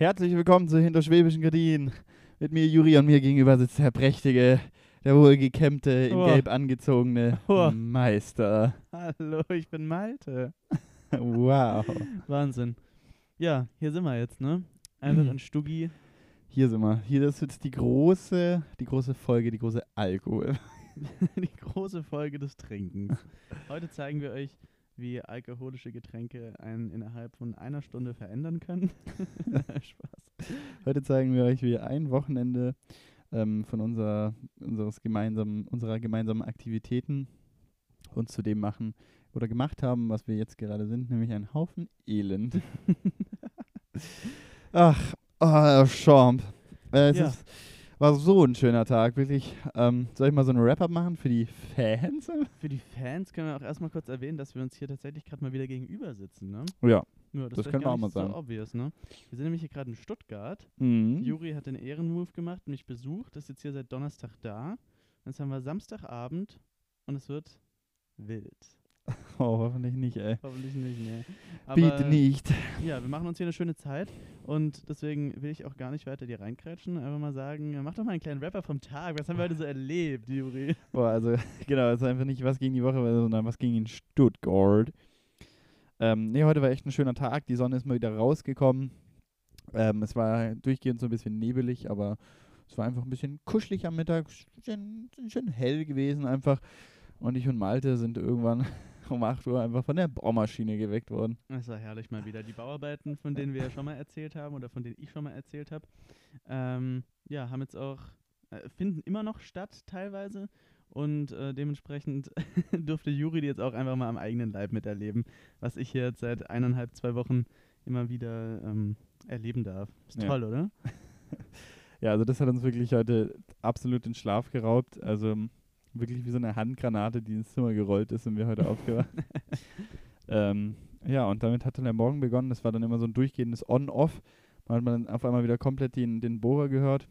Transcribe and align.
Herzlich 0.00 0.34
willkommen 0.34 0.66
zu 0.66 0.78
Hinterschwäbischen 0.78 1.42
Gardinen. 1.42 1.92
Mit 2.38 2.52
mir 2.52 2.66
Juri 2.66 2.96
und 2.96 3.04
mir 3.04 3.20
gegenüber 3.20 3.58
sitzt 3.58 3.78
der 3.78 3.90
prächtige, 3.90 4.58
der 5.04 5.14
wohlgekämmte, 5.14 5.90
in 5.90 6.16
Oh. 6.16 6.24
Gelb 6.24 6.48
angezogene 6.48 7.38
Oh. 7.48 7.70
Meister. 7.70 8.72
Hallo, 8.92 9.42
ich 9.50 9.68
bin 9.68 9.86
Malte. 9.86 10.54
Wow. 11.12 11.84
Wahnsinn. 12.28 12.76
Ja, 13.36 13.66
hier 13.78 13.92
sind 13.92 14.04
wir 14.04 14.18
jetzt, 14.18 14.40
ne? 14.40 14.62
Einfach 15.00 15.30
in 15.30 15.38
Stuggi. 15.38 15.90
Hier 16.48 16.70
sind 16.70 16.80
wir. 16.80 17.02
Hier 17.06 17.22
ist 17.28 17.42
jetzt 17.42 17.62
die 17.62 17.70
große, 17.70 18.62
die 18.80 18.84
große 18.86 19.12
Folge, 19.12 19.50
die 19.50 19.58
große 19.58 19.82
Alkohol. 19.94 20.54
Die 21.36 21.48
große 21.60 22.02
Folge 22.02 22.38
des 22.38 22.56
Trinkens. 22.56 23.18
Heute 23.68 23.90
zeigen 23.90 24.22
wir 24.22 24.32
euch, 24.32 24.56
wie 25.00 25.20
alkoholische 25.22 25.92
Getränke 25.92 26.54
einen 26.60 26.90
innerhalb 26.90 27.36
von 27.36 27.54
einer 27.54 27.82
Stunde 27.82 28.14
verändern 28.14 28.60
können. 28.60 28.90
Spaß. 29.82 30.48
Heute 30.84 31.02
zeigen 31.02 31.34
wir 31.34 31.44
euch, 31.44 31.62
wie 31.62 31.70
wir 31.72 31.86
ein 31.86 32.10
Wochenende 32.10 32.74
ähm, 33.32 33.64
von 33.64 33.80
unserer, 33.80 34.34
unseres 34.60 35.00
gemeinsamen, 35.00 35.66
unserer 35.68 36.00
gemeinsamen 36.00 36.42
Aktivitäten 36.42 37.28
uns 38.14 38.32
zu 38.32 38.42
dem 38.42 38.58
machen 38.60 38.94
oder 39.32 39.46
gemacht 39.48 39.82
haben, 39.82 40.08
was 40.08 40.26
wir 40.26 40.36
jetzt 40.36 40.58
gerade 40.58 40.86
sind, 40.86 41.10
nämlich 41.10 41.32
ein 41.32 41.52
Haufen 41.54 41.88
Elend. 42.06 42.60
Ach, 44.72 45.14
oh, 45.40 45.84
Champ. 45.86 46.42
Äh, 46.92 47.10
es 47.10 47.18
Ja. 47.18 47.26
ist, 47.28 47.44
war 48.00 48.14
so 48.14 48.44
ein 48.44 48.54
schöner 48.54 48.84
Tag, 48.84 49.16
wirklich. 49.16 49.54
Ähm, 49.74 50.08
soll 50.14 50.28
ich 50.28 50.34
mal 50.34 50.42
so 50.44 50.50
einen 50.50 50.62
Wrap-Up 50.64 50.90
machen 50.90 51.16
für 51.16 51.28
die 51.28 51.46
Fans? 51.46 52.30
Für 52.58 52.68
die 52.68 52.78
Fans 52.78 53.32
können 53.32 53.48
wir 53.48 53.56
auch 53.56 53.62
erstmal 53.62 53.90
kurz 53.90 54.08
erwähnen, 54.08 54.36
dass 54.38 54.54
wir 54.54 54.62
uns 54.62 54.74
hier 54.76 54.88
tatsächlich 54.88 55.24
gerade 55.24 55.42
mal 55.44 55.52
wieder 55.52 55.66
gegenüber 55.66 56.14
sitzen, 56.14 56.50
ne? 56.50 56.64
Ja. 56.82 57.04
Ja, 57.32 57.48
Das 57.48 57.58
ist 57.58 57.70
können 57.70 57.84
wir 57.84 57.90
auch 57.90 57.96
mal 57.96 58.08
so 58.10 58.20
sagen. 58.20 58.34
obvious, 58.34 58.74
ne? 58.74 58.90
Wir 59.28 59.36
sind 59.36 59.44
nämlich 59.44 59.60
hier 59.60 59.68
gerade 59.68 59.90
in 59.90 59.96
Stuttgart. 59.96 60.66
Mhm. 60.78 61.18
Juri 61.22 61.52
hat 61.52 61.66
den 61.66 61.76
Ehrenmove 61.76 62.32
gemacht, 62.32 62.66
mich 62.66 62.84
besucht, 62.86 63.36
ist 63.36 63.48
jetzt 63.48 63.62
hier 63.62 63.72
seit 63.72 63.92
Donnerstag 63.92 64.30
da. 64.40 64.76
Jetzt 65.26 65.38
haben 65.38 65.50
wir 65.50 65.60
Samstagabend 65.60 66.58
und 67.06 67.14
es 67.14 67.28
wird 67.28 67.60
wild. 68.16 68.56
Oh, 69.38 69.58
hoffentlich 69.58 69.94
nicht, 69.94 70.16
ey. 70.18 70.36
Hoffentlich 70.42 70.74
nicht, 70.74 71.00
ne? 71.00 71.24
Bitte 71.74 72.04
nicht. 72.04 72.52
Ja, 72.84 73.00
wir 73.00 73.08
machen 73.08 73.26
uns 73.26 73.38
hier 73.38 73.46
eine 73.46 73.54
schöne 73.54 73.74
Zeit 73.74 74.12
und 74.44 74.86
deswegen 74.88 75.40
will 75.40 75.50
ich 75.50 75.64
auch 75.64 75.76
gar 75.76 75.90
nicht 75.90 76.06
weiter 76.06 76.26
dir 76.26 76.40
reinkrätschen. 76.40 76.98
Einfach 76.98 77.18
mal 77.18 77.32
sagen, 77.32 77.82
mach 77.82 77.94
doch 77.94 78.04
mal 78.04 78.10
einen 78.12 78.20
kleinen 78.20 78.40
Rapper 78.40 78.62
vom 78.62 78.82
Tag. 78.82 79.18
Was 79.18 79.28
haben 79.28 79.38
wir 79.38 79.44
heute 79.44 79.54
so 79.54 79.64
erlebt, 79.64 80.28
Juri? 80.28 80.76
Boah, 80.92 81.08
also, 81.08 81.36
genau, 81.66 81.88
es 81.90 82.02
ist 82.02 82.06
einfach 82.06 82.26
nicht 82.26 82.44
was 82.44 82.58
gegen 82.58 82.74
die 82.74 82.82
Woche, 82.82 82.96
sondern 82.96 83.46
was 83.46 83.56
gegen 83.56 83.74
den 83.74 83.86
Stuttgart. 83.86 84.92
Ähm, 86.00 86.32
nee, 86.32 86.44
heute 86.44 86.60
war 86.60 86.70
echt 86.70 86.84
ein 86.84 86.92
schöner 86.92 87.14
Tag. 87.14 87.46
Die 87.46 87.56
Sonne 87.56 87.76
ist 87.76 87.86
mal 87.86 87.94
wieder 87.94 88.14
rausgekommen. 88.14 88.90
Ähm, 89.72 90.02
es 90.02 90.14
war 90.16 90.54
durchgehend 90.56 91.00
so 91.00 91.06
ein 91.06 91.10
bisschen 91.10 91.38
nebelig, 91.38 91.90
aber 91.90 92.16
es 92.68 92.76
war 92.78 92.86
einfach 92.86 93.02
ein 93.02 93.10
bisschen 93.10 93.40
kuschelig 93.44 93.86
am 93.86 93.96
Mittag. 93.96 94.26
Schön, 94.64 95.08
schön 95.28 95.48
hell 95.48 95.84
gewesen 95.84 96.26
einfach. 96.26 96.60
Und 97.20 97.36
ich 97.36 97.46
und 97.48 97.58
Malte 97.58 97.96
sind 97.98 98.16
irgendwann 98.16 98.66
um 99.10 99.22
8 99.22 99.46
Uhr 99.46 99.60
einfach 99.60 99.84
von 99.84 99.96
der 99.96 100.08
Bohrmaschine 100.08 100.78
geweckt 100.78 101.10
worden. 101.10 101.36
Es 101.48 101.68
war 101.68 101.76
herrlich 101.78 102.10
mal 102.10 102.24
wieder. 102.24 102.42
Die 102.42 102.52
Bauarbeiten, 102.52 103.16
von 103.16 103.34
denen 103.34 103.52
wir 103.52 103.62
ja 103.64 103.70
schon 103.70 103.84
mal 103.84 103.94
erzählt 103.94 104.34
haben 104.34 104.54
oder 104.54 104.68
von 104.70 104.82
denen 104.82 104.96
ich 104.98 105.10
schon 105.10 105.24
mal 105.24 105.32
erzählt 105.32 105.70
habe, 105.70 105.86
ähm, 106.48 107.04
ja, 107.28 107.50
haben 107.50 107.60
jetzt 107.60 107.76
auch, 107.76 108.00
äh, 108.50 108.68
finden 108.70 109.00
immer 109.04 109.22
noch 109.22 109.40
statt 109.40 109.82
teilweise. 109.86 110.48
Und 110.88 111.30
äh, 111.32 111.52
dementsprechend 111.54 112.30
durfte 112.72 113.10
Juri 113.10 113.40
die 113.42 113.46
jetzt 113.46 113.60
auch 113.60 113.74
einfach 113.74 113.94
mal 113.96 114.08
am 114.08 114.16
eigenen 114.16 114.50
Leib 114.50 114.72
miterleben, 114.72 115.24
was 115.60 115.76
ich 115.76 115.90
hier 115.90 116.04
jetzt 116.06 116.20
seit 116.20 116.50
eineinhalb, 116.50 116.94
zwei 116.96 117.14
Wochen 117.14 117.44
immer 117.84 118.08
wieder 118.08 118.60
ähm, 118.64 118.96
erleben 119.28 119.62
darf. 119.62 119.88
Ist 120.08 120.22
Ja. 120.22 120.28
toll, 120.28 120.44
oder? 120.44 120.70
Ja, 122.02 122.12
also 122.12 122.24
das 122.24 122.40
hat 122.40 122.48
uns 122.48 122.62
wirklich 122.62 122.94
heute 122.94 123.34
absolut 123.60 124.06
den 124.06 124.14
Schlaf 124.14 124.50
geraubt. 124.50 125.02
Also 125.02 125.36
wirklich 125.94 126.24
wie 126.24 126.30
so 126.30 126.36
eine 126.36 126.56
Handgranate, 126.56 127.22
die 127.22 127.34
ins 127.34 127.52
Zimmer 127.52 127.72
gerollt 127.72 128.12
ist 128.12 128.26
und 128.26 128.36
wir 128.36 128.46
heute 128.46 128.68
aufgewacht. 128.68 129.08
ähm, 130.28 130.74
ja, 131.06 131.26
und 131.26 131.42
damit 131.42 131.64
hat 131.64 131.78
dann 131.78 131.84
der 131.84 131.92
Morgen 131.92 132.20
begonnen. 132.20 132.48
Das 132.48 132.64
war 132.64 132.72
dann 132.72 132.82
immer 132.82 132.98
so 132.98 133.06
ein 133.06 133.14
durchgehendes 133.14 133.68
On-Off. 133.68 134.20
Man 134.68 134.76
hat 134.76 134.84
man 134.84 135.04
dann 135.04 135.14
auf 135.14 135.24
einmal 135.24 135.42
wieder 135.42 135.58
komplett 135.58 135.96
den, 135.96 136.20
den 136.20 136.40
Bohrer 136.40 136.68
gehört. 136.68 137.08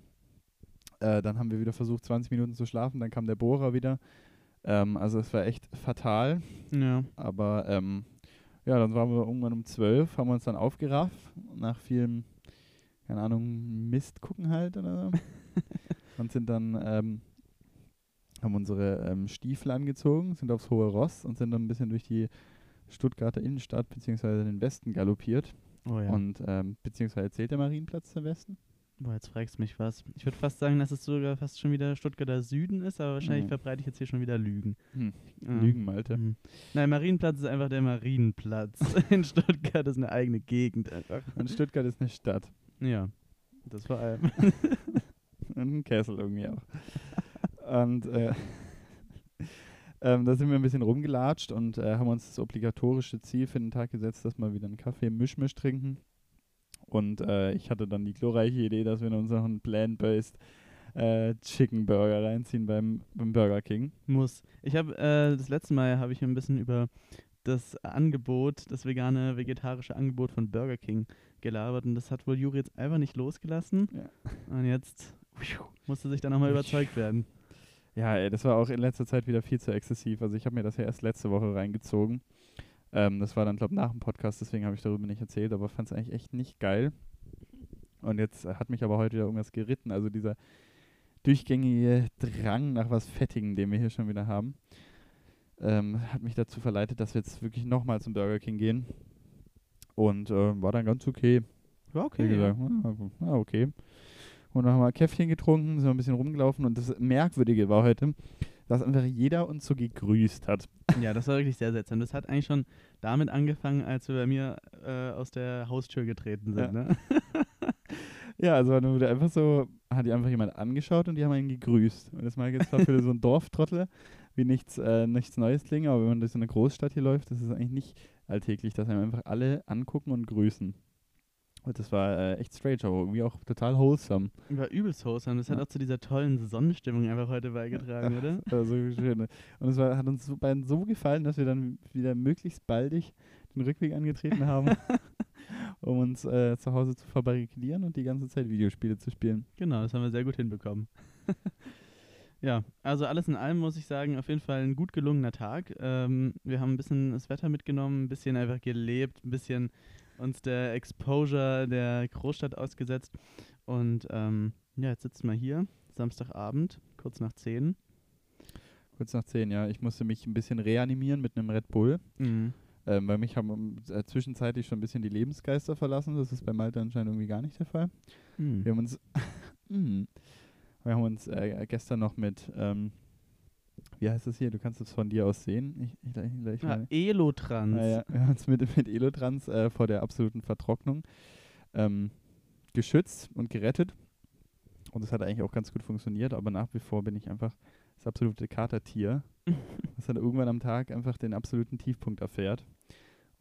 Äh, 0.99 1.21
dann 1.21 1.39
haben 1.39 1.51
wir 1.51 1.59
wieder 1.59 1.73
versucht, 1.73 2.05
20 2.05 2.31
Minuten 2.31 2.53
zu 2.53 2.65
schlafen. 2.65 2.99
Dann 2.99 3.09
kam 3.09 3.27
der 3.27 3.35
Bohrer 3.35 3.73
wieder. 3.73 3.99
Ähm, 4.63 4.97
also 4.97 5.19
es 5.19 5.33
war 5.33 5.45
echt 5.45 5.65
fatal. 5.75 6.41
Ja. 6.71 7.03
Aber 7.15 7.65
ähm, 7.67 8.05
ja, 8.65 8.77
dann 8.77 8.93
waren 8.93 9.09
wir 9.09 9.25
irgendwann 9.25 9.53
um 9.53 9.65
12, 9.65 10.17
haben 10.17 10.27
wir 10.27 10.33
uns 10.33 10.43
dann 10.43 10.55
aufgerafft, 10.55 11.17
nach 11.55 11.79
vielem, 11.79 12.23
keine 13.07 13.21
Ahnung, 13.21 13.89
Mist 13.89 14.21
gucken 14.21 14.49
halt 14.49 14.77
oder 14.77 14.95
so. 14.95 15.11
und 16.17 16.31
sind 16.31 16.47
dann, 16.47 16.79
ähm, 16.85 17.21
haben 18.43 18.55
unsere 18.55 19.07
ähm, 19.09 19.27
Stiefel 19.27 19.71
angezogen, 19.71 20.35
sind 20.35 20.51
aufs 20.51 20.69
hohe 20.69 20.87
Ross 20.87 21.25
und 21.25 21.37
sind 21.37 21.51
dann 21.51 21.63
ein 21.63 21.67
bisschen 21.67 21.89
durch 21.89 22.03
die 22.03 22.27
Stuttgarter 22.89 23.41
Innenstadt 23.41 23.87
beziehungsweise 23.89 24.43
den 24.43 24.61
Westen 24.61 24.93
galoppiert. 24.93 25.53
Oh 25.85 25.99
ja. 25.99 26.09
Und 26.11 26.41
ähm, 26.45 26.77
beziehungsweise 26.83 27.31
zählt 27.31 27.51
der 27.51 27.57
Marienplatz 27.57 28.11
zum 28.11 28.23
Westen? 28.23 28.57
Boah, 29.01 29.13
jetzt 29.13 29.27
fragst 29.29 29.57
du 29.57 29.61
mich 29.61 29.79
was. 29.79 30.03
Ich 30.17 30.25
würde 30.25 30.37
fast 30.37 30.59
sagen, 30.59 30.77
dass 30.79 30.91
es 30.91 31.05
sogar 31.05 31.37
fast 31.37 31.57
schon 31.59 31.71
wieder 31.71 31.95
Stuttgarter 31.95 32.41
Süden 32.41 32.81
ist, 32.81 32.99
aber 32.99 33.13
wahrscheinlich 33.13 33.45
Mhm. 33.45 33.49
verbreite 33.49 33.79
ich 33.79 33.85
jetzt 33.85 33.97
hier 33.97 34.07
schon 34.07 34.19
wieder 34.19 34.37
Lügen. 34.37 34.75
Hm. 34.91 35.13
Ja. 35.41 35.53
Lügen, 35.61 35.85
Malte. 35.85 36.17
Mhm. 36.17 36.35
Nein, 36.73 36.89
Marienplatz 36.89 37.39
ist 37.39 37.45
einfach 37.45 37.69
der 37.69 37.81
Marienplatz. 37.81 38.77
In 39.09 39.23
Stuttgart 39.23 39.87
ist 39.87 39.95
eine 39.95 40.11
eigene 40.11 40.41
Gegend 40.41 40.91
einfach. 40.91 41.21
Und 41.35 41.49
Stuttgart 41.49 41.85
ist 41.85 42.01
eine 42.01 42.09
Stadt. 42.09 42.51
Ja, 42.81 43.09
das 43.63 43.85
vor 43.85 43.99
allem. 43.99 44.31
Und 45.55 45.73
ein 45.77 45.83
Kessel 45.83 46.17
irgendwie 46.19 46.47
auch. 46.47 46.61
und 47.69 48.05
äh, 48.07 48.33
ähm, 50.01 50.25
da 50.25 50.35
sind 50.35 50.49
wir 50.49 50.55
ein 50.55 50.61
bisschen 50.61 50.81
rumgelatscht 50.81 51.51
und 51.51 51.77
äh, 51.77 51.95
haben 51.95 52.07
uns 52.07 52.27
das 52.27 52.39
obligatorische 52.39 53.21
Ziel 53.21 53.47
für 53.47 53.59
den 53.59 53.71
Tag 53.71 53.91
gesetzt, 53.91 54.25
dass 54.25 54.37
wir 54.37 54.53
wieder 54.53 54.65
einen 54.65 54.77
Kaffee 54.77 55.09
Mischmisch 55.09 55.55
trinken. 55.55 55.97
Und 56.87 57.21
äh, 57.21 57.53
ich 57.53 57.69
hatte 57.69 57.87
dann 57.87 58.05
die 58.05 58.13
glorreiche 58.13 58.61
Idee, 58.61 58.83
dass 58.83 59.01
wir 59.01 59.11
uns 59.11 59.29
noch 59.29 59.43
einen 59.43 59.59
Plant-Based 59.59 60.37
äh, 60.95 61.35
Chicken 61.41 61.85
Burger 61.85 62.23
reinziehen 62.23 62.65
beim, 62.65 63.01
beim 63.13 63.31
Burger 63.31 63.61
King. 63.61 63.91
Muss. 64.07 64.41
Ich 64.63 64.75
habe 64.75 64.97
äh, 64.97 65.37
das 65.37 65.49
letzte 65.49 65.73
Mal 65.73 65.99
habe 65.99 66.13
ich 66.13 66.23
ein 66.23 66.33
bisschen 66.33 66.57
über 66.57 66.87
das 67.43 67.75
Angebot, 67.83 68.65
das 68.69 68.85
vegane, 68.85 69.37
vegetarische 69.37 69.95
Angebot 69.95 70.31
von 70.31 70.49
Burger 70.49 70.77
King 70.77 71.05
gelabert 71.41 71.85
und 71.85 71.95
das 71.95 72.11
hat 72.11 72.27
wohl 72.27 72.37
Juri 72.37 72.57
jetzt 72.57 72.77
einfach 72.77 72.97
nicht 72.97 73.15
losgelassen. 73.15 73.87
Ja. 73.93 74.09
Und 74.55 74.65
jetzt 74.65 75.15
musste 75.85 76.09
sich 76.09 76.21
dann 76.21 76.31
nochmal 76.31 76.51
überzeugt 76.51 76.95
werden. 76.97 77.25
Ja, 77.99 78.15
ey, 78.15 78.29
das 78.29 78.45
war 78.45 78.55
auch 78.55 78.69
in 78.69 78.79
letzter 78.79 79.05
Zeit 79.05 79.27
wieder 79.27 79.41
viel 79.41 79.59
zu 79.59 79.73
exzessiv. 79.73 80.21
Also 80.21 80.37
ich 80.37 80.45
habe 80.45 80.55
mir 80.55 80.63
das 80.63 80.77
ja 80.77 80.85
erst 80.85 81.01
letzte 81.01 81.29
Woche 81.31 81.53
reingezogen. 81.53 82.21
Ähm, 82.93 83.19
das 83.19 83.35
war 83.35 83.43
dann, 83.43 83.57
glaube 83.57 83.73
ich, 83.73 83.75
nach 83.75 83.91
dem 83.91 83.99
Podcast, 83.99 84.39
deswegen 84.39 84.63
habe 84.63 84.73
ich 84.73 84.81
darüber 84.81 85.05
nicht 85.05 85.19
erzählt, 85.19 85.51
aber 85.51 85.67
fand 85.67 85.89
es 85.89 85.93
eigentlich 85.93 86.13
echt 86.13 86.33
nicht 86.33 86.61
geil. 86.61 86.93
Und 88.01 88.17
jetzt 88.17 88.45
hat 88.45 88.69
mich 88.69 88.85
aber 88.85 88.97
heute 88.97 89.17
wieder 89.17 89.25
irgendwas 89.25 89.51
geritten. 89.51 89.91
Also 89.91 90.07
dieser 90.07 90.37
durchgängige 91.23 92.07
Drang 92.19 92.71
nach 92.71 92.89
was 92.89 93.05
Fettigen, 93.05 93.57
den 93.57 93.69
wir 93.69 93.79
hier 93.79 93.89
schon 93.89 94.07
wieder 94.07 94.27
haben, 94.27 94.53
ähm, 95.59 95.99
hat 96.13 96.23
mich 96.23 96.35
dazu 96.35 96.61
verleitet, 96.61 97.01
dass 97.01 97.15
wir 97.15 97.19
jetzt 97.19 97.41
wirklich 97.41 97.65
nochmal 97.65 97.99
zum 97.99 98.13
Burger 98.13 98.39
King 98.39 98.57
gehen. 98.57 98.85
Und 99.95 100.29
äh, 100.29 100.61
war 100.61 100.71
dann 100.71 100.85
ganz 100.85 101.05
okay. 101.05 101.41
War 101.91 102.09
Wie 102.15 102.29
gesagt, 102.29 102.57
ah, 102.57 102.95
ah, 103.25 103.33
okay. 103.33 103.67
Und 104.59 104.65
dann 104.65 104.73
haben 104.73 104.81
wir 104.81 104.87
ein 104.87 104.93
Käffchen 104.93 105.29
getrunken, 105.29 105.79
sind 105.79 105.89
ein 105.89 105.95
bisschen 105.95 106.15
rumgelaufen 106.15 106.65
und 106.65 106.77
das 106.77 106.93
Merkwürdige 106.99 107.69
war 107.69 107.83
heute, 107.83 108.13
dass 108.67 108.83
einfach 108.83 109.05
jeder 109.05 109.47
uns 109.47 109.65
so 109.65 109.73
gegrüßt 109.73 110.49
hat. 110.49 110.65
Ja, 111.01 111.13
das 111.13 111.29
war 111.29 111.37
wirklich 111.37 111.55
sehr 111.55 111.71
seltsam. 111.71 112.01
Das 112.01 112.13
hat 112.13 112.27
eigentlich 112.27 112.45
schon 112.45 112.65
damit 112.99 113.29
angefangen, 113.29 113.83
als 113.83 114.09
wir 114.09 114.15
bei 114.15 114.27
mir 114.27 114.57
äh, 114.85 115.11
aus 115.11 115.31
der 115.31 115.69
Haustür 115.69 116.03
getreten 116.03 116.53
sind. 116.53 116.65
Ja. 116.65 116.71
Ne? 116.71 116.97
Ja, 118.41 118.55
also 118.55 118.71
dann 118.71 118.93
wurde 118.93 119.09
einfach 119.09 119.29
so, 119.29 119.67
hat 119.93 120.05
die 120.05 120.13
einfach 120.13 120.29
jemand 120.29 120.55
angeschaut 120.55 121.09
und 121.09 121.15
die 121.15 121.25
haben 121.25 121.33
einen 121.33 121.49
gegrüßt. 121.49 122.13
Und 122.13 122.23
das 122.23 122.37
mag 122.37 122.53
jetzt 122.53 122.69
zwar 122.69 122.79
für 122.79 123.01
so 123.01 123.09
einen 123.09 123.19
Dorftrottel 123.19 123.87
wie 124.33 124.45
nichts, 124.45 124.77
äh, 124.77 125.07
nichts 125.07 125.35
Neues 125.35 125.65
klingen, 125.65 125.89
aber 125.89 126.03
wenn 126.03 126.07
man 126.07 126.19
durch 126.21 126.31
so 126.31 126.39
eine 126.39 126.47
Großstadt 126.47 126.93
hier 126.93 127.03
läuft, 127.03 127.31
das 127.31 127.41
ist 127.41 127.51
eigentlich 127.51 127.71
nicht 127.71 127.97
alltäglich, 128.27 128.73
dass 128.73 128.87
einem 128.87 129.03
einfach 129.03 129.23
alle 129.25 129.61
angucken 129.67 130.11
und 130.11 130.25
grüßen. 130.25 130.73
Das 131.73 131.91
war 131.91 132.17
äh, 132.17 132.35
echt 132.35 132.53
strange, 132.55 132.79
aber 132.83 132.97
irgendwie 132.99 133.23
auch 133.23 133.35
total 133.45 133.77
wholesome. 133.77 134.29
War 134.49 134.69
übelst 134.69 135.05
wholesome. 135.05 135.37
Das 135.37 135.49
hat 135.49 135.57
Ja. 135.57 135.63
auch 135.63 135.67
zu 135.67 135.79
dieser 135.79 135.99
tollen 135.99 136.37
Sonnenstimmung 136.47 137.07
einfach 137.09 137.29
heute 137.29 137.51
beigetragen, 137.51 138.17
oder? 138.17 138.39
Das 138.45 138.51
war 138.53 138.65
so 138.65 138.75
schön. 138.91 139.27
Und 139.59 139.69
es 139.69 139.77
war, 139.77 139.95
hat 139.97 140.07
uns 140.07 140.31
beiden 140.39 140.63
so 140.63 140.85
gefallen, 140.85 141.23
dass 141.23 141.37
wir 141.37 141.45
dann 141.45 141.77
wieder 141.93 142.15
möglichst 142.15 142.65
baldig 142.67 143.13
den 143.55 143.63
Rückweg 143.63 143.93
angetreten 143.93 144.45
haben, 144.45 144.69
um 145.81 145.99
uns 145.99 146.23
äh, 146.25 146.57
zu 146.57 146.71
Hause 146.73 146.95
zu 146.95 147.05
verbarrikadieren 147.07 147.83
und 147.83 147.95
die 147.95 148.03
ganze 148.03 148.27
Zeit 148.27 148.47
Videospiele 148.49 148.97
zu 148.97 149.09
spielen. 149.11 149.45
Genau, 149.57 149.81
das 149.81 149.93
haben 149.93 150.01
wir 150.03 150.11
sehr 150.11 150.23
gut 150.23 150.35
hinbekommen. 150.35 150.87
ja, 152.41 152.63
also 152.83 153.05
alles 153.05 153.27
in 153.27 153.35
allem 153.35 153.57
muss 153.57 153.75
ich 153.77 153.85
sagen, 153.85 154.17
auf 154.17 154.27
jeden 154.29 154.41
Fall 154.41 154.61
ein 154.63 154.75
gut 154.75 154.93
gelungener 154.93 155.31
Tag. 155.31 155.73
Ähm, 155.79 156.33
wir 156.43 156.59
haben 156.59 156.73
ein 156.73 156.77
bisschen 156.77 157.11
das 157.11 157.29
Wetter 157.29 157.49
mitgenommen, 157.49 158.03
ein 158.03 158.07
bisschen 158.09 158.35
einfach 158.37 158.61
gelebt, 158.61 159.23
ein 159.25 159.29
bisschen 159.29 159.71
uns 160.19 160.41
der 160.41 160.73
Exposure 160.73 161.67
der 161.67 162.07
Großstadt 162.07 162.57
ausgesetzt. 162.57 163.13
Und 163.65 164.07
ähm, 164.09 164.53
ja, 164.75 164.89
jetzt 164.89 165.03
sitzen 165.03 165.27
wir 165.27 165.33
hier, 165.33 165.67
Samstagabend, 165.95 166.79
kurz 166.97 167.19
nach 167.19 167.33
10. 167.33 167.75
Kurz 168.97 169.13
nach 169.13 169.23
10, 169.23 169.51
ja. 169.51 169.67
Ich 169.67 169.81
musste 169.81 170.03
mich 170.03 170.27
ein 170.27 170.33
bisschen 170.33 170.59
reanimieren 170.59 171.21
mit 171.21 171.37
einem 171.37 171.49
Red 171.49 171.67
Bull. 171.69 171.99
Mhm. 172.17 172.53
Ähm, 172.85 173.07
weil 173.07 173.17
mich 173.17 173.37
haben 173.37 173.77
äh, 173.89 174.03
zwischenzeitlich 174.03 174.67
schon 174.67 174.79
ein 174.79 174.81
bisschen 174.81 175.01
die 175.01 175.09
Lebensgeister 175.09 175.75
verlassen. 175.75 176.15
Das 176.15 176.31
ist 176.31 176.43
bei 176.43 176.53
Malte 176.53 176.81
anscheinend 176.81 177.09
irgendwie 177.09 177.27
gar 177.27 177.41
nicht 177.41 177.59
der 177.59 177.65
Fall. 177.65 177.89
Mhm. 178.37 178.65
Wir 178.65 178.71
haben 178.71 178.79
uns, 178.79 178.99
mm. 179.69 180.03
wir 180.83 180.93
haben 180.93 181.03
uns 181.03 181.27
äh, 181.27 181.65
gestern 181.67 181.99
noch 181.99 182.17
mit, 182.17 182.51
ähm, 182.57 182.91
wie 183.99 184.09
heißt 184.09 184.27
das 184.27 184.37
hier? 184.37 184.49
Du 184.51 184.59
kannst 184.59 184.81
es 184.81 184.91
von 184.91 185.09
dir 185.09 185.25
aus 185.25 185.43
sehen. 185.43 185.75
Ich, 185.81 185.97
ich, 186.01 186.17
ich, 186.17 186.53
ich 186.55 186.63
Ah, 186.63 186.67
meine- 186.67 186.87
Elotrans. 186.89 187.77
Ah, 187.77 187.85
ja, 187.85 188.03
wir 188.07 188.19
haben 188.21 188.29
uns 188.29 188.47
mit, 188.47 188.77
mit 188.77 188.87
Elotrans 188.87 189.47
äh, 189.47 189.69
vor 189.69 189.87
der 189.87 190.01
absoluten 190.03 190.41
Vertrocknung 190.41 191.03
ähm, 191.73 192.11
geschützt 192.73 193.29
und 193.35 193.49
gerettet. 193.49 193.93
Und 194.91 195.03
es 195.03 195.11
hat 195.11 195.21
eigentlich 195.21 195.41
auch 195.43 195.51
ganz 195.51 195.71
gut 195.71 195.83
funktioniert, 195.83 196.33
aber 196.33 196.49
nach 196.51 196.73
wie 196.73 196.79
vor 196.79 197.03
bin 197.03 197.15
ich 197.15 197.29
einfach 197.29 197.53
das 197.97 198.07
absolute 198.07 198.47
Katertier, 198.47 199.21
das 199.95 200.07
dann 200.07 200.15
irgendwann 200.15 200.47
am 200.47 200.59
Tag 200.59 200.89
einfach 200.91 201.17
den 201.17 201.33
absoluten 201.33 201.77
Tiefpunkt 201.77 202.21
erfährt. 202.21 202.65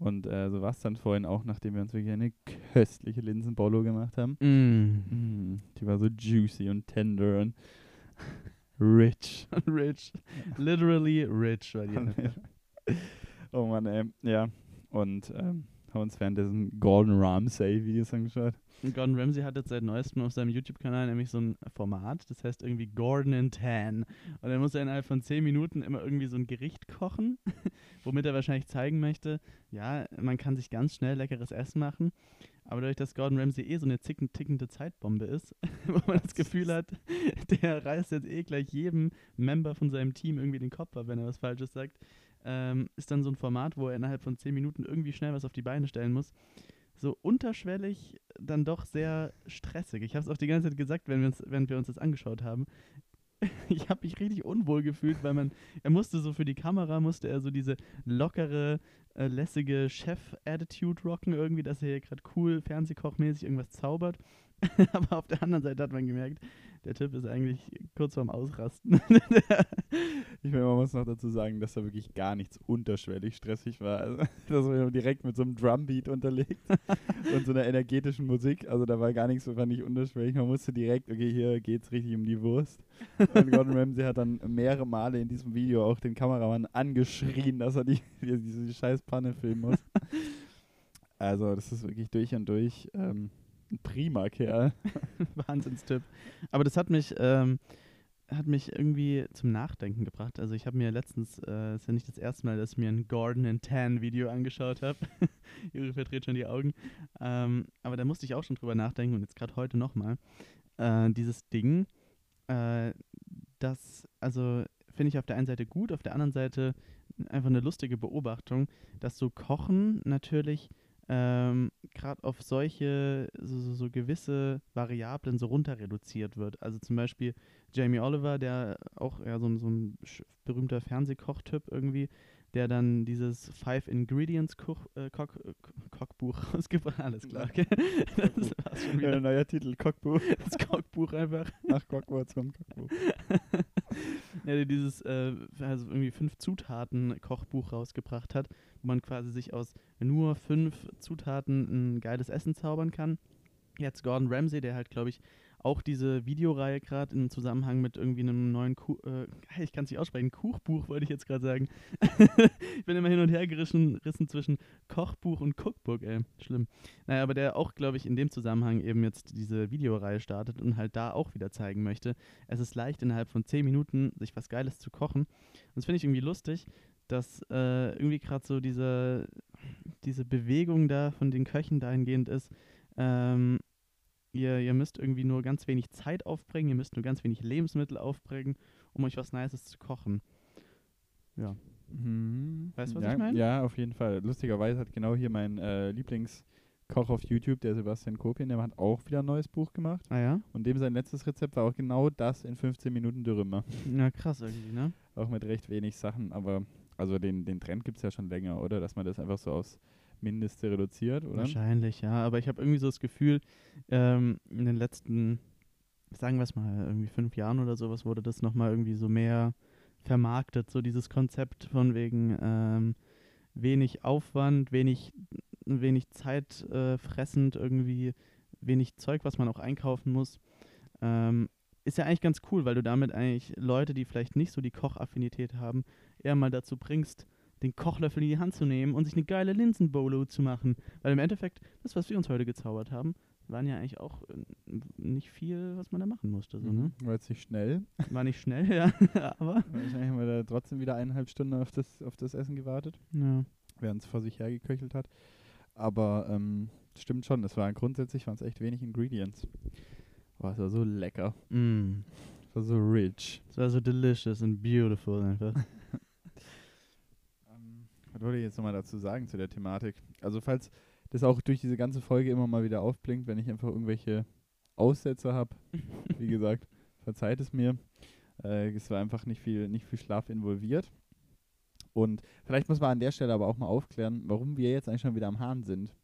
Und 0.00 0.26
äh, 0.26 0.48
so 0.50 0.60
war 0.62 0.70
es 0.70 0.80
dann 0.80 0.94
vorhin 0.96 1.24
auch, 1.24 1.44
nachdem 1.44 1.74
wir 1.74 1.82
uns 1.82 1.92
wirklich 1.92 2.12
eine 2.12 2.32
köstliche 2.72 3.20
Linsenbolo 3.20 3.82
gemacht 3.82 4.16
haben. 4.16 4.36
Mm. 4.40 5.14
Mm, 5.54 5.62
die 5.80 5.86
war 5.86 5.98
so 5.98 6.06
juicy 6.06 6.68
und 6.70 6.86
tender 6.86 7.40
und 7.40 7.54
rich. 8.80 9.48
rich. 9.66 10.12
Literally 10.56 11.24
rich 11.24 11.76
oh 13.52 13.66
Mann, 13.66 13.86
ey. 13.86 14.04
Ja. 14.22 14.48
Und 14.90 15.30
ähm, 15.36 15.64
haben 15.92 16.02
uns 16.02 16.18
währenddessen 16.20 16.78
Gordon 16.80 17.20
Ramsay-Videos 17.20 18.12
angeschaut. 18.14 18.54
Und 18.82 18.94
Gordon 18.94 19.18
Ramsay 19.18 19.42
hat 19.42 19.56
jetzt 19.56 19.70
seit 19.70 19.82
neuestem 19.82 20.22
auf 20.22 20.32
seinem 20.32 20.50
YouTube-Kanal 20.50 21.08
nämlich 21.08 21.30
so 21.30 21.40
ein 21.40 21.56
Format, 21.74 22.30
das 22.30 22.44
heißt 22.44 22.62
irgendwie 22.62 22.86
Gordon 22.86 23.32
in 23.32 23.50
10. 23.50 24.04
Und 24.40 24.50
er 24.50 24.58
muss 24.58 24.74
er 24.74 24.82
innerhalb 24.82 25.04
von 25.04 25.20
10 25.20 25.42
Minuten 25.42 25.82
immer 25.82 26.02
irgendwie 26.02 26.26
so 26.26 26.36
ein 26.36 26.46
Gericht 26.46 26.86
kochen, 26.86 27.38
womit 28.04 28.26
er 28.26 28.34
wahrscheinlich 28.34 28.68
zeigen 28.68 29.00
möchte, 29.00 29.40
ja, 29.70 30.06
man 30.16 30.36
kann 30.36 30.56
sich 30.56 30.70
ganz 30.70 30.94
schnell 30.94 31.16
leckeres 31.16 31.50
Essen 31.50 31.80
machen. 31.80 32.12
Aber 32.68 32.80
dadurch, 32.82 32.96
dass 32.96 33.14
Gordon 33.14 33.38
Ramsay 33.38 33.64
eh 33.64 33.78
so 33.78 33.86
eine 33.86 33.98
zicken, 33.98 34.32
tickende 34.32 34.68
Zeitbombe 34.68 35.24
ist, 35.24 35.56
wo 35.86 36.00
man 36.06 36.20
das 36.22 36.34
Gefühl 36.34 36.72
hat, 36.72 36.86
der 37.62 37.84
reißt 37.84 38.12
jetzt 38.12 38.28
eh 38.28 38.44
gleich 38.44 38.68
jedem 38.70 39.10
Member 39.36 39.74
von 39.74 39.90
seinem 39.90 40.14
Team 40.14 40.38
irgendwie 40.38 40.60
den 40.60 40.70
Kopf 40.70 40.96
ab, 40.96 41.08
wenn 41.08 41.18
er 41.18 41.26
was 41.26 41.38
Falsches 41.38 41.72
sagt, 41.72 41.98
ähm, 42.44 42.88
ist 42.94 43.10
dann 43.10 43.24
so 43.24 43.30
ein 43.30 43.36
Format, 43.36 43.76
wo 43.76 43.88
er 43.88 43.96
innerhalb 43.96 44.22
von 44.22 44.36
10 44.36 44.54
Minuten 44.54 44.84
irgendwie 44.84 45.12
schnell 45.12 45.32
was 45.32 45.44
auf 45.44 45.52
die 45.52 45.62
Beine 45.62 45.88
stellen 45.88 46.12
muss 46.12 46.32
so 47.00 47.16
unterschwellig 47.22 48.20
dann 48.38 48.64
doch 48.64 48.84
sehr 48.84 49.32
stressig. 49.46 50.02
Ich 50.02 50.14
habe 50.14 50.24
es 50.24 50.28
auch 50.28 50.36
die 50.36 50.46
ganze 50.46 50.68
Zeit 50.68 50.76
gesagt, 50.76 51.08
wenn 51.08 51.20
wir 51.20 51.28
uns, 51.28 51.42
während 51.46 51.70
wir 51.70 51.78
uns 51.78 51.86
das 51.86 51.98
angeschaut 51.98 52.42
haben. 52.42 52.66
Ich 53.68 53.88
habe 53.88 54.00
mich 54.02 54.18
richtig 54.18 54.44
unwohl 54.44 54.82
gefühlt, 54.82 55.22
weil 55.22 55.32
man, 55.32 55.52
er 55.84 55.90
musste 55.90 56.18
so 56.18 56.32
für 56.32 56.44
die 56.44 56.56
Kamera, 56.56 56.98
musste 56.98 57.28
er 57.28 57.40
so 57.40 57.52
diese 57.52 57.76
lockere, 58.04 58.80
äh, 59.18 59.26
lässige 59.26 59.90
Chef-Attitude 59.90 61.02
rocken 61.02 61.32
irgendwie, 61.32 61.62
dass 61.62 61.82
er 61.82 61.88
hier 61.88 62.00
gerade 62.00 62.22
cool 62.36 62.60
Fernsehkochmäßig 62.62 63.44
irgendwas 63.44 63.70
zaubert. 63.70 64.16
Aber 64.92 65.18
auf 65.18 65.26
der 65.26 65.42
anderen 65.42 65.62
Seite 65.62 65.82
hat 65.82 65.92
man 65.92 66.06
gemerkt, 66.06 66.38
der 66.84 66.94
Typ 66.94 67.14
ist 67.14 67.26
eigentlich 67.26 67.60
kurz 67.94 68.14
vorm 68.14 68.30
Ausrasten. 68.30 69.00
Ich 70.42 70.52
meine, 70.52 70.66
man 70.66 70.76
muss 70.76 70.92
noch 70.92 71.04
dazu 71.04 71.28
sagen, 71.30 71.58
dass 71.58 71.74
da 71.74 71.82
wirklich 71.82 72.14
gar 72.14 72.36
nichts 72.36 72.60
unterschwellig 72.66 73.34
stressig 73.34 73.80
war. 73.80 73.98
Also, 73.98 74.16
das 74.48 74.64
war 74.64 74.90
direkt 74.90 75.24
mit 75.24 75.34
so 75.34 75.42
einem 75.42 75.56
Drumbeat 75.56 76.08
unterlegt 76.08 76.60
und 77.34 77.44
so 77.44 77.50
einer 77.50 77.66
energetischen 77.66 78.26
Musik. 78.26 78.68
Also 78.68 78.86
da 78.86 79.00
war 79.00 79.12
gar 79.12 79.26
nichts, 79.26 79.46
fand 79.46 79.72
ich 79.72 79.82
unterschwellig. 79.82 80.36
Man 80.36 80.46
musste 80.46 80.72
direkt, 80.72 81.10
okay, 81.10 81.32
hier 81.32 81.60
geht's 81.60 81.90
richtig 81.90 82.14
um 82.14 82.24
die 82.24 82.40
Wurst. 82.40 82.80
Und 83.18 83.50
Gordon 83.50 83.76
Ramsay 83.76 84.04
hat 84.04 84.18
dann 84.18 84.40
mehrere 84.46 84.86
Male 84.86 85.20
in 85.20 85.28
diesem 85.28 85.52
Video 85.52 85.84
auch 85.84 85.98
den 85.98 86.14
Kameramann 86.14 86.66
angeschrien, 86.66 87.58
dass 87.58 87.74
er 87.74 87.84
die, 87.84 88.00
die, 88.22 88.38
diese 88.38 88.72
scheiß 88.72 89.02
Panne 89.02 89.34
filmen 89.34 89.62
muss. 89.62 89.78
Also 91.18 91.56
das 91.56 91.72
ist 91.72 91.82
wirklich 91.82 92.08
durch 92.10 92.32
und 92.34 92.48
durch 92.48 92.88
ähm, 92.94 93.30
prima 93.82 94.28
Kerl. 94.28 94.72
Wahnsinnstipp. 95.46 96.02
Aber 96.50 96.64
das 96.64 96.76
hat 96.76 96.90
mich, 96.90 97.14
ähm, 97.18 97.58
hat 98.28 98.46
mich 98.46 98.72
irgendwie 98.72 99.26
zum 99.32 99.52
Nachdenken 99.52 100.04
gebracht. 100.04 100.38
Also 100.40 100.54
ich 100.54 100.66
habe 100.66 100.76
mir 100.76 100.90
letztens, 100.90 101.38
äh, 101.46 101.76
ist 101.76 101.86
ja 101.86 101.92
nicht 101.92 102.08
das 102.08 102.18
erste 102.18 102.46
Mal, 102.46 102.56
dass 102.56 102.72
ich 102.72 102.78
mir 102.78 102.88
ein 102.88 103.08
Gordon 103.08 103.44
in 103.44 103.60
Tan 103.60 104.00
Video 104.00 104.28
angeschaut 104.28 104.82
habe. 104.82 104.98
Juri 105.72 105.92
verdreht 105.92 106.24
schon 106.24 106.34
die 106.34 106.46
Augen. 106.46 106.74
Ähm, 107.20 107.66
aber 107.82 107.96
da 107.96 108.04
musste 108.04 108.26
ich 108.26 108.34
auch 108.34 108.44
schon 108.44 108.56
drüber 108.56 108.74
nachdenken 108.74 109.14
und 109.14 109.20
jetzt 109.22 109.36
gerade 109.36 109.56
heute 109.56 109.78
nochmal. 109.78 110.18
Äh, 110.76 111.10
dieses 111.10 111.48
Ding, 111.48 111.86
äh, 112.48 112.92
das, 113.58 114.06
also 114.20 114.64
finde 114.94 115.08
ich 115.08 115.18
auf 115.18 115.26
der 115.26 115.36
einen 115.36 115.46
Seite 115.46 115.66
gut, 115.66 115.92
auf 115.92 116.02
der 116.02 116.12
anderen 116.12 116.32
Seite 116.32 116.74
einfach 117.30 117.50
eine 117.50 117.60
lustige 117.60 117.96
Beobachtung, 117.96 118.68
dass 119.00 119.18
so 119.18 119.30
Kochen 119.30 120.00
natürlich 120.04 120.70
ähm, 121.08 121.70
gerade 121.94 122.22
auf 122.24 122.42
solche, 122.42 123.28
so, 123.40 123.58
so, 123.58 123.72
so 123.74 123.90
gewisse 123.90 124.60
Variablen 124.74 125.38
so 125.38 125.46
runter 125.46 125.78
reduziert 125.78 126.36
wird. 126.36 126.62
Also 126.62 126.78
zum 126.78 126.96
Beispiel 126.96 127.34
Jamie 127.72 128.00
Oliver, 128.00 128.38
der 128.38 128.78
auch 128.94 129.18
ja, 129.24 129.38
so, 129.38 129.46
ein- 129.48 129.58
so 129.58 129.68
ein 129.70 129.98
berühmter 130.44 130.80
Fernsehkochtyp 130.80 131.64
irgendwie, 131.70 132.08
der 132.54 132.66
dann 132.68 133.04
dieses 133.04 133.50
Five 133.50 133.88
Ingredients 133.88 134.56
Koch, 134.56 134.86
äh, 134.94 135.10
Koch, 135.10 135.34
äh, 135.44 135.52
Kochbuch 135.90 136.38
rausgebracht 136.54 137.00
Alles 137.00 137.28
klar, 137.28 137.44
okay. 137.50 137.66
Das 138.16 138.52
war's 138.64 138.84
schon 138.84 139.00
Ja, 139.00 139.08
wieder. 139.08 139.20
neuer 139.20 139.46
Titel, 139.46 139.74
Kochbuch. 139.76 140.20
Das 140.44 140.56
Kochbuch 140.68 141.12
einfach. 141.12 141.50
Nach 141.66 141.86
Cockwords 141.88 142.34
kommt 142.34 142.56
Kochbuch. 142.56 142.88
der 144.44 144.64
dieses 144.64 145.00
äh, 145.02 145.34
also 145.60 145.86
irgendwie 145.86 146.10
fünf 146.10 146.36
Zutaten 146.36 147.20
Kochbuch 147.20 147.72
rausgebracht 147.72 148.34
hat, 148.34 148.48
wo 148.82 148.88
man 148.88 149.02
quasi 149.02 149.30
sich 149.30 149.52
aus 149.52 149.74
nur 150.00 150.34
fünf 150.34 150.74
Zutaten 150.98 151.96
ein 151.96 152.00
geiles 152.00 152.28
Essen 152.28 152.54
zaubern 152.54 152.90
kann. 152.90 153.18
Jetzt 153.78 154.02
Gordon 154.02 154.32
Ramsay, 154.32 154.60
der 154.60 154.74
halt, 154.74 154.90
glaube 154.90 155.10
ich, 155.10 155.20
auch 155.58 155.82
diese 155.82 156.24
Videoreihe 156.24 156.80
gerade 156.80 157.14
im 157.14 157.30
Zusammenhang 157.30 157.80
mit 157.80 157.96
irgendwie 157.96 158.20
einem 158.20 158.52
neuen 158.52 158.76
Kuh, 158.76 158.96
äh, 159.04 159.26
ich 159.62 159.72
kann 159.72 159.84
es 159.84 159.90
nicht 159.90 159.98
aussprechen, 159.98 160.30
Kuchbuch 160.30 160.88
wollte 160.88 161.04
ich 161.04 161.10
jetzt 161.10 161.26
gerade 161.26 161.44
sagen. 161.44 161.68
ich 162.78 162.84
bin 162.84 162.96
immer 162.96 163.08
hin 163.08 163.20
und 163.20 163.28
her 163.28 163.46
gerissen 163.46 163.96
rissen 164.04 164.28
zwischen 164.28 164.58
Kochbuch 164.88 165.40
und 165.40 165.54
Cookbook, 165.58 166.02
ey, 166.02 166.20
schlimm. 166.40 166.68
Naja, 167.06 167.22
aber 167.22 167.34
der 167.34 167.56
auch, 167.56 167.74
glaube 167.74 167.96
ich, 167.96 168.06
in 168.06 168.16
dem 168.16 168.30
Zusammenhang 168.30 168.80
eben 168.80 169.02
jetzt 169.02 169.36
diese 169.36 169.70
Videoreihe 169.70 170.20
startet 170.20 170.60
und 170.60 170.76
halt 170.76 170.94
da 170.96 171.12
auch 171.12 171.34
wieder 171.34 171.50
zeigen 171.50 171.82
möchte, 171.82 172.14
es 172.46 172.60
ist 172.60 172.74
leicht, 172.74 173.02
innerhalb 173.02 173.28
von 173.28 173.44
10 173.44 173.64
Minuten 173.64 174.12
sich 174.18 174.36
was 174.36 174.48
Geiles 174.48 174.78
zu 174.78 174.90
kochen. 174.90 175.22
Und 175.22 175.76
das 175.76 175.86
finde 175.86 175.96
ich 175.96 176.04
irgendwie 176.04 176.20
lustig, 176.20 176.66
dass 177.08 177.42
äh, 177.50 177.92
irgendwie 177.96 178.20
gerade 178.20 178.46
so 178.46 178.60
diese, 178.60 179.26
diese 180.04 180.24
Bewegung 180.24 180.88
da 180.88 181.10
von 181.10 181.30
den 181.30 181.44
Köchen 181.44 181.80
dahingehend 181.80 182.28
ist, 182.28 182.50
ähm, 182.96 183.58
ihr, 184.32 184.58
ihr 184.58 184.74
müsst 184.74 184.98
irgendwie 184.98 185.24
nur 185.24 185.42
ganz 185.42 185.66
wenig 185.66 185.90
Zeit 185.90 186.26
aufbringen, 186.26 186.68
ihr 186.68 186.74
müsst 186.74 186.96
nur 186.96 187.02
ganz 187.02 187.24
wenig 187.24 187.42
Lebensmittel 187.42 187.96
aufbringen, 187.96 188.56
um 188.92 189.04
euch 189.04 189.16
was 189.16 189.32
Nices 189.32 189.64
zu 189.64 189.78
kochen. 189.78 190.22
Ja. 191.36 191.56
Mhm. 191.88 192.72
Weißt 192.76 192.92
du, 192.92 192.96
was 192.96 193.04
ja, 193.04 193.12
ich 193.12 193.18
mein? 193.18 193.36
Ja, 193.36 193.62
auf 193.62 193.78
jeden 193.78 193.94
Fall. 193.94 194.20
Lustigerweise 194.22 194.80
hat 194.80 194.92
genau 194.92 195.14
hier 195.14 195.30
mein 195.30 195.58
äh, 195.58 195.90
Lieblingskoch 195.90 197.08
auf 197.08 197.22
YouTube, 197.24 197.60
der 197.60 197.74
Sebastian 197.74 198.18
Kopien, 198.18 198.48
der 198.48 198.60
hat 198.60 198.78
auch 198.78 199.04
wieder 199.06 199.20
ein 199.20 199.26
neues 199.26 199.48
Buch 199.48 199.72
gemacht. 199.72 200.04
Ah 200.10 200.18
ja? 200.18 200.40
Und 200.52 200.64
dem 200.64 200.78
sein 200.78 200.92
letztes 200.92 201.26
Rezept 201.26 201.56
war 201.56 201.64
auch 201.64 201.74
genau 201.74 202.10
das 202.10 202.44
in 202.44 202.56
15 202.56 202.92
Minuten 202.92 203.24
Dürümer. 203.24 203.64
Ja, 203.90 204.10
krass 204.10 204.40
irgendwie, 204.40 204.72
ne? 204.72 204.92
Auch 205.14 205.28
mit 205.28 205.44
recht 205.44 205.68
wenig 205.70 205.96
Sachen, 205.96 206.32
aber 206.32 206.62
also 206.96 207.18
den, 207.18 207.44
den 207.44 207.60
Trend 207.60 207.84
gibt 207.84 207.96
es 207.96 208.02
ja 208.02 208.10
schon 208.10 208.28
länger, 208.28 208.60
oder? 208.60 208.80
Dass 208.80 208.96
man 208.96 209.06
das 209.06 209.18
einfach 209.18 209.38
so 209.38 209.52
aufs 209.52 209.78
Mindeste 210.22 210.70
reduziert, 210.70 211.24
oder? 211.24 211.38
Wahrscheinlich, 211.38 212.00
ja. 212.00 212.12
Aber 212.12 212.38
ich 212.38 212.48
habe 212.48 212.62
irgendwie 212.62 212.78
so 212.78 212.86
das 212.86 213.00
Gefühl, 213.00 213.40
ähm, 213.90 214.38
in 214.50 214.64
den 214.64 214.76
letzten, 214.76 215.40
sagen 216.10 216.36
wir 216.36 216.44
es 216.44 216.54
mal, 216.54 216.86
irgendwie 216.86 217.08
fünf 217.08 217.36
Jahren 217.36 217.58
oder 217.60 217.76
sowas 217.76 218.04
wurde 218.04 218.22
das 218.22 218.42
nochmal 218.42 218.70
irgendwie 218.70 218.94
so 218.94 219.08
mehr 219.08 219.54
vermarktet, 220.02 220.70
so 220.70 220.80
dieses 220.80 221.08
Konzept 221.10 221.64
von 221.64 221.94
wegen 221.94 222.36
ähm, 222.40 222.94
wenig 223.54 224.04
Aufwand, 224.04 224.72
wenig, 224.72 225.12
wenig 225.64 226.08
Zeit 226.10 226.62
äh, 226.70 226.98
fressend, 226.98 227.56
irgendwie 227.56 228.14
wenig 228.60 228.96
Zeug, 228.96 229.24
was 229.24 229.38
man 229.38 229.48
auch 229.48 229.58
einkaufen 229.58 230.12
muss. 230.12 230.40
Ähm, 231.00 231.48
ist 231.84 231.98
ja 231.98 232.04
eigentlich 232.04 232.20
ganz 232.20 232.40
cool, 232.52 232.64
weil 232.64 232.74
du 232.74 232.82
damit 232.82 233.12
eigentlich 233.12 233.52
Leute, 233.56 233.94
die 233.94 234.04
vielleicht 234.04 234.36
nicht 234.36 234.52
so 234.52 234.60
die 234.60 234.70
Kochaffinität 234.70 235.54
haben, 235.54 235.84
eher 236.22 236.34
mal 236.34 236.50
dazu 236.50 236.76
bringst, 236.76 237.26
den 237.62 237.74
Kochlöffel 237.74 238.22
in 238.22 238.28
die 238.28 238.38
Hand 238.38 238.54
zu 238.54 238.64
nehmen 238.64 238.94
und 238.94 239.04
sich 239.04 239.14
eine 239.14 239.24
geile 239.24 239.52
Linsenbolo 239.52 240.24
zu 240.24 240.42
machen. 240.42 240.76
Weil 241.02 241.12
im 241.12 241.18
Endeffekt, 241.18 241.60
das, 241.82 241.96
was 241.96 242.08
wir 242.10 242.16
uns 242.16 242.28
heute 242.28 242.44
gezaubert 242.44 242.90
haben, 242.90 243.14
waren 243.48 243.66
ja 243.66 243.78
eigentlich 243.78 243.98
auch 243.98 244.22
äh, 244.28 244.80
nicht 244.96 245.30
viel, 245.30 245.76
was 245.76 245.90
man 245.90 246.00
da 246.00 246.06
machen 246.06 246.30
musste. 246.30 246.60
So, 246.60 246.70
ne? 246.70 246.92
Mhm. 247.00 247.06
War 247.06 247.14
jetzt 247.14 247.28
nicht 247.28 247.42
schnell. 247.42 247.82
War 248.10 248.24
nicht 248.24 248.40
schnell, 248.40 248.70
ja, 248.70 248.92
aber 249.38 249.64
Wahrscheinlich 249.70 250.08
haben 250.08 250.18
wir 250.18 250.26
da 250.26 250.42
trotzdem 250.42 250.80
wieder 250.80 250.94
eineinhalb 250.94 251.28
Stunden 251.28 251.54
auf 251.54 251.70
das, 251.70 252.02
auf 252.02 252.16
das 252.16 252.34
Essen 252.34 252.56
gewartet, 252.56 252.98
ja. 253.12 253.44
während 253.80 254.02
es 254.02 254.08
vor 254.08 254.20
sich 254.20 254.38
hergeköchelt 254.38 254.94
hat. 254.94 255.08
aber 255.74 256.26
ähm, 256.30 256.68
stimmt 256.94 257.24
schon, 257.24 257.44
es 257.44 257.56
war 257.56 257.72
grundsätzlich 257.72 258.26
waren 258.26 258.34
es 258.34 258.42
echt 258.42 258.60
wenig 258.60 258.82
Ingredients. 258.82 259.46
Boah, 260.38 260.52
es 260.52 260.58
war 260.58 260.68
so 260.68 260.84
lecker. 260.84 261.34
Mm. 261.50 262.04
Es 262.48 262.56
war 262.56 262.62
so 262.62 262.76
rich. 262.76 263.42
Es 263.50 263.56
war 263.56 263.68
so 263.70 263.80
delicious 263.80 264.42
and 264.42 264.62
beautiful 264.62 265.22
einfach. 265.22 265.54
Was 268.18 268.24
wollte 268.24 268.38
ich 268.38 268.42
jetzt 268.42 268.56
nochmal 268.56 268.72
dazu 268.72 268.98
sagen 268.98 269.28
zu 269.28 269.36
der 269.36 269.48
Thematik? 269.48 269.94
Also 270.22 270.40
falls 270.40 270.72
das 271.10 271.22
auch 271.22 271.40
durch 271.40 271.60
diese 271.60 271.76
ganze 271.76 272.00
Folge 272.00 272.32
immer 272.32 272.48
mal 272.48 272.64
wieder 272.64 272.80
aufblinkt, 272.80 273.28
wenn 273.28 273.38
ich 273.38 273.48
einfach 273.48 273.68
irgendwelche 273.68 274.26
Aussätze 274.74 275.32
habe, 275.32 275.54
wie 276.18 276.26
gesagt, 276.26 276.66
verzeiht 276.98 277.38
es 277.38 277.52
mir. 277.52 277.78
Äh, 278.42 278.70
es 278.70 278.90
war 278.90 279.00
einfach 279.00 279.24
nicht 279.24 279.40
viel, 279.40 279.68
nicht 279.68 279.86
viel 279.86 280.00
Schlaf 280.00 280.30
involviert. 280.30 280.90
Und 281.92 282.20
vielleicht 282.42 282.68
muss 282.68 282.80
man 282.80 282.90
an 282.90 282.98
der 282.98 283.12
Stelle 283.12 283.32
aber 283.32 283.46
auch 283.46 283.56
mal 283.56 283.66
aufklären, 283.66 284.24
warum 284.26 284.56
wir 284.56 284.72
jetzt 284.72 284.88
eigentlich 284.88 285.02
schon 285.02 285.14
wieder 285.14 285.28
am 285.28 285.38
Hahn 285.38 285.62
sind. 285.62 285.94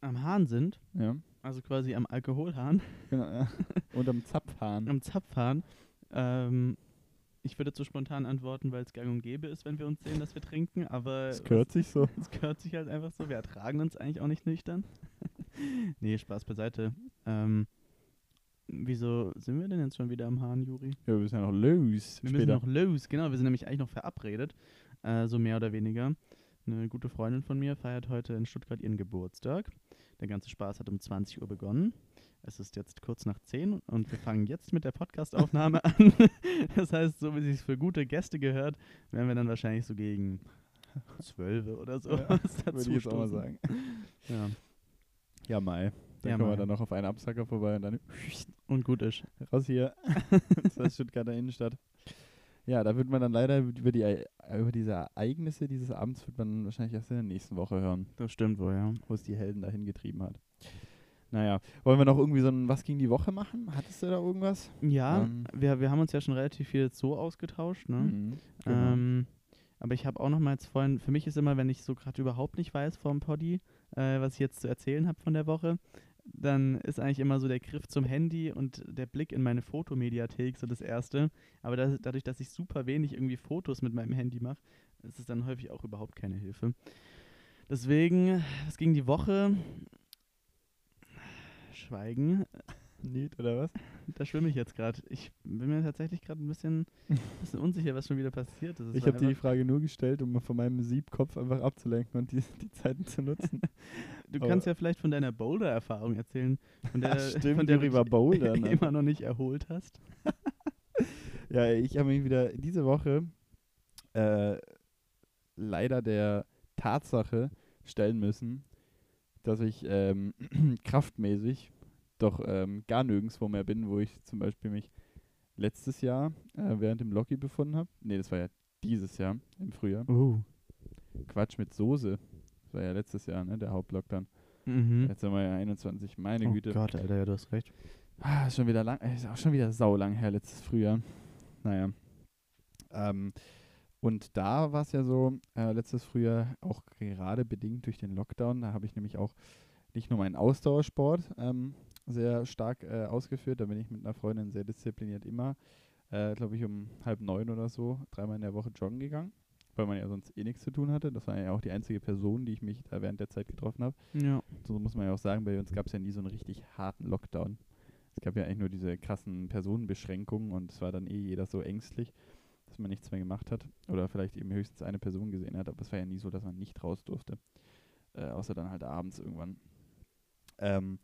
Am 0.00 0.20
Hahn 0.24 0.46
sind, 0.48 0.80
Ja, 0.94 1.14
also 1.42 1.62
quasi 1.62 1.94
am 1.94 2.06
Alkoholhahn, 2.06 2.82
genau. 3.08 3.30
Ja. 3.30 3.48
Und 3.94 4.08
am 4.08 4.24
Zapfhahn. 4.24 4.88
am 4.88 5.00
Zapfhahn. 5.00 5.62
Ähm, 6.10 6.76
ich 7.42 7.58
würde 7.58 7.72
zu 7.72 7.84
spontan 7.84 8.26
antworten, 8.26 8.70
weil 8.72 8.82
es 8.82 8.92
gang 8.92 9.08
und 9.10 9.22
gäbe 9.22 9.46
ist, 9.46 9.64
wenn 9.64 9.78
wir 9.78 9.86
uns 9.86 10.00
sehen, 10.02 10.20
dass 10.20 10.34
wir 10.34 10.42
trinken, 10.42 10.86
aber 10.86 11.28
Das 11.28 11.42
gehört 11.42 11.72
sich 11.72 11.88
so. 11.88 12.08
es 12.20 12.30
gehört 12.30 12.60
sich 12.60 12.74
halt 12.74 12.88
einfach 12.88 13.12
so. 13.12 13.28
Wir 13.28 13.36
ertragen 13.36 13.80
uns 13.80 13.96
eigentlich 13.96 14.20
auch 14.20 14.26
nicht 14.26 14.46
nüchtern. 14.46 14.84
nee, 16.00 16.18
Spaß 16.18 16.44
beiseite. 16.44 16.94
Ähm, 17.26 17.66
wieso 18.66 19.32
sind 19.36 19.60
wir 19.60 19.68
denn 19.68 19.80
jetzt 19.80 19.96
schon 19.96 20.10
wieder 20.10 20.26
am 20.26 20.40
Hahn, 20.40 20.62
Juri? 20.64 20.90
Ja, 21.06 21.14
wir 21.14 21.18
müssen 21.20 21.36
ja 21.36 21.42
noch 21.42 21.52
los. 21.52 22.22
Wir 22.22 22.30
später. 22.30 22.32
müssen 22.32 22.48
noch 22.48 22.66
los, 22.66 23.08
genau. 23.08 23.30
Wir 23.30 23.36
sind 23.36 23.44
nämlich 23.44 23.66
eigentlich 23.66 23.80
noch 23.80 23.88
verabredet, 23.88 24.54
äh, 25.02 25.26
so 25.26 25.38
mehr 25.38 25.56
oder 25.56 25.72
weniger. 25.72 26.14
Eine 26.66 26.88
gute 26.88 27.08
Freundin 27.08 27.42
von 27.42 27.58
mir 27.58 27.74
feiert 27.74 28.08
heute 28.08 28.34
in 28.34 28.46
Stuttgart 28.46 28.80
ihren 28.80 28.96
Geburtstag. 28.96 29.70
Der 30.20 30.28
ganze 30.28 30.50
Spaß 30.50 30.78
hat 30.78 30.88
um 30.88 31.00
20 31.00 31.40
Uhr 31.40 31.48
begonnen. 31.48 31.94
Es 32.42 32.58
ist 32.58 32.74
jetzt 32.76 33.02
kurz 33.02 33.26
nach 33.26 33.38
10 33.38 33.80
und 33.86 34.10
wir 34.10 34.18
fangen 34.18 34.46
jetzt 34.46 34.72
mit 34.72 34.84
der 34.84 34.92
Podcastaufnahme 34.92 35.84
an. 35.84 36.12
Das 36.74 36.92
heißt, 36.92 37.20
so 37.20 37.34
wie 37.36 37.50
es 37.50 37.62
für 37.62 37.76
gute 37.76 38.06
Gäste 38.06 38.38
gehört, 38.38 38.76
werden 39.10 39.28
wir 39.28 39.34
dann 39.34 39.48
wahrscheinlich 39.48 39.84
so 39.86 39.94
gegen 39.94 40.40
12 41.20 41.66
oder 41.78 42.00
so 42.00 42.10
Ja, 42.16 42.28
Würde 42.72 42.96
ich 42.96 43.06
auch 43.06 43.26
sagen. 43.26 43.58
Ja. 44.28 44.50
Ja, 45.48 45.60
Mai. 45.60 45.92
Dann 46.22 46.30
Ja, 46.30 46.36
kommen 46.36 46.48
wir 46.50 46.52
Mai. 46.52 46.56
dann 46.56 46.68
noch 46.68 46.80
auf 46.80 46.92
einen 46.92 47.06
Absacker 47.06 47.46
vorbei 47.46 47.76
und 47.76 47.82
dann 47.82 48.00
Und 48.66 48.84
gut 48.84 49.02
ist. 49.02 49.22
raus 49.52 49.66
hier. 49.66 49.94
das 50.62 50.78
war 50.78 50.88
Stuttgarter 50.90 51.32
Innenstadt. 51.34 51.74
Ja, 52.66 52.84
da 52.84 52.96
wird 52.96 53.08
man 53.08 53.20
dann 53.20 53.32
leider 53.32 53.58
über, 53.58 53.90
die, 53.90 54.24
über 54.58 54.70
diese 54.72 54.92
Ereignisse 54.92 55.66
dieses 55.66 55.90
Abends 55.90 56.26
wird 56.26 56.38
man 56.38 56.64
wahrscheinlich 56.64 56.94
erst 56.94 57.10
in 57.10 57.16
der 57.16 57.24
nächsten 57.24 57.56
Woche 57.56 57.80
hören, 57.80 58.06
Das 58.16 58.30
stimmt 58.32 58.58
wohl, 58.58 58.74
ja. 58.74 58.92
wo 59.08 59.14
es 59.14 59.22
die 59.24 59.34
Helden 59.34 59.62
dahin 59.62 59.86
getrieben 59.86 60.22
hat. 60.22 60.38
Naja, 61.32 61.60
wollen 61.84 61.98
wir 61.98 62.04
noch 62.04 62.18
irgendwie 62.18 62.40
so 62.40 62.48
ein 62.48 62.68
Was 62.68 62.84
gegen 62.84 62.98
die 62.98 63.10
Woche 63.10 63.30
machen? 63.32 63.68
Hattest 63.74 64.02
du 64.02 64.06
da 64.06 64.18
irgendwas? 64.18 64.70
Ja, 64.80 65.22
Ähm. 65.22 65.44
wir, 65.54 65.80
wir 65.80 65.90
haben 65.90 66.00
uns 66.00 66.12
ja 66.12 66.20
schon 66.20 66.34
relativ 66.34 66.68
viel 66.68 66.82
jetzt 66.82 66.98
so 66.98 67.16
ausgetauscht, 67.16 67.88
ne? 67.88 67.98
Mhm, 67.98 68.32
genau. 68.64 68.92
Ähm, 68.92 69.26
aber 69.78 69.94
ich 69.94 70.06
habe 70.06 70.20
auch 70.20 70.28
noch 70.28 70.40
mal 70.40 70.52
jetzt 70.52 70.66
vorhin, 70.66 70.98
für 70.98 71.10
mich 71.10 71.26
ist 71.26 71.38
immer, 71.38 71.56
wenn 71.56 71.68
ich 71.68 71.82
so 71.84 71.94
gerade 71.94 72.20
überhaupt 72.20 72.58
nicht 72.58 72.74
weiß 72.74 72.96
vom 72.96 73.20
Poddy, 73.20 73.60
äh, 73.96 74.20
was 74.20 74.34
ich 74.34 74.40
jetzt 74.40 74.60
zu 74.60 74.68
erzählen 74.68 75.06
habe 75.06 75.20
von 75.20 75.32
der 75.32 75.46
Woche, 75.46 75.78
dann 76.24 76.76
ist 76.82 77.00
eigentlich 77.00 77.18
immer 77.18 77.40
so 77.40 77.48
der 77.48 77.60
Griff 77.60 77.86
zum 77.88 78.04
Handy 78.04 78.52
und 78.52 78.84
der 78.86 79.06
Blick 79.06 79.32
in 79.32 79.42
meine 79.42 79.62
Fotomediathek 79.62 80.58
so 80.58 80.66
das 80.66 80.80
Erste. 80.80 81.30
Aber 81.62 81.76
das, 81.76 81.98
dadurch, 82.02 82.24
dass 82.24 82.40
ich 82.40 82.50
super 82.50 82.86
wenig 82.86 83.14
irgendwie 83.14 83.36
Fotos 83.36 83.82
mit 83.82 83.94
meinem 83.94 84.12
Handy 84.12 84.38
mache, 84.40 84.58
ist 85.02 85.18
es 85.18 85.26
dann 85.26 85.46
häufig 85.46 85.70
auch 85.70 85.82
überhaupt 85.84 86.14
keine 86.14 86.36
Hilfe. 86.36 86.74
Deswegen, 87.68 88.44
es 88.68 88.76
ging 88.76 88.94
die 88.94 89.06
Woche. 89.06 89.56
Schweigen. 91.80 92.44
Niet, 93.02 93.38
oder 93.38 93.56
was? 93.56 93.70
Da 94.08 94.26
schwimme 94.26 94.50
ich 94.50 94.54
jetzt 94.54 94.74
gerade. 94.76 95.00
Ich 95.08 95.32
bin 95.42 95.70
mir 95.70 95.82
tatsächlich 95.82 96.20
gerade 96.20 96.44
ein 96.44 96.48
bisschen, 96.48 96.84
bisschen 97.40 97.58
unsicher, 97.60 97.94
was 97.94 98.06
schon 98.06 98.18
wieder 98.18 98.30
passiert 98.30 98.78
ist. 98.78 98.88
Es 98.88 98.94
Ich 98.94 99.06
habe 99.06 99.16
die 99.16 99.24
einfach- 99.26 99.40
Frage 99.40 99.64
nur 99.64 99.80
gestellt, 99.80 100.20
um 100.20 100.38
von 100.42 100.54
meinem 100.56 100.82
Siebkopf 100.82 101.38
einfach 101.38 101.62
abzulenken 101.62 102.20
und 102.20 102.30
die, 102.30 102.42
die 102.60 102.70
Zeiten 102.70 103.04
zu 103.06 103.22
nutzen. 103.22 103.60
Du 104.28 104.38
aber- 104.38 104.48
kannst 104.48 104.66
ja 104.66 104.74
vielleicht 104.74 105.00
von 105.00 105.10
deiner 105.10 105.32
Boulder-Erfahrung 105.32 106.14
erzählen, 106.14 106.56
von 106.92 107.00
der, 107.00 107.18
Stimmt, 107.18 107.56
von 107.56 107.66
der 107.66 107.78
du 107.78 107.88
dich 107.90 108.10
Bouldern, 108.10 108.50
Alter. 108.62 108.70
immer 108.70 108.92
noch 108.92 109.02
nicht 109.02 109.22
erholt 109.22 109.66
hast. 109.68 109.98
Ja, 111.48 111.72
ich 111.72 111.96
habe 111.98 112.10
mich 112.10 112.22
wieder 112.22 112.52
diese 112.52 112.84
Woche 112.84 113.24
äh, 114.12 114.56
leider 115.56 116.00
der 116.00 116.46
Tatsache 116.76 117.50
stellen 117.84 118.20
müssen, 118.20 118.62
dass 119.42 119.60
ich 119.60 119.84
ähm, 119.88 120.34
kraftmäßig 120.84 121.72
doch 122.18 122.40
ähm, 122.46 122.84
gar 122.86 123.04
nirgendwo 123.04 123.48
mehr 123.48 123.64
bin, 123.64 123.88
wo 123.88 123.98
ich 123.98 124.22
zum 124.24 124.38
Beispiel 124.38 124.70
mich 124.70 124.90
letztes 125.56 126.00
Jahr 126.00 126.32
äh, 126.56 126.76
während 126.78 127.00
dem 127.00 127.12
Locky 127.12 127.36
befunden 127.36 127.76
habe. 127.76 127.88
Nee, 128.00 128.18
das 128.18 128.30
war 128.30 128.38
ja 128.38 128.48
dieses 128.82 129.18
Jahr 129.18 129.36
im 129.58 129.72
Frühjahr. 129.72 130.08
Oh. 130.08 130.40
Quatsch 131.28 131.58
mit 131.58 131.74
Soße. 131.74 132.18
Das 132.62 132.74
war 132.74 132.82
ja 132.82 132.92
letztes 132.92 133.26
Jahr, 133.26 133.44
ne, 133.44 133.58
der 133.58 133.70
Hauptlockdown. 133.70 134.26
Mhm. 134.64 135.06
Jetzt 135.08 135.20
sind 135.20 135.32
wir 135.32 135.42
ja 135.42 135.56
21, 135.56 136.18
meine 136.18 136.48
oh 136.48 136.52
Güte. 136.52 136.72
Gott, 136.72 136.94
Alter, 136.94 137.16
ja, 137.16 137.24
du 137.24 137.32
hast 137.32 137.50
recht. 137.52 137.72
Ah, 138.20 138.46
ist 138.46 138.56
schon 138.56 138.66
wieder 138.66 138.84
lang, 138.84 138.98
ist 139.14 139.26
auch 139.26 139.36
schon 139.36 139.52
wieder 139.52 139.72
saulang 139.72 140.12
her, 140.12 140.30
letztes 140.30 140.60
Frühjahr. 140.60 141.00
Naja. 141.64 141.90
Ähm, 142.92 143.32
und 144.00 144.36
da 144.36 144.72
war 144.72 144.82
es 144.82 144.92
ja 144.92 145.02
so, 145.04 145.38
äh, 145.56 145.72
letztes 145.72 146.04
Frühjahr 146.04 146.56
auch 146.60 146.82
gerade 146.98 147.44
bedingt 147.44 147.86
durch 147.86 147.98
den 147.98 148.14
Lockdown, 148.14 148.62
da 148.62 148.72
habe 148.72 148.86
ich 148.86 148.96
nämlich 148.96 149.16
auch 149.16 149.32
nicht 149.94 150.10
nur 150.10 150.18
meinen 150.18 150.36
Ausdauersport 150.36 151.22
ähm, 151.38 151.74
sehr 152.06 152.46
stark 152.46 152.82
äh, 152.84 153.06
ausgeführt, 153.06 153.60
da 153.60 153.66
bin 153.66 153.78
ich 153.78 153.90
mit 153.90 154.04
einer 154.04 154.14
Freundin 154.14 154.52
sehr 154.52 154.64
diszipliniert 154.64 155.24
immer, 155.24 155.56
äh, 156.10 156.34
glaube 156.34 156.56
ich, 156.56 156.64
um 156.64 156.88
halb 157.04 157.20
neun 157.20 157.50
oder 157.50 157.68
so, 157.68 158.00
dreimal 158.10 158.36
in 158.36 158.42
der 158.42 158.54
Woche 158.54 158.70
joggen 158.74 159.00
gegangen, 159.00 159.32
weil 159.76 159.86
man 159.86 159.98
ja 159.98 160.08
sonst 160.08 160.36
eh 160.36 160.44
nichts 160.44 160.62
zu 160.62 160.70
tun 160.70 160.90
hatte. 160.90 161.12
Das 161.12 161.26
war 161.26 161.38
ja 161.38 161.52
auch 161.52 161.60
die 161.60 161.70
einzige 161.70 162.00
Person, 162.00 162.44
die 162.44 162.52
ich 162.52 162.62
mich 162.62 162.82
da 162.84 163.02
während 163.02 163.20
der 163.20 163.28
Zeit 163.28 163.48
getroffen 163.48 163.84
habe. 163.84 163.96
Ja. 164.14 164.42
So 164.66 164.78
muss 164.78 164.94
man 164.94 165.06
ja 165.06 165.12
auch 165.12 165.18
sagen, 165.18 165.44
bei 165.44 165.58
uns 165.58 165.72
gab 165.72 165.86
es 165.86 165.92
ja 165.92 165.98
nie 165.98 166.12
so 166.12 166.20
einen 166.20 166.28
richtig 166.28 166.62
harten 166.76 167.06
Lockdown. 167.06 167.58
Es 168.16 168.20
gab 168.22 168.36
ja 168.36 168.44
eigentlich 168.44 168.58
nur 168.58 168.68
diese 168.68 168.98
krassen 168.98 169.48
Personenbeschränkungen 169.48 170.52
und 170.52 170.72
es 170.72 170.80
war 170.80 170.90
dann 170.92 171.06
eh 171.06 171.16
jeder 171.16 171.46
so 171.46 171.60
ängstlich, 171.60 172.12
dass 172.70 172.78
man 172.78 172.90
nichts 172.90 173.10
mehr 173.10 173.20
gemacht 173.20 173.50
hat. 173.50 173.64
Oder 173.88 174.08
vielleicht 174.08 174.36
eben 174.36 174.52
höchstens 174.52 174.82
eine 174.82 174.98
Person 174.98 175.30
gesehen 175.30 175.56
hat, 175.56 175.68
aber 175.68 175.80
es 175.80 175.92
war 175.92 175.98
ja 175.98 176.06
nie 176.06 176.18
so, 176.18 176.30
dass 176.30 176.42
man 176.42 176.56
nicht 176.56 176.82
raus 176.82 177.04
durfte. 177.04 177.38
Äh, 178.14 178.24
außer 178.30 178.54
dann 178.54 178.70
halt 178.70 178.82
abends 178.82 179.18
irgendwann. 179.18 179.56
Ähm, 180.58 180.98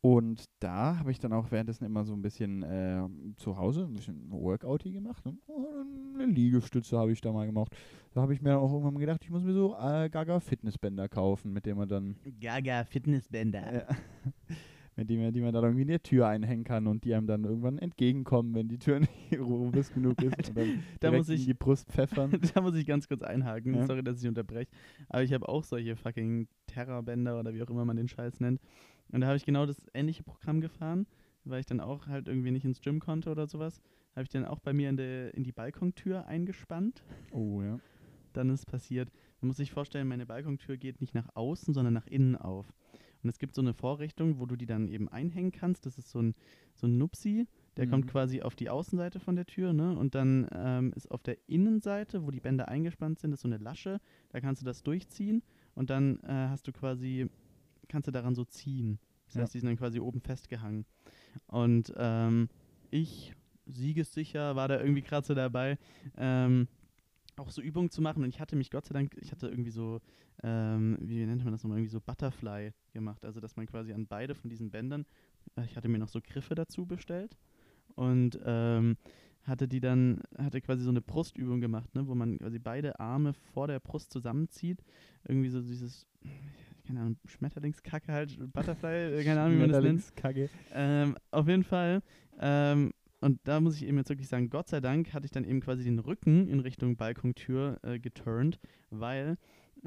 und 0.00 0.44
da 0.60 0.98
habe 0.98 1.10
ich 1.10 1.18
dann 1.18 1.32
auch 1.32 1.50
währenddessen 1.50 1.84
immer 1.86 2.04
so 2.04 2.12
ein 2.12 2.20
bisschen 2.20 2.62
äh, 2.62 3.08
zu 3.36 3.56
Hause 3.56 3.84
ein 3.84 3.94
bisschen 3.94 4.30
Workouty 4.30 4.92
gemacht. 4.92 5.24
Ne? 5.24 5.34
Oh, 5.46 5.66
Eine 6.14 6.26
Liegestütze 6.26 6.98
habe 6.98 7.12
ich 7.12 7.22
da 7.22 7.32
mal 7.32 7.46
gemacht. 7.46 7.74
Da 8.12 8.20
habe 8.20 8.34
ich 8.34 8.42
mir 8.42 8.58
auch 8.58 8.70
irgendwann 8.70 8.98
gedacht, 8.98 9.24
ich 9.24 9.30
muss 9.30 9.42
mir 9.42 9.54
so 9.54 9.74
äh, 9.80 10.10
Gaga 10.10 10.40
Fitnessbänder 10.40 11.08
kaufen, 11.08 11.54
mit 11.54 11.64
denen 11.64 11.78
man 11.78 11.88
dann 11.88 12.16
Gaga 12.38 12.84
Fitnessbänder. 12.84 13.72
ja. 13.72 13.86
Mit 14.96 15.10
dem, 15.10 15.32
die 15.32 15.40
man 15.40 15.52
dann 15.52 15.64
irgendwie 15.64 15.82
in 15.82 15.88
die 15.88 15.98
Tür 15.98 16.28
einhängen 16.28 16.62
kann 16.64 16.86
und 16.86 17.02
die 17.04 17.14
einem 17.14 17.26
dann 17.26 17.42
irgendwann 17.44 17.78
entgegenkommen, 17.78 18.54
wenn 18.54 18.68
die 18.68 18.78
Tür 18.78 19.00
nicht 19.00 19.10
robust 19.38 19.92
genug 19.94 20.22
ist. 20.22 20.48
Und 20.50 20.56
dann 20.56 20.82
Da 21.00 21.10
muss 21.10 21.28
ich- 21.28 21.46
die 21.46 21.54
Brust 21.54 21.90
pfeffern. 21.90 22.30
da 22.54 22.60
muss 22.60 22.76
ich 22.76 22.86
ganz 22.86 23.08
kurz 23.08 23.22
einhaken. 23.22 23.74
Ja. 23.74 23.86
Sorry, 23.86 24.04
dass 24.04 24.22
ich 24.22 24.28
unterbreche. 24.28 24.70
Aber 25.08 25.22
ich 25.24 25.32
habe 25.32 25.48
auch 25.48 25.64
solche 25.64 25.96
fucking 25.96 26.46
Terrorbänder 26.68 27.38
oder 27.40 27.52
wie 27.54 27.62
auch 27.62 27.70
immer 27.70 27.84
man 27.84 27.96
den 27.96 28.08
Scheiß 28.08 28.38
nennt. 28.40 28.60
Und 29.10 29.20
da 29.20 29.26
habe 29.26 29.36
ich 29.36 29.44
genau 29.44 29.66
das 29.66 29.82
ähnliche 29.94 30.22
Programm 30.22 30.60
gefahren, 30.60 31.06
weil 31.44 31.60
ich 31.60 31.66
dann 31.66 31.80
auch 31.80 32.06
halt 32.06 32.28
irgendwie 32.28 32.50
nicht 32.52 32.64
ins 32.64 32.80
Gym 32.80 33.00
konnte 33.00 33.30
oder 33.30 33.46
sowas. 33.46 33.80
Habe 34.14 34.22
ich 34.22 34.28
dann 34.28 34.44
auch 34.44 34.60
bei 34.60 34.72
mir 34.72 34.88
in, 34.90 34.96
der, 34.96 35.34
in 35.34 35.42
die 35.42 35.52
Balkontür 35.52 36.26
eingespannt. 36.26 37.02
Oh 37.32 37.62
ja. 37.62 37.78
Dann 38.32 38.48
ist 38.50 38.66
passiert. 38.66 39.10
Man 39.40 39.48
muss 39.48 39.56
sich 39.56 39.72
vorstellen, 39.72 40.06
meine 40.08 40.24
Balkontür 40.26 40.76
geht 40.76 41.00
nicht 41.00 41.14
nach 41.14 41.28
außen, 41.34 41.74
sondern 41.74 41.94
nach 41.94 42.06
innen 42.06 42.36
auf. 42.36 42.72
Und 43.24 43.30
es 43.30 43.38
gibt 43.38 43.54
so 43.54 43.62
eine 43.62 43.72
Vorrichtung, 43.74 44.38
wo 44.38 44.46
du 44.46 44.54
die 44.54 44.66
dann 44.66 44.86
eben 44.88 45.08
einhängen 45.08 45.50
kannst. 45.50 45.86
Das 45.86 45.96
ist 45.98 46.10
so 46.10 46.20
ein, 46.20 46.34
so 46.74 46.86
ein 46.86 46.98
Nupsi, 46.98 47.46
der 47.76 47.86
kommt 47.86 48.04
Mhm. 48.04 48.10
quasi 48.10 48.42
auf 48.42 48.54
die 48.54 48.68
Außenseite 48.70 49.18
von 49.18 49.34
der 49.34 49.46
Tür, 49.46 49.72
ne? 49.72 49.96
Und 49.96 50.14
dann 50.14 50.46
ähm, 50.54 50.92
ist 50.94 51.10
auf 51.10 51.22
der 51.22 51.38
Innenseite, 51.48 52.24
wo 52.26 52.30
die 52.30 52.40
Bänder 52.40 52.68
eingespannt 52.68 53.18
sind, 53.18 53.32
ist 53.32 53.40
so 53.40 53.48
eine 53.48 53.56
Lasche. 53.56 54.00
Da 54.30 54.40
kannst 54.40 54.60
du 54.62 54.66
das 54.66 54.82
durchziehen 54.82 55.42
und 55.74 55.90
dann 55.90 56.20
äh, 56.20 56.48
hast 56.50 56.66
du 56.68 56.72
quasi, 56.72 57.28
kannst 57.88 58.06
du 58.08 58.12
daran 58.12 58.34
so 58.34 58.44
ziehen. 58.44 58.98
Das 59.26 59.34
Ja. 59.36 59.40
heißt, 59.42 59.54
die 59.54 59.58
sind 59.60 59.68
dann 59.68 59.76
quasi 59.78 59.98
oben 60.00 60.20
festgehangen. 60.20 60.84
Und 61.46 61.92
ähm, 61.96 62.48
ich, 62.90 63.34
siegessicher, 63.66 64.54
war 64.54 64.68
da 64.68 64.78
irgendwie 64.78 65.02
gerade 65.02 65.26
so 65.26 65.34
dabei, 65.34 65.78
ähm, 66.18 66.68
auch 67.40 67.50
so 67.50 67.62
Übungen 67.62 67.90
zu 67.90 68.02
machen. 68.02 68.22
Und 68.22 68.28
ich 68.28 68.40
hatte 68.40 68.56
mich 68.56 68.70
Gott 68.70 68.86
sei 68.86 68.94
Dank, 68.94 69.16
ich 69.20 69.32
hatte 69.32 69.48
irgendwie 69.48 69.70
so, 69.70 70.00
ähm, 70.42 70.98
wie 71.00 71.24
nennt 71.24 71.44
man 71.44 71.52
das 71.52 71.62
nochmal, 71.62 71.78
irgendwie 71.78 71.92
so 71.92 72.00
Butterfly 72.00 72.72
gemacht. 72.92 73.24
Also, 73.24 73.40
dass 73.40 73.56
man 73.56 73.66
quasi 73.66 73.92
an 73.92 74.06
beide 74.06 74.34
von 74.34 74.50
diesen 74.50 74.70
Bändern, 74.70 75.06
äh, 75.56 75.64
ich 75.64 75.76
hatte 75.76 75.88
mir 75.88 75.98
noch 75.98 76.08
so 76.08 76.20
Griffe 76.20 76.54
dazu 76.54 76.86
bestellt 76.86 77.36
und 77.94 78.38
ähm, 78.44 78.96
hatte 79.44 79.68
die 79.68 79.80
dann, 79.80 80.20
hatte 80.38 80.60
quasi 80.60 80.82
so 80.82 80.90
eine 80.90 81.02
Brustübung 81.02 81.60
gemacht, 81.60 81.94
ne, 81.94 82.06
wo 82.06 82.14
man 82.14 82.38
quasi 82.38 82.58
beide 82.58 82.98
Arme 82.98 83.34
vor 83.52 83.66
der 83.66 83.80
Brust 83.80 84.12
zusammenzieht. 84.12 84.82
Irgendwie 85.26 85.50
so 85.50 85.60
dieses, 85.60 86.06
keine 86.86 87.00
Ahnung, 87.00 87.16
Schmetterlingskacke 87.26 88.12
halt, 88.12 88.52
Butterfly, 88.52 89.20
äh, 89.20 89.24
keine 89.24 89.40
Ahnung, 89.40 89.56
wie 89.56 89.60
man 89.60 89.70
das 89.70 89.82
nennt. 89.82 90.02
Schmetterlingskacke. 90.02 90.50
Ähm, 90.72 91.16
auf 91.30 91.46
jeden 91.48 91.64
Fall. 91.64 92.02
Ähm, 92.40 92.92
und 93.24 93.40
da 93.44 93.60
muss 93.60 93.76
ich 93.76 93.86
eben 93.86 93.96
jetzt 93.96 94.10
wirklich 94.10 94.28
sagen, 94.28 94.50
Gott 94.50 94.68
sei 94.68 94.80
Dank 94.80 95.14
hatte 95.14 95.24
ich 95.24 95.30
dann 95.30 95.44
eben 95.44 95.60
quasi 95.60 95.82
den 95.82 95.98
Rücken 95.98 96.46
in 96.48 96.60
Richtung 96.60 96.96
Balkontür 96.96 97.78
äh, 97.82 97.98
geturnt, 97.98 98.60
weil 98.90 99.36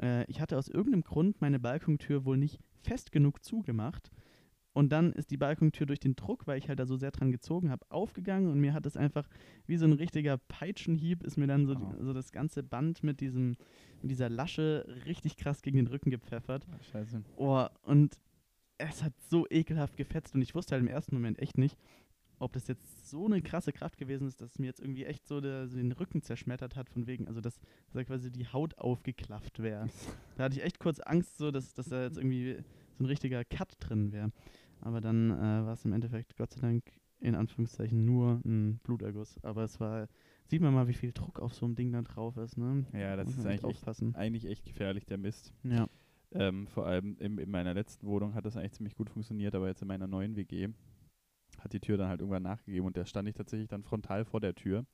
äh, 0.00 0.24
ich 0.30 0.40
hatte 0.40 0.58
aus 0.58 0.68
irgendeinem 0.68 1.04
Grund 1.04 1.40
meine 1.40 1.60
Balkontür 1.60 2.24
wohl 2.24 2.36
nicht 2.36 2.58
fest 2.82 3.12
genug 3.12 3.44
zugemacht. 3.44 4.10
Und 4.72 4.90
dann 4.90 5.12
ist 5.12 5.30
die 5.30 5.36
Balkontür 5.36 5.86
durch 5.86 5.98
den 5.98 6.14
Druck, 6.14 6.46
weil 6.46 6.58
ich 6.58 6.68
halt 6.68 6.78
da 6.78 6.86
so 6.86 6.96
sehr 6.96 7.10
dran 7.10 7.32
gezogen 7.32 7.70
habe, 7.70 7.84
aufgegangen 7.90 8.50
und 8.50 8.60
mir 8.60 8.74
hat 8.74 8.86
es 8.86 8.96
einfach 8.96 9.28
wie 9.66 9.76
so 9.76 9.86
ein 9.86 9.92
richtiger 9.92 10.36
Peitschenhieb, 10.36 11.22
ist 11.24 11.36
mir 11.36 11.46
dann 11.46 11.66
so, 11.66 11.74
Oh. 11.74 11.94
so 12.00 12.12
das 12.12 12.32
ganze 12.32 12.62
Band 12.62 13.02
mit, 13.02 13.20
diesem, 13.20 13.56
mit 14.02 14.10
dieser 14.10 14.28
Lasche 14.28 14.84
richtig 15.06 15.36
krass 15.36 15.62
gegen 15.62 15.76
den 15.76 15.86
Rücken 15.86 16.10
gepfeffert. 16.10 16.66
Ah, 16.70 16.82
Scheiße. 16.92 17.22
Oh, 17.36 17.66
und 17.82 18.18
es 18.78 19.02
hat 19.02 19.14
so 19.28 19.46
ekelhaft 19.50 19.96
gefetzt 19.96 20.34
und 20.34 20.42
ich 20.42 20.54
wusste 20.54 20.72
halt 20.74 20.82
im 20.82 20.88
ersten 20.88 21.14
Moment 21.14 21.40
echt 21.40 21.58
nicht, 21.58 21.76
ob 22.38 22.52
das 22.52 22.68
jetzt 22.68 23.08
so 23.08 23.26
eine 23.26 23.42
krasse 23.42 23.72
Kraft 23.72 23.98
gewesen 23.98 24.28
ist, 24.28 24.40
dass 24.40 24.52
es 24.52 24.58
mir 24.58 24.66
jetzt 24.66 24.80
irgendwie 24.80 25.04
echt 25.04 25.26
so, 25.26 25.40
der, 25.40 25.68
so 25.68 25.76
den 25.76 25.92
Rücken 25.92 26.22
zerschmettert 26.22 26.76
hat, 26.76 26.88
von 26.88 27.06
wegen, 27.06 27.26
also 27.26 27.40
dass, 27.40 27.58
dass 27.58 27.94
da 27.94 28.04
quasi 28.04 28.30
die 28.30 28.46
Haut 28.46 28.78
aufgeklafft 28.78 29.60
wäre. 29.62 29.88
Da 30.36 30.44
hatte 30.44 30.56
ich 30.56 30.64
echt 30.64 30.78
kurz 30.78 31.00
Angst, 31.00 31.36
so, 31.36 31.50
dass, 31.50 31.74
dass 31.74 31.88
da 31.88 32.04
jetzt 32.04 32.16
irgendwie 32.16 32.58
so 32.96 33.02
ein 33.02 33.06
richtiger 33.06 33.44
Cut 33.44 33.76
drin 33.80 34.12
wäre. 34.12 34.30
Aber 34.80 35.00
dann 35.00 35.30
äh, 35.30 35.66
war 35.66 35.72
es 35.72 35.84
im 35.84 35.92
Endeffekt, 35.92 36.36
Gott 36.36 36.52
sei 36.52 36.60
Dank, 36.60 36.84
in 37.18 37.34
Anführungszeichen 37.34 38.04
nur 38.04 38.40
ein 38.44 38.78
Bluterguss. 38.84 39.42
Aber 39.42 39.64
es 39.64 39.80
war, 39.80 40.06
sieht 40.46 40.62
man 40.62 40.72
mal, 40.72 40.86
wie 40.86 40.94
viel 40.94 41.10
Druck 41.10 41.40
auf 41.40 41.54
so 41.54 41.66
einem 41.66 41.74
Ding 41.74 41.90
da 41.90 42.02
drauf 42.02 42.36
ist, 42.36 42.56
ne? 42.56 42.86
Ja, 42.92 43.16
das 43.16 43.28
ist 43.30 43.44
eigentlich 43.44 43.82
echt, 43.84 44.16
eigentlich 44.16 44.44
echt 44.44 44.64
gefährlich, 44.64 45.06
der 45.06 45.18
Mist. 45.18 45.52
Ja. 45.64 45.88
Ähm, 46.32 46.66
vor 46.68 46.86
allem 46.86 47.16
in, 47.18 47.38
in 47.38 47.50
meiner 47.50 47.74
letzten 47.74 48.06
Wohnung 48.06 48.34
hat 48.34 48.44
das 48.44 48.56
eigentlich 48.56 48.74
ziemlich 48.74 48.94
gut 48.94 49.10
funktioniert, 49.10 49.54
aber 49.54 49.66
jetzt 49.66 49.82
in 49.82 49.88
meiner 49.88 50.06
neuen 50.06 50.36
WG 50.36 50.68
hat 51.60 51.72
die 51.72 51.80
Tür 51.80 51.96
dann 51.96 52.08
halt 52.08 52.20
irgendwann 52.20 52.42
nachgegeben 52.42 52.86
und 52.86 52.96
da 52.96 53.04
stand 53.04 53.28
ich 53.28 53.34
tatsächlich 53.34 53.68
dann 53.68 53.82
frontal 53.82 54.24
vor 54.24 54.40
der 54.40 54.54
Tür, 54.54 54.84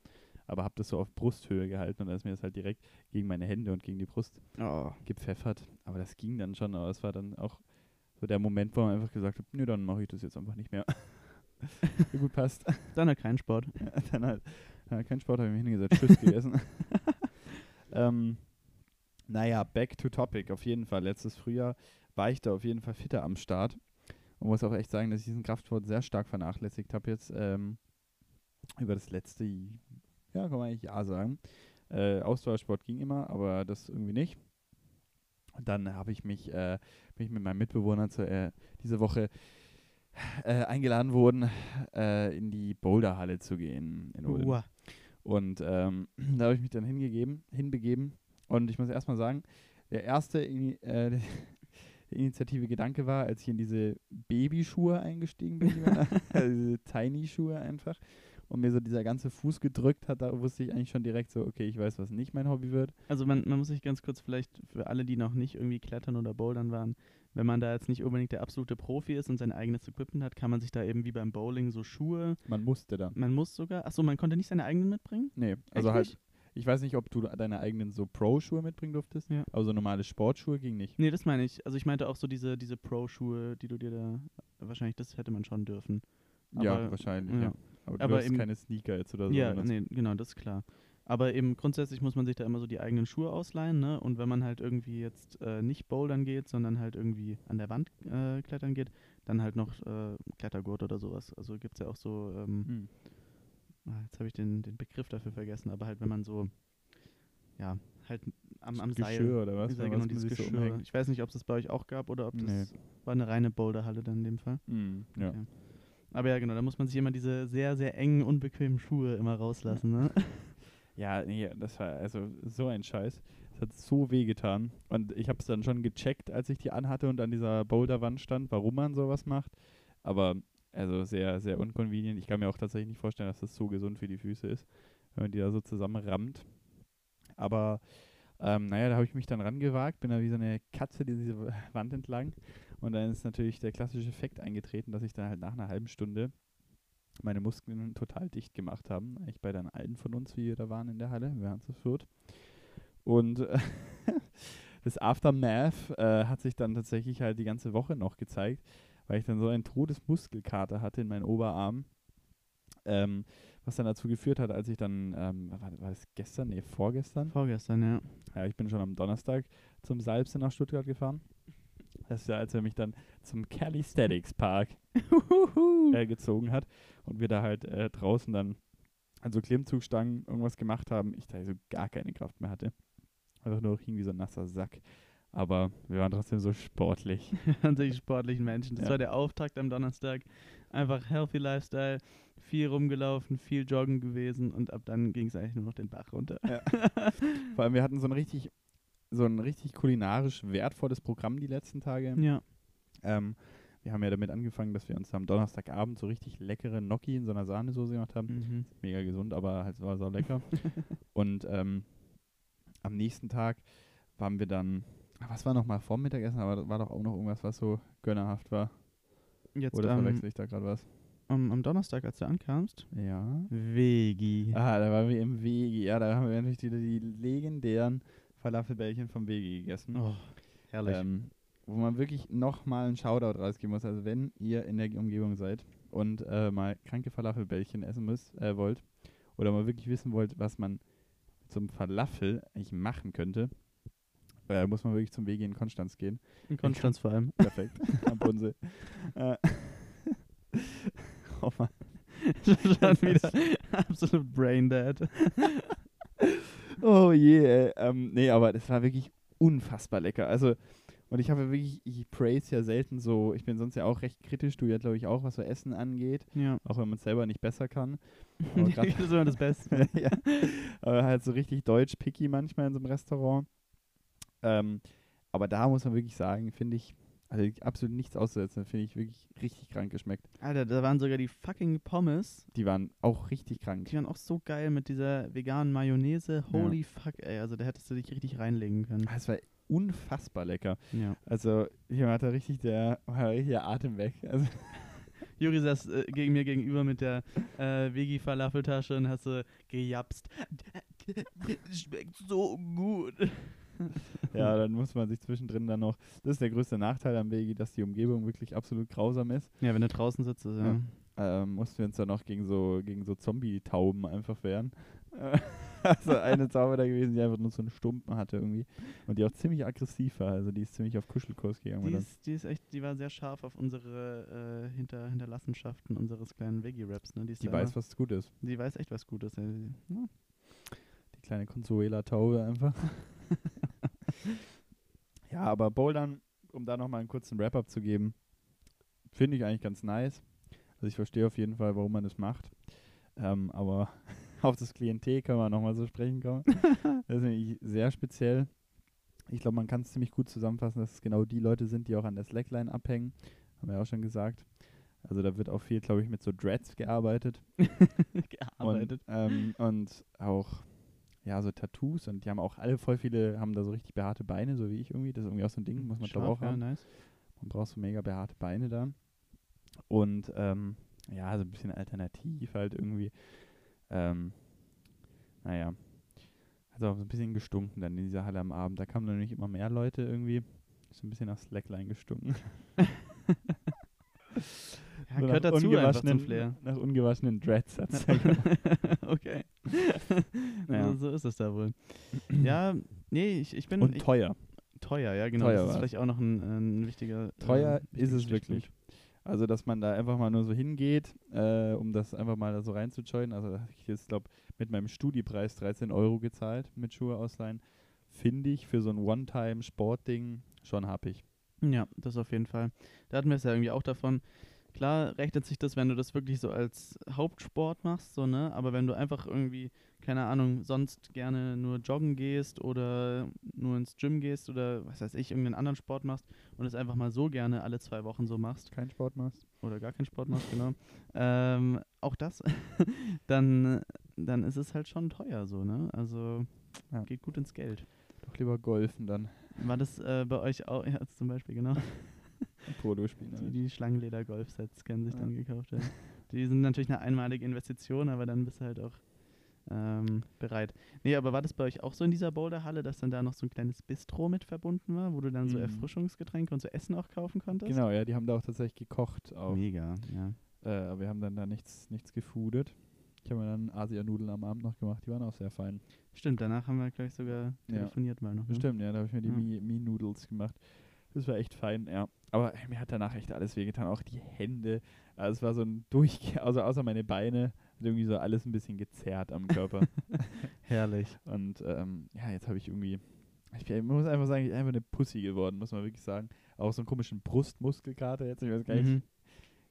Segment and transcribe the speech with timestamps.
[0.47, 3.27] aber habe das so auf Brusthöhe gehalten und da ist mir das halt direkt gegen
[3.27, 4.91] meine Hände und gegen die Brust Oh.
[5.05, 5.67] gepfeffert.
[5.85, 7.61] Aber das ging dann schon, aber es war dann auch
[8.21, 10.55] so der Moment, wo man einfach gesagt hat, nö, dann mache ich das jetzt einfach
[10.55, 10.85] nicht mehr.
[12.13, 12.65] gut passt.
[12.95, 13.67] Dann halt kein Sport.
[14.13, 14.43] dann halt,
[14.91, 16.61] ja, kein Sport, habe ich mich hingesetzt, Tschüss gegessen.
[17.93, 18.37] ähm,
[19.27, 21.03] naja, back to topic, auf jeden Fall.
[21.03, 21.77] Letztes Frühjahr
[22.15, 23.77] war ich da auf jeden Fall fitter am Start.
[24.39, 27.79] Und muss auch echt sagen, dass ich diesen Kraftsport sehr stark vernachlässigt habe jetzt ähm,
[28.81, 31.39] über das letzte, ja, kann man eigentlich ja sagen.
[31.91, 34.37] Äh, Ausdauersport ging immer, aber das irgendwie nicht.
[35.57, 36.79] Und dann habe ich mich, äh,
[37.15, 38.51] bin ich mit meinem Mitbewohner zu, äh,
[38.83, 39.29] diese Woche
[40.45, 41.51] äh, eingeladen worden,
[41.95, 44.47] äh, in die Boulderhalle zu gehen in Ulm.
[44.47, 44.65] Uah.
[45.23, 48.13] Und ähm, da habe ich mich dann hingegeben, hinbegeben.
[48.47, 49.43] Und ich muss erstmal sagen,
[49.91, 51.19] der erste äh,
[52.15, 53.97] der Initiative Gedanke war, als ich in diese
[54.29, 57.99] Babyschuhe eingestiegen bin, da- also diese Tiny-Schuhe einfach,
[58.49, 61.47] und mir so dieser ganze Fuß gedrückt hat, da wusste ich eigentlich schon direkt so,
[61.47, 62.93] okay, ich weiß, was nicht mein Hobby wird.
[63.09, 66.15] Also man, man muss sich ganz kurz vielleicht für alle, die noch nicht irgendwie klettern
[66.17, 66.95] oder bouldern waren,
[67.33, 70.37] wenn man da jetzt nicht unbedingt der absolute Profi ist und sein eigenes Equipment hat,
[70.37, 73.13] kann man sich da eben wie beim Bowling so Schuhe, Man musste dann.
[73.17, 75.31] man muss sogar, achso, man konnte nicht seine eigenen mitbringen?
[75.37, 76.19] Nee, also Echt halt, nicht?
[76.55, 79.43] Ich weiß nicht, ob du deine eigenen so Pro-Schuhe mitbringen durftest, Ja.
[79.53, 80.99] aber so normale Sportschuhe ging nicht.
[80.99, 81.65] Nee, das meine ich.
[81.67, 84.21] Also ich meinte auch so diese, diese Pro-Schuhe, die du dir da,
[84.61, 86.01] wahrscheinlich das hätte man schon dürfen.
[86.61, 87.43] ja, Aber- wahrscheinlich, ja.
[87.43, 87.53] ja.
[87.87, 89.35] Aber du Aber hast eben- keine Sneaker jetzt oder so.
[89.35, 90.65] Ja, nee, genau, das ist klar.
[91.07, 94.01] Aber eben grundsätzlich muss man sich da immer so die eigenen Schuhe ausleihen, ne?
[94.01, 97.69] Und wenn man halt irgendwie jetzt äh, nicht bouldern geht, sondern halt irgendwie an der
[97.69, 98.91] Wand äh, klettern geht,
[99.27, 101.35] dann halt noch äh, Klettergurt oder sowas.
[101.35, 102.89] Also gibt es ja auch so, ähm, Hm.
[103.87, 106.49] Ah, jetzt habe ich den, den Begriff dafür vergessen, aber halt wenn man so,
[107.59, 108.23] ja, halt
[108.61, 109.19] am, am Seil.
[109.19, 109.75] Geschirr oder was?
[109.79, 110.59] Oder genau dieses so Geschirr.
[110.59, 110.83] umhängt.
[110.83, 112.79] ich weiß nicht, ob es das bei euch auch gab oder ob das Nee.
[113.05, 114.59] war eine reine Boulderhalle dann in dem Fall.
[114.67, 115.31] Hm, ja.
[115.31, 115.47] Okay.
[116.13, 119.35] Aber ja, genau, da muss man sich immer diese sehr, sehr engen, unbequemen Schuhe immer
[119.35, 120.11] rauslassen, ne?
[120.97, 123.21] Ja, nee, das war also so ein Scheiß.
[123.53, 124.71] Es hat so weh getan.
[124.89, 128.21] Und ich habe es dann schon gecheckt, als ich die anhatte und an dieser Boulderwand
[128.21, 129.51] stand, warum man sowas macht.
[130.05, 130.37] Aber
[130.75, 132.19] also sehr, sehr unconvenient.
[132.19, 134.67] Ich kann mir auch tatsächlich nicht vorstellen, dass das so gesund für die Füße ist,
[135.15, 136.45] wenn man die da so zusammenrammt.
[137.37, 137.81] Aber
[138.41, 141.53] ähm, naja, da habe ich mich dann rangewagt, bin da wie so eine Katze diese
[141.73, 142.33] Wand entlang.
[142.81, 145.89] Und dann ist natürlich der klassische Effekt eingetreten, dass ich dann halt nach einer halben
[145.89, 146.33] Stunde
[147.23, 149.17] meine Muskeln total dicht gemacht haben.
[149.19, 151.33] Eigentlich bei dann allen von uns, wie wir da waren in der Halle.
[151.37, 152.07] Wir waren zu viert.
[153.05, 153.59] Und äh,
[154.85, 158.63] das Aftermath äh, hat sich dann tatsächlich halt die ganze Woche noch gezeigt,
[159.07, 161.85] weil ich dann so einen Todesmuskelkater hatte in meinen Oberarm.
[162.85, 163.25] Ähm,
[163.65, 166.49] was dann dazu geführt hat, als ich dann, ähm, war, war das gestern?
[166.49, 167.31] Nee, vorgestern?
[167.31, 168.01] Vorgestern, ja.
[168.35, 169.47] Ja, ich bin schon am Donnerstag
[169.83, 171.21] zum Salbse nach Stuttgart gefahren.
[172.09, 174.69] Das ist ja, als er mich dann zum Calisthenics Park
[175.95, 176.67] äh, gezogen hat
[177.05, 178.57] und wir da halt äh, draußen dann
[179.23, 181.15] an so Klimmzugstangen irgendwas gemacht haben.
[181.17, 182.73] Ich da so gar keine Kraft mehr hatte.
[183.43, 184.81] Einfach nur hing wie so ein nasser Sack.
[185.37, 187.33] Aber wir waren trotzdem so sportlich.
[187.63, 188.77] an sich sportlichen Menschen.
[188.77, 188.91] Das Ja.
[188.93, 190.23] war der Auftakt am Donnerstag.
[190.71, 191.99] Einfach healthy Lifestyle,
[192.39, 196.13] viel rumgelaufen, viel joggen gewesen und ab dann ging es eigentlich nur noch den Bach
[196.13, 196.39] runter.
[197.57, 198.51] Vor allem, wir hatten so ein richtig,
[199.11, 202.15] so ein richtig kulinarisch wertvolles Programm die letzten Tage.
[202.19, 202.41] ja.
[203.03, 203.35] Ähm,
[203.83, 207.27] wir haben ja damit angefangen, dass wir uns am Donnerstagabend so richtig leckere Gnocchi in
[207.27, 208.29] so einer Sahnesoße gemacht haben.
[208.29, 208.65] Mhm.
[208.81, 210.41] Mega gesund, aber halt war so lecker.
[211.13, 211.85] Und ähm,
[212.83, 213.59] am nächsten Tag
[214.17, 214.85] waren wir dann,
[215.29, 218.71] was war nochmal vorm Mittagessen, aber war doch auch noch irgendwas, was so gönnerhaft war.
[219.55, 220.85] Jetzt, Oder ähm, verwechsel ich da gerade was?
[221.29, 222.87] am, am Donnerstag, als du ankamst?
[222.93, 223.45] Ja.
[223.51, 224.53] Vegi.
[224.55, 225.85] Ah, da waren wir im Wegi.
[225.85, 228.03] Ja, da haben wir natürlich wieder die legendären
[228.39, 229.97] Falafelbällchen vom Wegi gegessen.
[229.97, 230.15] Oh,
[230.71, 230.97] herrlich.
[230.97, 231.31] Ähm,
[231.67, 233.85] wo man wirklich nochmal einen Shoutout rausgeben muss.
[233.85, 238.57] Also wenn ihr in der Umgebung seid und äh, mal kranke Falafelbällchen essen müsst, äh,
[238.57, 238.83] wollt,
[239.37, 240.79] oder mal wirklich wissen wollt, was man
[241.49, 243.49] zum Falafel eigentlich machen könnte,
[244.49, 246.21] äh, muss man wirklich zum Wegi in Konstanz gehen.
[246.49, 247.33] In Konstanz vor allem.
[247.37, 247.73] Perfekt.
[248.11, 248.55] Am Bodensee.
[249.15, 249.37] Äh,
[251.41, 251.69] oh Mann.
[252.45, 253.31] Schon wieder
[253.73, 254.97] absolut brain dead.
[256.81, 257.73] Oh je, ey.
[257.77, 260.27] Ähm, nee, aber das war wirklich unfassbar lecker.
[260.29, 260.55] Also,
[261.11, 264.23] und ich habe wirklich, ich praise ja selten so, ich bin sonst ja auch recht
[264.23, 266.57] kritisch, du ja glaube ich auch, was so Essen angeht, Ja.
[266.65, 267.99] auch wenn man es selber nicht besser kann.
[268.57, 269.89] Das ist immer das Beste.
[269.95, 270.11] ja.
[270.81, 273.47] Aber halt so richtig deutsch picky manchmal in so einem Restaurant.
[274.45, 274.81] Ähm,
[275.33, 276.95] aber da muss man wirklich sagen, finde ich,
[277.29, 280.29] also absolut nichts auszusetzen, finde ich wirklich richtig krank geschmeckt.
[280.41, 282.47] Alter, da waren sogar die fucking Pommes.
[282.55, 283.87] Die waren auch richtig krank.
[283.89, 286.45] Die waren auch so geil mit dieser veganen Mayonnaise.
[286.53, 287.41] Holy fuck, ey.
[287.41, 289.09] Also da hättest du dich richtig reinlegen können.
[289.09, 290.77] Ah, Es war unfassbar lecker.
[290.93, 291.17] Ja.
[291.27, 294.15] Also hier hat da richtig der, der Atem weg.
[294.29, 294.47] Also,
[295.39, 297.25] Juri saß äh, gegen mir gegenüber mit der
[297.59, 300.29] äh, Vegi-Falafeltasche und hast so gejapst.
[301.73, 303.15] Schmeckt so gut.
[304.35, 307.55] ja, dann muss man sich zwischendrin dann noch, das ist der größte Nachteil am Wegi,
[307.55, 309.51] dass die Umgebung wirklich absolut grausam ist.
[309.61, 310.81] Ja, wenn du draußen sitzt, ist ja.
[311.17, 314.73] ähm, mussten wir uns dann noch gegen so, gegen so Zombie-Tauben einfach wehren.
[315.85, 318.65] Also eine Taube da gewesen, die einfach nur so einen Stumpen hatte irgendwie.
[319.07, 320.33] Und die auch ziemlich aggressiv war.
[320.33, 321.85] Also die ist ziemlich auf Kuschelkurs gegangen.
[321.85, 326.35] Die ist, die ist echt, die war sehr scharf auf unsere äh, Hinter, Hinterlassenschaften unseres
[326.35, 327.17] kleinen Veggie-Raps.
[327.17, 327.25] Ne?
[327.31, 328.33] ist Die da weiß, was gut ist.
[328.41, 329.37] die weiß echt was Gutes.
[329.37, 329.45] ey.
[329.91, 330.07] Ja.
[331.17, 332.75] Die kleine Consuela-Taube einfach.
[335.35, 336.21] ja, aber Bouldern,
[336.53, 338.15] um da nochmal einen kurzen Wrap-up zu geben,
[339.11, 340.23] finde ich eigentlich ganz nice.
[340.77, 342.49] Also ich verstehe auf jeden Fall, warum man das macht.
[343.17, 343.89] Ähm, aber
[344.43, 346.45] auf das Klientel können wir nochmal so sprechen kommen.
[347.09, 348.47] das ist nämlich sehr speziell.
[349.31, 351.97] Ich glaube, man kann es ziemlich gut zusammenfassen, dass es genau die Leute sind, die
[351.97, 353.13] auch an der Slackline abhängen.
[353.59, 354.47] Haben wir ja auch schon gesagt.
[355.03, 357.43] Also da wird auch viel, glaube ich, mit so Dreads gearbeitet.
[357.59, 359.01] Gearbeitet.
[359.09, 360.63] Und, ähm, und auch,
[361.25, 362.09] ja, so Tattoos.
[362.09, 364.77] Und die haben auch alle voll viele, haben da so richtig behaarte Beine, so wie
[364.77, 365.13] ich irgendwie.
[365.13, 366.61] Das ist irgendwie auch so ein Ding, muss man glaube auch ja, haben.
[366.61, 366.87] nice.
[367.41, 368.89] Man braucht so mega behaarte Beine da.
[369.89, 370.77] Und ähm,
[371.11, 373.11] ja, so ein bisschen alternativ halt irgendwie.
[373.91, 374.33] Ähm,
[375.43, 375.75] naja.
[376.73, 378.79] Also auch so ein bisschen gestunken dann in dieser Halle am Abend.
[378.79, 380.43] Da kamen nämlich immer mehr Leute irgendwie.
[380.91, 382.35] So ein bisschen nach Slackline gestunken.
[385.15, 386.57] Ja, So gehört nach dazu ungewaschenen- Flair.
[386.63, 388.07] Nach ungewaschenen Dreads hat's
[389.07, 389.45] okay.
[390.69, 390.93] Ja.
[390.95, 391.73] so, ist es da wohl.
[392.43, 392.75] ja,
[393.11, 394.35] nee, ich, ich bin Und ich, teuer.
[394.81, 395.47] teuer, ja, genau.
[395.47, 397.31] Teuer das ist vielleicht auch noch ein, ein wichtiger.
[397.39, 398.71] Teuer äh, ist es wirklich.
[399.27, 402.61] Also, dass man da einfach mal nur so hingeht, äh, um das einfach mal da
[402.61, 403.33] so reinzujoinen.
[403.33, 407.61] Also, ich jetzt, glaube mit meinem Studiepreis 13 Euro gezahlt mit Schuhe ausleihen.
[408.11, 411.25] Finde ich für so ein One-Time-Sportding schon happig.
[411.63, 412.71] Ja, das auf jeden Fall.
[413.09, 414.21] Da hatten wir es ja irgendwie auch davon.
[414.75, 418.53] Klar rechnet sich das, wenn du das wirklich so als Hauptsport machst, so, ne?
[418.55, 423.97] Aber wenn du einfach irgendwie, keine Ahnung, sonst gerne nur joggen gehst oder nur ins
[423.97, 426.27] Gym gehst oder was weiß ich, irgendeinen anderen Sport machst
[426.59, 429.47] und es einfach mal so gerne alle zwei Wochen so machst Kein Sport machst?
[429.63, 430.73] oder gar keinen Sport machst, genau.
[431.15, 432.43] Ähm, auch das,
[433.29, 433.81] dann,
[434.17, 435.89] dann ist es halt schon teuer so, ne?
[435.93, 436.47] Also
[436.91, 437.05] Ja.
[437.05, 437.87] geht gut ins Geld.
[438.23, 439.29] Doch lieber golfen dann.
[439.63, 441.75] War das äh, bei euch auch, ja, zum Beispiel, genau.
[442.81, 443.35] Polo spielen.
[443.41, 445.21] Die, die Schlangenleder-Golfsets können sich Ja.
[445.21, 445.85] dann gekauft werden.
[446.33, 448.93] Die sind natürlich eine einmalige Investition, aber dann bist du halt auch
[449.71, 450.75] ähm, bereit.
[451.05, 453.33] Nee, aber war das bei euch auch so in dieser Boulderhalle, dass dann da noch
[453.33, 455.63] so ein kleines Bistro mit verbunden war, wo du dann so Mhm.
[455.65, 457.71] Erfrischungsgetränke und so Essen auch kaufen konntest?
[457.73, 459.35] Genau, ja, die haben da auch tatsächlich gekocht.
[459.35, 459.55] Auch.
[459.55, 460.33] Mega, ja.
[460.65, 462.75] Äh, aber wir haben dann da nichts, nichts gefoodet.
[463.25, 465.03] Ich habe mir dann Asianudeln am Abend noch gemacht.
[465.07, 465.81] Die waren auch sehr fein.
[466.13, 467.75] Stimmt, danach haben wir, glaube ich, sogar Ja.
[467.79, 468.43] telefoniert mal noch.
[468.43, 468.49] Ne?
[468.49, 469.35] Bestimmt, ja, da habe ich mir die Ja.
[469.35, 470.55] Mi- Mi-Noodles gemacht.
[471.15, 472.09] Das war echt fein, ja.
[472.33, 474.81] Aber mir hat danach echt alles wehgetan, auch die Hände.
[475.17, 476.41] Also es war so ein Durchge...
[476.43, 479.81] Also außer meine Beine, hat irgendwie so alles ein bisschen gezerrt am Körper.
[480.63, 481.17] Herrlich.
[481.25, 482.99] Und ähm, ja, jetzt habe ich irgendwie...
[483.57, 486.29] Ich, bin- muss einfach sagen, ich bin einfach eine Pussy geworden, muss man wirklich sagen.
[486.57, 488.43] Auch so einen komischen Brustmuskelkater jetzt.
[488.43, 489.03] Ich weiß gar nicht, Mhm.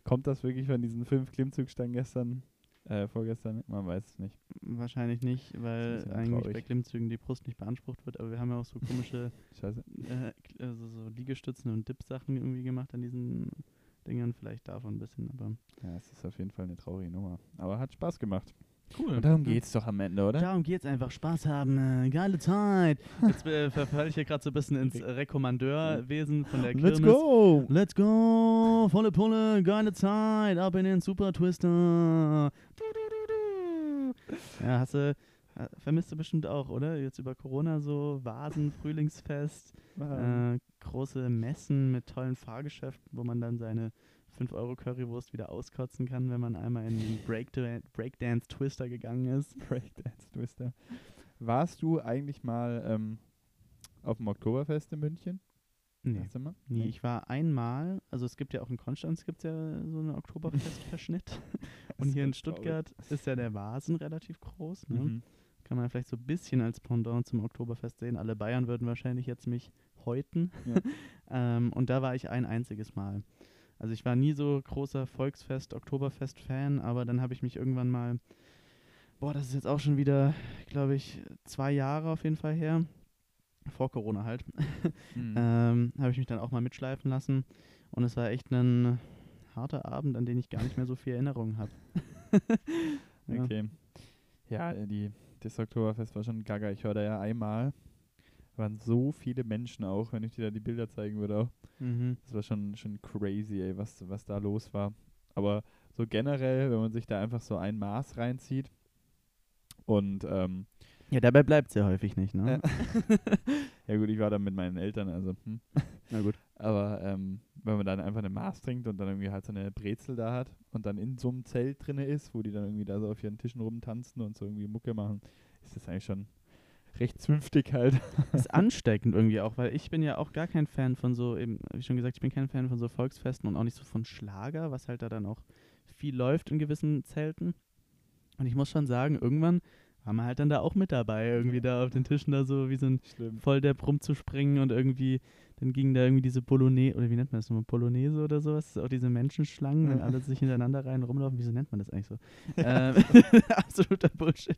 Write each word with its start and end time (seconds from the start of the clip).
kommt 0.05 0.25
das 0.27 0.41
wirklich 0.43 0.67
von 0.67 0.81
diesen 0.81 1.03
fünf 1.03 1.31
Klimmzugstangen 1.33 1.91
gestern, 1.91 2.43
äh, 2.85 3.07
vorgestern? 3.07 3.63
Man 3.67 3.85
weiß 3.85 4.05
es 4.05 4.19
nicht. 4.19 4.37
Wahrscheinlich 4.61 5.21
nicht, 5.21 5.53
weil 5.61 6.03
eigentlich 6.11 6.39
traurig. 6.41 6.53
bei 6.53 6.61
Klimmzügen 6.61 7.09
die 7.09 7.17
Brust 7.17 7.45
nicht 7.47 7.57
beansprucht 7.57 8.05
wird, 8.05 8.19
aber 8.19 8.31
wir 8.31 8.39
haben 8.39 8.49
ja 8.49 8.59
auch 8.59 8.65
so 8.65 8.79
komische 8.79 9.31
Scheiße. 9.59 9.83
äh, 10.03 10.33
also 10.63 10.87
so 10.87 11.07
Liegestützen 11.09 11.71
und 11.71 11.87
Dip-Sachen 11.87 12.35
irgendwie 12.37 12.63
gemacht 12.63 12.93
an 12.93 13.01
diesen 13.01 13.49
Dingern. 14.07 14.33
Vielleicht 14.33 14.67
davon 14.67 14.95
ein 14.95 14.99
bisschen, 14.99 15.29
aber 15.31 15.55
Ja, 15.81 15.95
es 15.97 16.11
ist 16.11 16.25
auf 16.25 16.37
jeden 16.37 16.51
Fall 16.51 16.65
eine 16.65 16.75
traurige 16.75 17.09
Nummer. 17.09 17.39
Aber 17.57 17.79
hat 17.79 17.93
Spaß 17.93 18.19
gemacht. 18.19 18.53
Cool. 18.99 19.15
Und 19.15 19.25
darum 19.25 19.43
geht's 19.43 19.71
doch 19.71 19.87
am 19.87 19.99
Ende, 19.99 20.23
oder? 20.23 20.39
Darum 20.39 20.61
geht's 20.61 20.85
einfach. 20.85 21.09
Spaß 21.09 21.47
haben, 21.47 21.77
äh, 22.05 22.09
geile 22.11 22.37
Zeit. 22.37 22.99
Jetzt 23.25 23.45
äh, 23.47 23.71
verfalle 23.71 24.09
ich 24.09 24.15
hier 24.15 24.23
gerade 24.25 24.43
so 24.43 24.51
ein 24.51 24.53
bisschen 24.53 24.77
ins 24.77 25.01
Rekommandeurwesen 25.01 26.45
von 26.45 26.61
der 26.61 26.73
Kirmes. 26.73 26.99
Let's 26.99 27.01
go! 27.01 27.65
Let's 27.69 27.95
go! 27.95 28.87
Volle 28.91 29.11
Pulle, 29.11 29.63
geile 29.63 29.93
Zeit, 29.93 30.57
ab 30.59 30.75
in 30.75 30.85
den 30.85 31.01
Super 31.01 31.33
Twister. 31.33 32.51
Du, 32.75 32.83
du, 32.83 34.13
du, 34.29 34.33
du. 34.35 34.65
Ja, 34.65 34.79
hast 34.79 34.93
du, 34.93 35.09
äh, 35.55 35.67
vermisst 35.79 36.11
du 36.11 36.15
bestimmt 36.15 36.45
auch, 36.45 36.69
oder? 36.69 36.97
Jetzt 36.97 37.17
über 37.17 37.33
Corona 37.33 37.79
so 37.79 38.19
Vasen, 38.23 38.71
Frühlingsfest, 38.71 39.73
Ah. 39.99 40.53
äh, 40.53 40.59
große 40.81 41.29
Messen 41.29 41.91
mit 41.91 42.07
tollen 42.07 42.35
Fahrgeschäften, 42.35 43.09
wo 43.11 43.23
man 43.23 43.39
dann 43.41 43.57
seine 43.57 43.91
5 44.37 44.53
Euro 44.53 44.75
Currywurst 44.75 45.33
wieder 45.33 45.51
auskotzen 45.51 46.07
kann, 46.07 46.29
wenn 46.29 46.41
man 46.41 46.55
einmal 46.55 46.85
in 46.85 46.97
den 46.99 47.19
Breakda- 47.25 47.81
Breakdance 47.93 48.47
Twister 48.47 48.89
gegangen 48.89 49.27
ist. 49.27 49.57
Breakdance 49.69 50.29
Twister. 50.31 50.73
Warst 51.39 51.81
du 51.81 51.99
eigentlich 51.99 52.43
mal 52.43 52.83
ähm, 52.87 53.17
auf 54.03 54.17
dem 54.17 54.27
Oktoberfest 54.27 54.91
in 54.93 54.99
München? 54.99 55.39
Nee. 56.05 56.27
Mal? 56.37 56.53
Nee, 56.67 56.85
ich 56.85 57.01
war 57.01 57.29
einmal, 57.29 58.01
also 58.11 58.25
es 58.25 58.35
gibt 58.35 58.53
ja 58.53 58.61
auch 58.61 58.69
in 58.69 58.75
Konstanz 58.75 59.23
gibt 59.23 59.43
ja 59.43 59.51
so 59.85 59.99
einen 59.99 60.09
Oktoberfest-Verschnitt. 60.15 61.39
Und 61.97 62.11
hier 62.11 62.23
in 62.23 62.31
ganz 62.31 62.41
traurig. 62.41 62.57
Stuttgart 62.59 62.91
ist 63.09 63.25
ja 63.25 63.35
der 63.37 63.53
Vasen 63.53 63.95
relativ 63.95 64.39
groß. 64.41 64.89
Ne? 64.89 64.99
Mhm. 64.99 65.21
Kann 65.63 65.77
man 65.77 65.89
vielleicht 65.89 66.09
so 66.09 66.17
ein 66.17 66.25
bisschen 66.25 66.59
als 66.59 66.81
Pendant 66.81 67.25
zum 67.27 67.39
Oktoberfest 67.43 67.99
sehen. 67.99 68.17
Alle 68.17 68.35
Bayern 68.35 68.67
würden 68.67 68.85
wahrscheinlich 68.85 69.27
jetzt 69.27 69.47
mich 69.47 69.71
häuten. 70.05 70.51
Ja. 70.65 70.75
ähm, 71.29 71.71
und 71.71 71.89
da 71.89 72.01
war 72.01 72.15
ich 72.15 72.29
ein 72.29 72.45
einziges 72.45 72.95
Mal. 72.95 73.23
Also 73.83 73.91
ich 73.91 74.05
war 74.05 74.15
nie 74.15 74.31
so 74.31 74.61
großer 74.63 75.05
Volksfest, 75.05 75.73
Oktoberfest-Fan, 75.73 76.79
aber 76.79 77.03
dann 77.03 77.19
habe 77.19 77.33
ich 77.33 77.43
mich 77.43 77.57
irgendwann 77.57 77.89
mal, 77.89 78.17
boah, 79.19 79.33
das 79.33 79.47
ist 79.47 79.55
jetzt 79.55 79.67
auch 79.67 79.81
schon 79.81 79.97
wieder, 79.97 80.33
glaube 80.67 80.95
ich, 80.95 81.21
zwei 81.43 81.73
Jahre 81.73 82.09
auf 82.09 82.23
jeden 82.23 82.37
Fall 82.37 82.53
her. 82.53 82.85
Vor 83.75 83.91
Corona 83.91 84.23
halt. 84.23 84.45
Mhm. 85.15 85.35
ähm, 85.35 85.93
habe 85.99 86.11
ich 86.11 86.17
mich 86.17 86.27
dann 86.27 86.39
auch 86.39 86.49
mal 86.51 86.61
mitschleifen 86.61 87.11
lassen. 87.11 87.43
Und 87.91 88.05
es 88.05 88.15
war 88.15 88.29
echt 88.29 88.49
ein 88.51 89.01
harter 89.53 89.83
Abend, 89.83 90.15
an 90.15 90.25
den 90.25 90.37
ich 90.37 90.49
gar 90.49 90.63
nicht 90.63 90.77
mehr 90.77 90.85
so 90.85 90.95
viel 90.95 91.15
Erinnerungen 91.15 91.57
habe. 91.57 91.71
ja. 93.27 93.43
Okay. 93.43 93.69
Ja, 94.47 94.71
die, 94.73 95.11
das 95.41 95.59
Oktoberfest 95.59 96.15
war 96.15 96.23
schon 96.23 96.45
gaga. 96.45 96.71
Ich 96.71 96.85
war 96.85 96.93
da 96.93 97.03
ja 97.03 97.19
einmal. 97.19 97.73
Waren 98.57 98.77
so 98.77 99.11
viele 99.11 99.43
Menschen 99.43 99.85
auch, 99.85 100.11
wenn 100.13 100.23
ich 100.23 100.35
dir 100.35 100.45
da 100.45 100.51
die 100.51 100.59
Bilder 100.59 100.89
zeigen 100.89 101.19
würde 101.19 101.37
auch. 101.37 101.49
Mhm. 101.79 102.17
Das 102.23 102.33
war 102.33 102.43
schon, 102.43 102.75
schon 102.75 103.01
crazy, 103.01 103.61
ey, 103.61 103.77
was, 103.77 104.07
was 104.07 104.25
da 104.25 104.37
los 104.37 104.73
war. 104.73 104.93
Aber 105.35 105.63
so 105.97 106.05
generell, 106.07 106.71
wenn 106.71 106.79
man 106.79 106.91
sich 106.91 107.05
da 107.05 107.21
einfach 107.21 107.41
so 107.41 107.57
ein 107.57 107.77
Maß 107.77 108.17
reinzieht 108.17 108.69
und 109.85 110.23
ähm, 110.29 110.65
Ja, 111.09 111.19
dabei 111.19 111.43
bleibt 111.43 111.69
es 111.69 111.75
ja 111.75 111.85
häufig 111.85 112.15
nicht, 112.15 112.33
ne? 112.35 112.61
ja 113.87 113.97
gut, 113.97 114.09
ich 114.09 114.19
war 114.19 114.29
da 114.29 114.39
mit 114.39 114.53
meinen 114.53 114.77
Eltern, 114.77 115.09
also 115.09 115.35
hm. 115.43 115.59
Na 116.09 116.21
gut. 116.21 116.35
Aber 116.55 117.01
ähm, 117.03 117.39
wenn 117.63 117.77
man 117.77 117.85
dann 117.85 117.99
einfach 117.99 118.19
eine 118.19 118.29
Maß 118.29 118.61
trinkt 118.61 118.87
und 118.87 118.97
dann 118.97 119.07
irgendwie 119.07 119.29
halt 119.31 119.45
so 119.45 119.51
eine 119.51 119.71
Brezel 119.71 120.15
da 120.15 120.31
hat 120.31 120.55
und 120.71 120.85
dann 120.85 120.97
in 120.97 121.17
so 121.17 121.29
einem 121.29 121.43
Zelt 121.45 121.85
drinne 121.85 122.05
ist, 122.05 122.33
wo 122.33 122.41
die 122.41 122.51
dann 122.51 122.65
irgendwie 122.65 122.85
da 122.85 122.99
so 122.99 123.09
auf 123.09 123.23
ihren 123.23 123.37
Tischen 123.37 123.61
rumtanzen 123.61 124.21
und 124.21 124.37
so 124.37 124.45
irgendwie 124.45 124.67
Mucke 124.67 124.93
machen, 124.93 125.21
ist 125.63 125.75
das 125.75 125.87
eigentlich 125.89 126.05
schon 126.05 126.27
recht 126.99 127.21
zünftig 127.21 127.73
halt. 127.73 127.99
ist 128.33 128.51
ansteckend 128.53 129.15
irgendwie 129.15 129.41
auch, 129.41 129.57
weil 129.57 129.75
ich 129.75 129.89
bin 129.89 130.03
ja 130.03 130.17
auch 130.17 130.31
gar 130.31 130.47
kein 130.47 130.67
Fan 130.67 130.95
von 130.95 131.15
so, 131.15 131.37
eben, 131.37 131.59
wie 131.73 131.81
schon 131.81 131.95
gesagt, 131.95 132.17
ich 132.17 132.21
bin 132.21 132.31
kein 132.31 132.47
Fan 132.47 132.69
von 132.69 132.77
so 132.77 132.87
Volksfesten 132.87 133.47
und 133.47 133.55
auch 133.55 133.63
nicht 133.63 133.75
so 133.75 133.83
von 133.83 134.05
Schlager, 134.05 134.71
was 134.71 134.87
halt 134.87 135.01
da 135.01 135.09
dann 135.09 135.25
auch 135.25 135.41
viel 135.95 136.15
läuft 136.15 136.51
in 136.51 136.59
gewissen 136.59 137.03
Zelten. 137.03 137.53
Und 138.37 138.45
ich 138.45 138.55
muss 138.55 138.69
schon 138.69 138.87
sagen, 138.87 139.15
irgendwann 139.15 139.61
war 140.03 140.13
man 140.13 140.25
halt 140.25 140.39
dann 140.39 140.49
da 140.49 140.59
auch 140.59 140.75
mit 140.75 140.91
dabei, 140.91 141.27
irgendwie 141.27 141.61
da 141.61 141.83
auf 141.83 141.91
den 141.91 142.03
Tischen 142.03 142.31
da 142.31 142.43
so 142.43 142.69
wie 142.69 142.75
so 142.75 142.87
ein 142.87 142.99
Schlimm. 143.15 143.39
Volldepp 143.39 143.85
rumzuspringen 143.85 144.59
und 144.59 144.71
irgendwie, 144.71 145.21
dann 145.63 145.71
ging 145.71 145.93
da 145.93 146.03
irgendwie 146.03 146.21
diese 146.21 146.41
Bolognese, 146.41 146.97
oder 146.97 147.09
wie 147.09 147.15
nennt 147.15 147.31
man 147.31 147.39
das 147.39 147.49
nochmal, 147.49 147.63
Polonaise 147.63 148.21
oder 148.21 148.41
sowas, 148.41 148.77
auch 148.77 148.89
diese 148.89 149.09
Menschenschlangen, 149.09 149.89
wenn 149.89 150.01
alle 150.01 150.19
sich 150.19 150.39
hintereinander 150.39 150.85
rein 150.85 151.03
rumlaufen, 151.03 151.37
wieso 151.37 151.51
nennt 151.51 151.71
man 151.71 151.79
das 151.79 151.89
eigentlich 151.89 152.07
so? 152.07 152.17
ähm, 152.57 152.95
absoluter 153.49 154.09
Bullshit. 154.09 154.57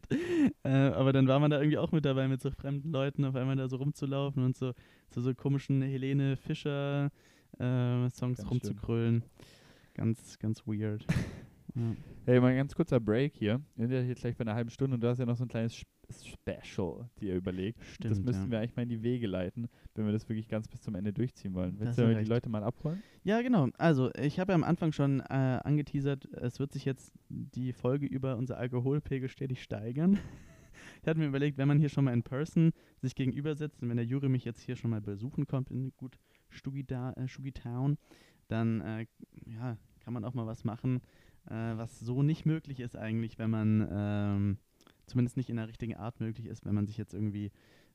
Äh, 0.64 0.70
aber 0.70 1.14
dann 1.14 1.28
war 1.28 1.40
man 1.40 1.52
da 1.52 1.60
irgendwie 1.60 1.78
auch 1.78 1.92
mit 1.92 2.06
dabei, 2.06 2.28
mit 2.28 2.42
so 2.42 2.50
fremden 2.50 2.92
Leuten 2.92 3.24
auf 3.24 3.36
einmal 3.36 3.56
da 3.56 3.70
so 3.70 3.76
rumzulaufen 3.76 4.44
und 4.44 4.58
so, 4.58 4.74
so, 5.14 5.22
so 5.22 5.34
komischen 5.36 5.84
Helene 5.84 6.38
Fischer 6.38 7.12
äh, 7.60 8.10
Songs 8.10 8.40
Ganz 8.40 8.50
rumzukrölen. 8.50 9.24
Ganz, 9.94 10.40
ganz 10.40 10.66
weird. 10.66 11.06
ja. 11.76 11.96
Hey, 12.26 12.40
mal 12.40 12.48
ein 12.48 12.58
ganz 12.58 12.74
kurzer 12.74 13.00
Break 13.00 13.34
hier. 13.36 13.62
Wir 13.76 13.88
sind 13.88 13.96
ja 13.96 14.02
jetzt 14.04 14.22
gleich 14.22 14.36
bei 14.36 14.42
einer 14.42 14.56
halben 14.56 14.70
Stunde 14.72 14.96
und 14.96 15.02
du 15.02 15.08
hast 15.08 15.20
ja 15.20 15.26
noch 15.26 15.38
so 15.38 15.44
ein 15.46 15.48
kleines 15.48 15.74
Sp- 15.78 15.86
Special 16.10 17.10
dir 17.20 17.36
überlegt. 17.36 17.80
das 17.80 17.88
Stimmt, 17.96 18.26
müssten 18.26 18.44
ja. 18.46 18.52
wir 18.52 18.60
eigentlich 18.60 18.76
mal 18.76 18.84
in 18.84 18.90
die 18.90 19.02
Wege 19.04 19.26
leiten, 19.28 19.68
wenn 19.96 20.06
wir 20.06 20.14
das 20.14 20.28
wirklich 20.30 20.48
ganz 20.48 20.68
bis 20.68 20.82
zum 20.82 20.94
Ende 20.96 21.12
durchziehen 21.14 21.54
wollen. 21.56 21.74
Willst 21.80 21.92
hast 21.92 22.00
du 22.00 22.14
du 22.14 22.20
die. 22.24 22.30
Leute 22.30 22.48
mal 22.50 22.64
abholen? 22.64 23.02
Ja, 23.24 23.42
genau. 23.42 23.70
Also, 23.78 24.12
ich 24.14 24.40
habe 24.40 24.52
ja 24.52 24.56
am 24.56 24.64
Anfang 24.64 24.92
schon 24.92 25.20
äh, 25.22 25.24
angeteasert, 25.64 26.26
es 26.34 26.60
wird 26.60 26.72
sich 26.72 26.86
jetzt 26.86 27.12
die 27.30 27.74
Folge 27.74 28.06
über 28.06 28.38
unser 28.38 28.58
Alkoholpegel 28.58 29.30
stetig 29.30 29.64
steigern. 29.64 30.20
ich 31.02 31.08
hatte 31.08 31.20
mir 31.20 31.28
überlegt, 31.28 31.58
wenn 31.58 31.68
man 31.68 31.80
hier 31.80 31.90
schon 31.90 32.06
mal 32.06 32.14
in 32.14 32.22
Person 32.24 32.72
sich 33.02 33.16
gegenüber 33.16 33.56
sitzt 33.56 33.82
und 33.82 33.90
wenn 33.90 33.98
der 33.98 34.06
Jury 34.06 34.30
mich 34.30 34.46
jetzt 34.46 34.62
hier 34.62 34.76
schon 34.76 34.92
mal 34.92 35.02
besuchen 35.02 35.48
kommt 35.48 35.72
in 35.72 35.92
gut 35.98 36.16
äh, 36.16 37.28
Stugi 37.28 37.52
Town, 37.52 37.98
dann 38.48 38.82
äh, 38.82 39.06
ja, 39.48 39.78
kann 40.04 40.14
man 40.14 40.24
auch 40.24 40.36
mal 40.36 40.46
was 40.46 40.64
machen, 40.64 41.02
äh, 41.50 41.78
was 41.78 42.00
so 42.00 42.24
nicht 42.24 42.46
möglich 42.46 42.80
ist 42.80 42.96
eigentlich, 42.96 43.38
wenn 43.40 43.50
man 43.50 43.88
ähm, 43.92 44.58
zumindest 45.08 45.38
nicht 45.38 45.50
in 45.50 45.58
der 45.58 45.68
richtigen 45.68 45.96
Art 45.96 46.20
möglich 46.20 46.48
ist, 46.48 46.66
wenn 46.66 46.76
man 46.76 46.88
sich 46.88 46.98
jetzt 46.98 47.14
irgendwie 47.14 47.52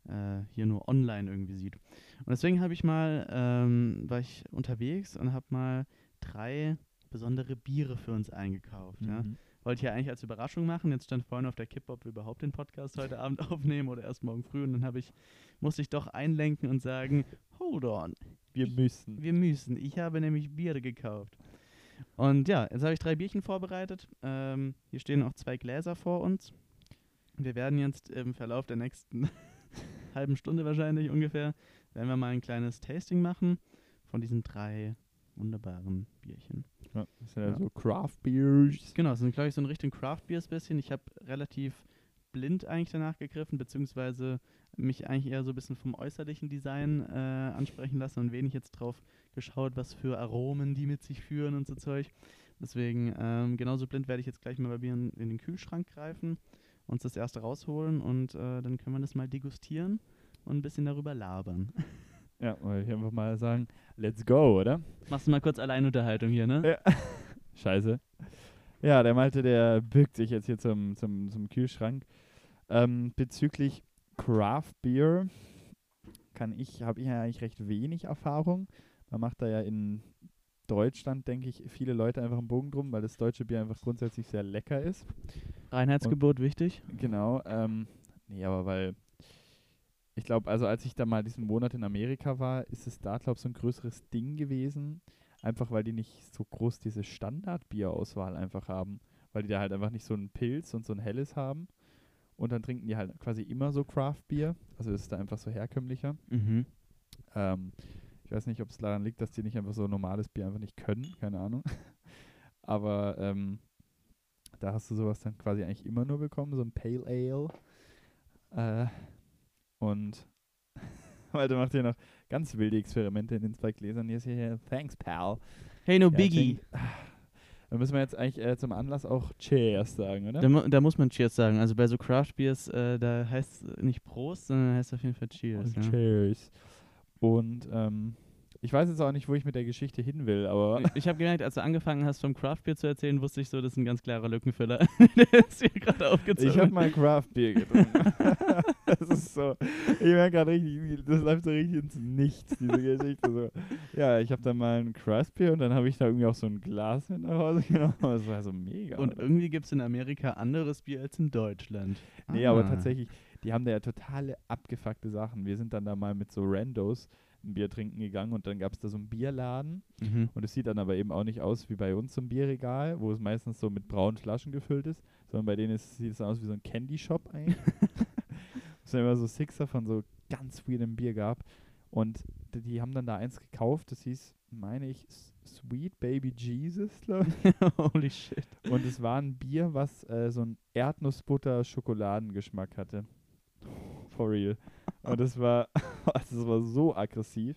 äh, 0.09 0.43
hier 0.55 0.67
nur 0.67 0.89
online 0.89 1.31
irgendwie 1.31 1.57
sieht. 1.57 1.77
Und 2.19 2.31
deswegen 2.31 2.61
habe 2.61 2.73
ich 2.73 2.85
mal, 2.85 3.27
ähm, 3.31 4.05
war 4.09 4.21
ich 4.21 4.45
unterwegs 4.51 5.17
und 5.17 5.33
habe 5.33 5.47
mal 5.51 5.87
drei 6.21 6.77
besondere 7.11 7.57
Biere 7.57 7.97
für 7.97 8.13
uns 8.13 8.31
eingekauft. 8.31 9.05
Ja. 9.05 9.23
Mhm. 9.23 9.37
Wollte 9.63 9.79
ich 9.79 9.83
ja 9.83 9.93
eigentlich 9.93 10.09
als 10.09 10.23
Überraschung 10.23 10.65
machen. 10.65 10.91
Jetzt 10.91 11.05
stand 11.05 11.25
vorhin 11.25 11.47
auf 11.47 11.55
der 11.55 11.67
Kippe, 11.67 11.93
ob 11.93 12.05
wir 12.05 12.11
überhaupt 12.11 12.41
den 12.43 12.53
Podcast 12.53 12.97
heute 12.97 13.19
Abend 13.19 13.41
aufnehmen 13.51 13.89
oder 13.89 14.03
erst 14.05 14.25
morgen 14.25 14.43
früh. 14.43 14.63
Und 14.63 14.73
dann 14.73 14.85
habe 14.85 15.01
ich, 15.01 15.13
musste 15.61 15.83
ich 15.83 15.91
doch 15.91 16.07
einlenken 16.07 16.71
und 16.71 16.81
sagen, 16.81 17.25
hold 17.59 17.85
on, 17.85 18.15
Wir 18.55 18.69
müssen. 18.69 19.21
wir 19.21 19.33
müssen. 19.33 19.77
Ich 19.77 19.99
habe 19.99 20.21
nämlich 20.21 20.55
Biere 20.55 20.81
gekauft. 20.81 21.37
Und 22.17 22.49
ja, 22.49 22.67
jetzt 22.71 22.83
habe 22.83 22.93
ich 22.93 22.99
drei 22.99 23.17
Bierchen 23.17 23.43
vorbereitet. 23.43 24.09
Ähm, 24.23 24.75
hier 24.91 25.01
stehen 25.01 25.23
auch 25.23 25.33
zwei 25.35 25.57
Gläser 25.57 25.97
vor 25.97 26.21
uns. 26.21 26.53
Wir 27.37 27.55
werden 27.55 27.79
jetzt 27.79 28.11
im 28.11 28.35
Verlauf 28.35 28.67
der 28.67 28.77
nächsten 28.77 29.29
halben 30.15 30.37
Stunde 30.37 30.65
wahrscheinlich 30.65 31.11
ungefähr, 31.11 31.55
werden 31.95 32.09
wir 32.09 32.17
mal 32.17 32.33
ein 32.33 32.41
kleines 32.41 32.81
Tasting 32.81 33.23
machen 33.23 33.59
von 34.11 34.21
diesen 34.21 34.43
drei 34.43 34.95
wunderbaren 35.37 36.07
Bierchen. 36.21 36.65
Ja, 36.95 37.07
das 37.21 37.33
sind 37.33 37.43
ja, 37.45 37.51
Ja. 37.51 37.59
so 37.59 37.71
Craft 37.71 38.17
Beers. 38.23 38.93
Genau, 38.95 39.13
es 39.13 39.21
sind, 39.21 39.33
glaube 39.33 39.49
ich, 39.49 39.55
so 39.55 39.61
in 39.61 39.67
Richtung 39.67 39.91
Craft 39.91 40.23
Beers 40.27 40.49
bisschen. 40.49 40.79
Ich 40.79 40.91
habe 40.93 41.03
relativ 41.23 41.75
blind 42.33 42.65
eigentlich 42.65 42.91
danach 42.91 43.17
gegriffen, 43.19 43.59
beziehungsweise 43.59 44.41
mich 44.81 45.09
eigentlich 45.09 45.33
eher 45.33 45.45
so 45.45 45.53
ein 45.53 45.55
bisschen 45.55 45.77
vom 45.77 45.95
äußerlichen 45.95 46.49
Design 46.49 47.07
äh, 47.11 47.15
ansprechen 47.15 47.99
lassen 47.99 48.21
und 48.21 48.33
wenig 48.33 48.53
jetzt 48.55 48.73
drauf 48.73 49.03
geschaut, 49.35 49.77
was 49.77 49.95
für 49.95 50.19
Aromen 50.19 50.75
die 50.75 50.87
mit 50.87 51.03
sich 51.03 51.21
führen 51.21 51.55
und 51.55 51.67
so 51.67 51.75
Zeug. 51.75 52.11
Deswegen, 52.61 53.15
ähm, 53.19 53.57
genauso 53.57 53.87
blind 53.87 54.09
werde 54.09 54.21
ich 54.21 54.27
jetzt 54.27 54.43
gleich 54.43 54.59
mal 54.59 54.69
bei 54.69 54.79
mir 54.79 54.95
in, 54.95 55.11
in 55.11 55.31
den 55.31 55.39
Kühlschrank 55.39 55.87
greifen, 55.95 56.39
uns 56.87 57.03
das 57.03 57.17
erste 57.17 57.41
rausholen 57.41 58.01
und 58.01 58.35
äh, 58.35 58.61
dann 58.61 58.77
können 58.77 58.97
wir 58.97 59.01
das 59.01 59.15
mal 59.15 59.29
degustieren 59.29 60.01
und 60.45 60.59
ein 60.59 60.63
bisschen 60.63 60.85
darüber 60.85 61.15
labern. 61.15 61.73
Ja, 62.43 62.57
weil 62.63 62.85
ich 62.85 62.91
einfach 62.91 63.11
mal 63.11 63.37
sagen, 63.37 63.69
let's 63.99 64.25
go, 64.25 64.59
oder? 64.59 64.81
Machst 65.11 65.27
du 65.27 65.31
mal 65.31 65.43
kurz 65.43 65.59
Alleinunterhaltung 65.59 66.31
hier, 66.31 66.47
ne? 66.47 66.63
Ja. 66.65 66.93
Scheiße. 67.55 68.01
Ja, 68.81 69.03
der 69.03 69.13
Malte, 69.13 69.43
der 69.43 69.83
bückt 69.83 70.17
sich 70.17 70.31
jetzt 70.31 70.47
hier 70.47 70.57
zum, 70.57 70.97
zum, 70.97 71.31
zum 71.31 71.51
Kühlschrank. 71.51 72.07
Ähm, 72.71 73.13
bezüglich 73.15 73.83
Craft 74.21 74.73
Beer 74.83 75.27
kann 76.35 76.53
ich, 76.53 76.83
habe 76.83 77.01
ich 77.01 77.07
ja 77.07 77.23
eigentlich 77.23 77.41
recht 77.41 77.69
wenig 77.69 78.05
Erfahrung. 78.05 78.69
Man 79.11 79.21
macht 79.21 79.41
da 79.41 79.49
ja 79.49 79.61
in 79.61 80.03
Deutschland, 80.67 81.27
denke 81.27 81.49
ich, 81.49 81.65
viele 81.69 81.95
Leute 81.95 82.23
einfach 82.23 82.39
einen 82.39 82.47
Bogen 82.47 82.71
drum, 82.71 82.93
weil 82.93 83.03
das 83.03 83.17
deutsche 83.17 83.45
Bier 83.45 83.61
einfach 83.61 83.81
grundsätzlich 83.81 84.27
sehr 84.27 84.43
lecker 84.43 84.81
ist. 84.83 85.07
Reinheitsgebot 85.73 86.39
wichtig. 86.39 86.83
Genau. 86.99 87.43
Ähm, 87.47 87.87
nee, 88.29 88.45
aber 88.45 88.67
weil 88.67 88.95
ich 90.15 90.25
glaube, 90.25 90.51
also 90.51 90.67
als 90.67 90.85
ich 90.85 90.95
da 90.95 91.07
mal 91.07 91.25
diesen 91.25 91.45
Monat 91.45 91.73
in 91.73 91.83
Amerika 91.83 92.39
war, 92.39 92.67
ist 92.69 92.87
es 92.87 93.01
da, 93.01 93.17
glaube 93.17 93.39
ich, 93.39 93.43
so 93.43 93.49
ein 93.49 93.55
größeres 93.55 94.07
Ding 94.11 94.37
gewesen. 94.37 95.01
Einfach 95.43 95.71
weil 95.71 95.83
die 95.83 95.95
nicht 95.95 96.35
so 96.35 96.45
groß 96.45 96.79
diese 96.79 97.05
Standardbierauswahl 97.05 98.37
einfach 98.37 98.69
haben. 98.69 99.01
Weil 99.33 99.45
die 99.45 99.49
da 99.49 99.61
halt 99.61 99.73
einfach 99.73 99.91
nicht 99.91 100.05
so 100.05 100.15
ein 100.15 100.29
Pilz 100.29 100.75
und 100.75 100.85
so 100.85 100.93
ein 100.93 100.99
helles 100.99 101.37
haben. 101.37 101.69
Und 102.41 102.53
dann 102.53 102.63
trinken 102.63 102.87
die 102.87 102.97
halt 102.97 103.13
quasi 103.21 103.43
immer 103.43 103.71
so 103.71 103.85
Craft-Bier. 103.85 104.57
Also 104.79 104.93
ist 104.93 105.13
da 105.13 105.19
einfach 105.19 105.37
so 105.37 105.51
herkömmlicher. 105.51 106.17
Mhm. 106.31 106.65
Ähm, 107.35 107.73
ich 108.25 108.31
weiß 108.33 108.47
nicht, 108.47 108.63
ob 108.63 108.71
es 108.71 108.79
daran 108.79 109.05
liegt, 109.05 109.21
dass 109.21 109.31
die 109.33 109.43
nicht 109.43 109.59
einfach 109.59 109.75
so 109.75 109.87
normales 109.87 110.27
Bier 110.27 110.47
einfach 110.47 110.59
nicht 110.59 110.75
können, 110.75 111.05
keine 111.21 111.39
Ahnung. 111.39 111.63
Aber 112.63 113.17
ähm, 113.19 113.59
da 114.59 114.73
hast 114.73 114.91
du 114.91 114.95
sowas 114.95 115.21
dann 115.21 115.37
quasi 115.37 115.63
eigentlich 115.63 115.85
immer 115.85 116.07
nur 116.07 116.19
bekommen, 116.19 116.55
so 116.55 116.63
ein 116.63 116.73
Pale 116.73 117.05
Ale. 117.07 117.49
Äh, 118.53 118.87
und 119.79 120.27
Walter 121.33 121.57
macht 121.59 121.73
hier 121.73 121.83
noch 121.83 121.97
ganz 122.31 122.57
wilde 122.57 122.79
Experimente 122.79 123.35
in 123.35 123.43
den 123.43 123.55
zwei 123.55 123.73
Gläsern. 123.73 124.09
Hier 124.09 124.17
ist 124.17 124.25
hier, 124.25 124.59
thanks, 124.71 124.97
pal. 124.97 125.37
Hey, 125.85 125.99
no 125.99 126.07
Ja, 126.07 126.11
Biggie. 126.17 126.55
trink- 126.73 126.83
Da 127.71 127.79
müssen 127.79 127.93
wir 127.93 128.01
jetzt 128.01 128.17
eigentlich 128.19 128.45
äh, 128.45 128.57
zum 128.57 128.73
Anlass 128.73 129.07
auch 129.07 129.33
Cheers 129.39 129.95
sagen, 129.95 130.29
oder? 130.29 130.41
Da, 130.41 130.49
mu 130.49 130.61
da 130.69 130.81
muss 130.81 130.99
man 130.99 131.09
Cheers 131.09 131.37
sagen. 131.37 131.59
Also 131.59 131.77
bei 131.77 131.87
so 131.87 131.97
Craft 131.97 132.33
Beers, 132.37 132.67
äh, 132.69 132.99
da 132.99 133.25
heißt 133.31 133.63
es 133.63 133.83
nicht 133.83 134.03
Prost, 134.03 134.49
sondern 134.49 134.77
heißt 134.77 134.93
auf 134.93 135.03
jeden 135.03 135.15
Fall 135.15 135.29
Cheers. 135.29 135.75
Und 135.77 135.85
Ja. 135.85 135.91
Cheers. 135.91 136.51
Und 137.21 137.69
ähm, 137.73 138.17
ich 138.63 138.73
weiß 138.73 138.89
jetzt 138.91 139.01
auch 139.01 139.13
nicht, 139.13 139.27
wo 139.29 139.35
ich 139.35 139.45
mit 139.47 139.55
der 139.55 139.65
Geschichte 139.65 140.03
hin 140.03 140.27
will, 140.27 140.47
aber 140.47 140.83
Ich 140.95 141.09
habe 141.09 141.17
gemerkt, 141.19 141.43
als 141.43 141.55
du 141.55 141.63
angefangen 141.63 142.05
hast, 142.05 142.21
vom 142.21 142.35
Craft 142.35 142.59
Beer 142.65 142.77
zu 142.77 142.87
erzählen, 142.87 143.21
wusste 143.23 143.41
ich 143.41 143.49
so, 143.49 143.61
das 143.63 143.73
ist 143.73 143.77
ein 143.79 143.85
ganz 143.87 144.03
klarer 144.03 144.29
Lückenfüller. 144.29 144.79
Der 145.17 145.47
ist 145.49 145.61
hier 145.61 145.71
gerade 145.71 146.11
aufgezogen. 146.11 146.51
ich 146.51 146.59
habe 146.59 146.71
mal 146.71 146.91
Craft 146.91 147.29
Beer 147.33 147.55
getrunken. 147.55 148.13
das 148.87 149.01
ist 149.09 149.35
so, 149.35 149.57
ich 149.99 150.01
merke 150.03 150.33
gerade 150.37 150.51
richtig, 150.53 151.05
das 151.07 151.21
läuft 151.23 151.45
so 151.45 151.51
richtig 151.51 151.83
ins 151.85 151.97
Nichts, 151.97 152.57
diese 152.59 152.83
Geschichte. 152.83 153.31
So. 153.33 153.51
Ja, 153.99 154.19
ich 154.21 154.31
habe 154.31 154.43
dann 154.43 154.59
mal 154.59 154.81
ein 154.81 154.93
Craft 154.93 155.31
Beer 155.35 155.53
und 155.55 155.59
dann 155.61 155.73
habe 155.73 155.89
ich 155.89 155.97
da 155.97 156.07
irgendwie 156.07 156.27
auch 156.27 156.35
so 156.35 156.47
ein 156.47 156.61
Glas 156.61 157.09
mit 157.09 157.23
nach 157.23 157.31
Hause 157.39 157.63
genommen. 157.63 157.95
Das 158.03 158.27
war 158.27 158.43
so 158.43 158.53
mega. 158.53 158.99
Und 158.99 159.15
oder? 159.15 159.23
irgendwie 159.23 159.49
gibt 159.49 159.67
es 159.67 159.73
in 159.73 159.81
Amerika 159.81 160.31
anderes 160.33 160.83
Bier 160.83 161.01
als 161.01 161.19
in 161.19 161.31
Deutschland. 161.31 161.99
Nee, 162.33 162.47
aber 162.47 162.61
Ah. 162.65 162.69
tatsächlich, 162.69 163.09
die 163.43 163.53
haben 163.55 163.65
da 163.65 163.71
ja 163.71 163.81
totale 163.81 164.37
abgefuckte 164.49 165.09
Sachen. 165.11 165.47
Wir 165.47 165.57
sind 165.57 165.73
dann 165.73 165.87
da 165.87 165.97
mal 165.97 166.15
mit 166.15 166.31
so 166.31 166.43
Randos 166.45 167.09
ein 167.45 167.55
Bier 167.55 167.69
trinken 167.71 167.99
gegangen 167.99 168.33
und 168.33 168.47
dann 168.47 168.59
gab 168.59 168.73
es 168.73 168.79
da 168.79 168.89
so 168.89 168.97
einen 168.97 169.09
Bierladen 169.09 169.83
Mhm. 170.01 170.29
und 170.35 170.45
es 170.45 170.55
sieht 170.55 170.67
dann 170.67 170.79
aber 170.79 170.95
eben 170.97 171.13
auch 171.13 171.25
nicht 171.25 171.41
aus 171.41 171.69
wie 171.69 171.77
bei 171.77 171.95
uns 171.95 172.15
so 172.15 172.21
ein 172.21 172.29
Bierregal, 172.29 172.99
wo 173.01 173.13
es 173.13 173.19
meistens 173.19 173.61
so 173.61 173.69
mit 173.71 173.87
braunen 173.89 174.17
Flaschen 174.17 174.53
gefüllt 174.53 174.87
ist, 174.87 175.03
sondern 175.29 175.47
bei 175.47 175.57
denen 175.57 175.75
ist, 175.75 175.97
sieht 175.99 176.13
es 176.13 176.21
aus 176.21 176.41
wie 176.41 176.47
so 176.47 176.53
ein 176.53 176.63
Candy 176.63 176.99
Shop 176.99 177.29
eigentlich. 177.35 177.57
es 178.85 178.91
dann 178.93 179.03
immer 179.03 179.17
so 179.17 179.27
Sixer 179.27 179.67
von 179.67 179.85
so 179.87 180.03
ganz 180.31 180.67
weirdem 180.67 180.97
Bier 180.97 181.13
gab 181.15 181.45
und 181.91 182.23
d- 182.55 182.61
die 182.61 182.81
haben 182.81 182.93
dann 182.93 183.07
da 183.07 183.17
eins 183.17 183.39
gekauft, 183.41 183.91
das 183.93 184.03
hieß, 184.03 184.35
meine 184.51 184.89
ich, 184.89 185.07
Sweet 185.47 185.99
Baby 186.01 186.33
Jesus, 186.37 187.01
glaube 187.01 187.27
ich. 187.43 187.55
Holy 187.79 188.11
shit. 188.11 188.47
Und 188.71 188.85
es 188.85 189.01
war 189.03 189.21
ein 189.21 189.35
Bier, 189.35 189.73
was 189.75 190.05
äh, 190.09 190.31
so 190.31 190.43
einen 190.43 190.57
Erdnussbutter-Schokoladengeschmack 190.75 192.77
hatte. 192.77 193.05
For 194.17 194.31
real. 194.31 194.57
Und 195.03 195.21
das 195.21 195.39
war, 195.39 195.69
das 196.15 196.47
war 196.47 196.61
so 196.63 196.95
aggressiv. 196.95 197.57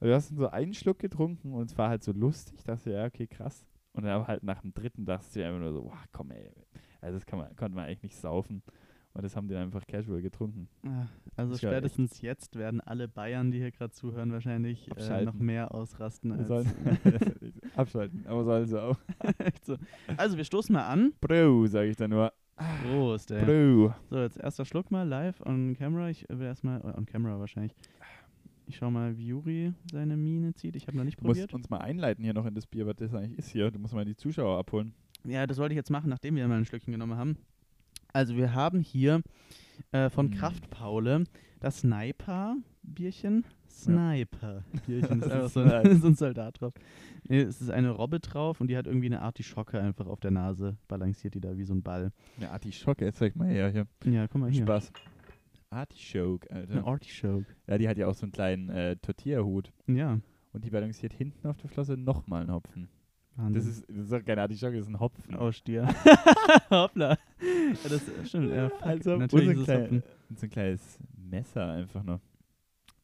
Und 0.00 0.08
du 0.08 0.14
hast 0.14 0.28
so 0.28 0.48
einen 0.48 0.74
Schluck 0.74 0.98
getrunken 0.98 1.52
und 1.52 1.70
es 1.70 1.78
war 1.78 1.88
halt 1.88 2.04
so 2.04 2.12
lustig. 2.12 2.62
Dachte 2.64 2.92
ja, 2.92 3.04
okay, 3.06 3.26
krass. 3.26 3.66
Und 3.92 4.04
dann 4.04 4.12
aber 4.12 4.26
halt 4.28 4.42
nach 4.44 4.60
dem 4.60 4.72
dritten 4.72 5.04
dachte 5.04 5.26
ich 5.40 5.44
einfach 5.44 5.60
nur 5.60 5.72
so, 5.72 5.84
wow, 5.86 6.04
komm 6.12 6.30
ey. 6.30 6.52
Also 7.00 7.18
das 7.18 7.26
kann 7.26 7.38
man, 7.38 7.54
konnte 7.56 7.74
man 7.74 7.86
eigentlich 7.86 8.02
nicht 8.02 8.16
saufen. 8.16 8.62
Und 9.14 9.24
das 9.24 9.34
haben 9.34 9.48
die 9.48 9.54
dann 9.54 9.64
einfach 9.64 9.84
casual 9.86 10.22
getrunken. 10.22 10.68
Also 11.34 11.52
Das 11.52 11.60
spätestens 11.60 12.20
jetzt 12.20 12.54
werden 12.56 12.80
alle 12.80 13.08
Bayern, 13.08 13.50
die 13.50 13.58
hier 13.58 13.72
gerade 13.72 13.90
zuhören, 13.90 14.30
wahrscheinlich 14.30 14.88
äh, 14.96 15.24
noch 15.24 15.34
mehr 15.34 15.74
ausrasten 15.74 16.30
als 16.30 16.46
Sollen, 16.46 16.66
abschalten, 17.74 18.24
aber 18.28 18.44
sollen 18.44 18.66
sie 18.66 18.80
auch. 18.80 18.98
So. 19.64 19.76
Also 20.16 20.36
wir 20.36 20.44
stoßen 20.44 20.72
mal 20.72 20.86
an. 20.86 21.14
Bro, 21.20 21.66
sage 21.66 21.88
ich 21.88 21.96
dann 21.96 22.10
nur. 22.10 22.32
Prost, 22.58 23.30
ey. 23.30 23.44
Bro. 23.44 23.94
So, 24.10 24.18
jetzt 24.18 24.38
erster 24.38 24.64
Schluck 24.64 24.90
mal 24.90 25.06
live 25.06 25.40
on 25.46 25.74
camera. 25.76 26.10
Ich 26.10 26.26
will 26.28 26.46
erstmal, 26.46 26.80
äh, 26.80 26.96
on 26.96 27.06
camera 27.06 27.38
wahrscheinlich. 27.38 27.74
Ich 28.66 28.76
schau 28.76 28.90
mal, 28.90 29.16
wie 29.16 29.28
Juri 29.28 29.72
seine 29.90 30.16
Mine 30.16 30.52
zieht. 30.54 30.76
Ich 30.76 30.86
habe 30.86 30.96
noch 30.96 31.04
nicht 31.04 31.18
Du 31.20 31.24
musst 31.26 31.40
probiert. 31.40 31.54
uns 31.54 31.70
mal 31.70 31.78
einleiten 31.78 32.22
hier 32.22 32.34
noch 32.34 32.44
in 32.46 32.54
das 32.54 32.66
Bier, 32.66 32.86
was 32.86 32.96
das 32.96 33.14
eigentlich 33.14 33.38
ist 33.38 33.48
hier. 33.48 33.70
Du 33.70 33.78
musst 33.78 33.94
mal 33.94 34.04
die 34.04 34.16
Zuschauer 34.16 34.58
abholen. 34.58 34.92
Ja, 35.24 35.46
das 35.46 35.58
wollte 35.58 35.72
ich 35.72 35.76
jetzt 35.76 35.90
machen, 35.90 36.10
nachdem 36.10 36.36
wir 36.36 36.46
mal 36.48 36.58
ein 36.58 36.66
Schlückchen 36.66 36.92
genommen 36.92 37.16
haben. 37.16 37.36
Also 38.12 38.36
wir 38.36 38.54
haben 38.54 38.80
hier 38.80 39.22
äh, 39.92 40.10
von 40.10 40.26
Mm. 40.28 40.30
Kraftpaule 40.32 41.24
das 41.60 41.80
Sniper-Bierchen. 41.80 43.44
Sniper-Bierchen, 43.68 45.20
ist 45.22 45.26
Das 45.26 45.30
einfach 45.32 45.46
ist 45.46 45.52
so 45.54 45.60
ein, 45.60 45.96
so 46.00 46.06
ein 46.08 46.14
Soldat 46.14 46.60
drauf. 46.60 46.72
Nee, 47.28 47.40
es 47.40 47.60
ist 47.60 47.70
eine 47.70 47.90
Robbe 47.90 48.20
drauf 48.20 48.60
und 48.60 48.68
die 48.68 48.76
hat 48.76 48.86
irgendwie 48.86 49.06
eine 49.06 49.22
Artischocke 49.22 49.80
einfach 49.80 50.06
auf 50.06 50.20
der 50.20 50.30
Nase. 50.30 50.76
Balanciert 50.88 51.34
die 51.34 51.40
da 51.40 51.56
wie 51.56 51.64
so 51.64 51.74
ein 51.74 51.82
Ball. 51.82 52.12
Eine 52.38 52.50
Artischocke, 52.50 53.04
jetzt 53.04 53.18
zeig 53.18 53.36
mal 53.36 53.48
her 53.48 53.70
hier. 53.70 53.86
Ja, 54.12 54.26
guck 54.26 54.40
mal 54.40 54.50
hier. 54.50 54.62
Spaß. 54.62 54.92
Artischoke, 55.70 56.50
Eine 56.50 56.60
Alter. 56.60 56.86
Artichoke. 56.86 57.46
Ja, 57.66 57.76
die 57.78 57.88
hat 57.88 57.98
ja 57.98 58.06
auch 58.06 58.14
so 58.14 58.24
einen 58.24 58.32
kleinen 58.32 58.70
äh, 58.70 58.96
Tortilla-Hut. 58.96 59.70
Ja, 59.86 60.18
Und 60.52 60.64
die 60.64 60.70
balanciert 60.70 61.12
hinten 61.12 61.46
auf 61.46 61.58
der 61.58 61.68
Flosse 61.68 61.96
nochmal 61.98 62.40
einen 62.42 62.52
Hopfen. 62.52 62.88
Wahnsinn. 63.36 63.54
Das 63.54 63.66
ist, 63.66 63.84
das 63.88 64.06
ist 64.06 64.12
auch 64.14 64.24
keine 64.24 64.40
Artischocke, 64.42 64.76
das 64.78 64.86
ist 64.86 64.92
ein 64.92 64.98
Hopfen. 64.98 65.36
Oh, 65.36 65.52
Stier. 65.52 65.86
Hoppla. 66.70 67.10
Ja, 67.40 67.88
das 67.90 68.02
stimmt. 68.24 68.50
Ja, 68.50 68.70
fuck. 68.70 68.82
Also, 68.82 69.16
Natürlich 69.18 69.58
ist 69.58 69.68
es 69.68 69.74
Hopfen. 69.74 70.02
so 70.34 70.46
ein 70.46 70.50
kleines 70.50 70.98
Messer 71.28 71.72
einfach 71.72 72.02
noch. 72.02 72.20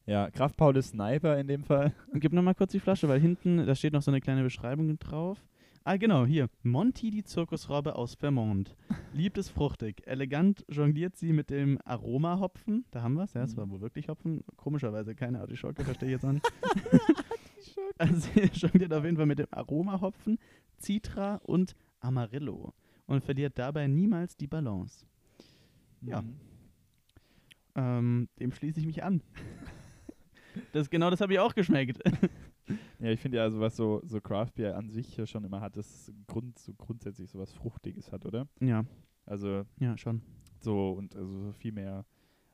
Ja, 0.06 0.30
Kraftpaul 0.30 0.76
ist 0.76 0.90
Sniper 0.90 1.38
in 1.38 1.46
dem 1.46 1.64
Fall. 1.64 1.92
Gib 2.14 2.32
nochmal 2.32 2.54
kurz 2.54 2.72
die 2.72 2.80
Flasche, 2.80 3.08
weil 3.08 3.20
hinten, 3.20 3.66
da 3.66 3.74
steht 3.74 3.94
noch 3.94 4.02
so 4.02 4.10
eine 4.10 4.20
kleine 4.20 4.42
Beschreibung 4.42 4.98
drauf. 4.98 5.38
Ah, 5.86 5.96
genau, 5.96 6.24
hier. 6.24 6.48
Monty, 6.62 7.10
die 7.10 7.24
Zirkusrobbe 7.24 7.94
aus 7.94 8.14
Vermont. 8.14 8.74
Liebt 9.12 9.36
es 9.36 9.50
fruchtig. 9.50 10.06
Elegant 10.06 10.64
jongliert 10.68 11.16
sie 11.16 11.32
mit 11.34 11.50
dem 11.50 11.78
Aromahopfen. 11.84 12.86
Da 12.90 13.02
haben 13.02 13.14
wir 13.14 13.24
es, 13.24 13.34
ja, 13.34 13.42
es 13.42 13.56
war 13.56 13.68
wohl 13.68 13.82
wirklich 13.82 14.08
Hopfen. 14.08 14.44
Komischerweise 14.56 15.14
keine 15.14 15.40
Artischocke, 15.40 15.84
verstehe 15.84 16.08
ich 16.08 16.12
jetzt 16.12 16.24
auch 16.24 16.32
nicht. 16.32 16.50
also 17.98 18.14
sie 18.16 18.50
jongliert 18.54 18.94
auf 18.94 19.04
jeden 19.04 19.18
Fall 19.18 19.26
mit 19.26 19.38
dem 19.38 19.48
Aromahopfen, 19.50 20.38
Citra 20.80 21.36
und 21.36 21.74
Amarillo 22.00 22.72
und 23.06 23.22
verliert 23.22 23.58
dabei 23.58 23.86
niemals 23.86 24.36
die 24.36 24.46
Balance. 24.46 25.04
Ja. 26.00 26.22
Mhm. 26.22 26.36
Ähm, 27.76 28.28
dem 28.38 28.52
schließe 28.52 28.80
ich 28.80 28.86
mich 28.86 29.02
an. 29.02 29.22
Das, 30.72 30.88
genau 30.90 31.10
das 31.10 31.20
habe 31.20 31.32
ich 31.32 31.38
auch 31.38 31.54
geschmeckt. 31.54 31.98
Ja, 32.98 33.10
ich 33.10 33.20
finde 33.20 33.36
ja, 33.36 33.42
also 33.42 33.60
was 33.60 33.76
so, 33.76 34.00
so 34.06 34.18
Craft 34.22 34.52
Beer 34.54 34.74
an 34.78 34.88
sich 34.88 35.14
ja 35.18 35.26
schon 35.26 35.44
immer 35.44 35.60
hat, 35.60 35.76
dass 35.76 36.10
Grund, 36.26 36.58
so 36.58 36.72
grundsätzlich 36.72 37.28
so 37.28 37.38
was 37.38 37.52
Fruchtiges 37.52 38.10
hat, 38.10 38.24
oder? 38.24 38.48
Ja, 38.60 38.86
Also 39.26 39.64
ja, 39.78 39.98
schon. 39.98 40.22
so 40.60 40.92
und 40.92 41.14
also 41.14 41.30
so 41.48 41.52
viel 41.52 41.72
mehr 41.72 42.06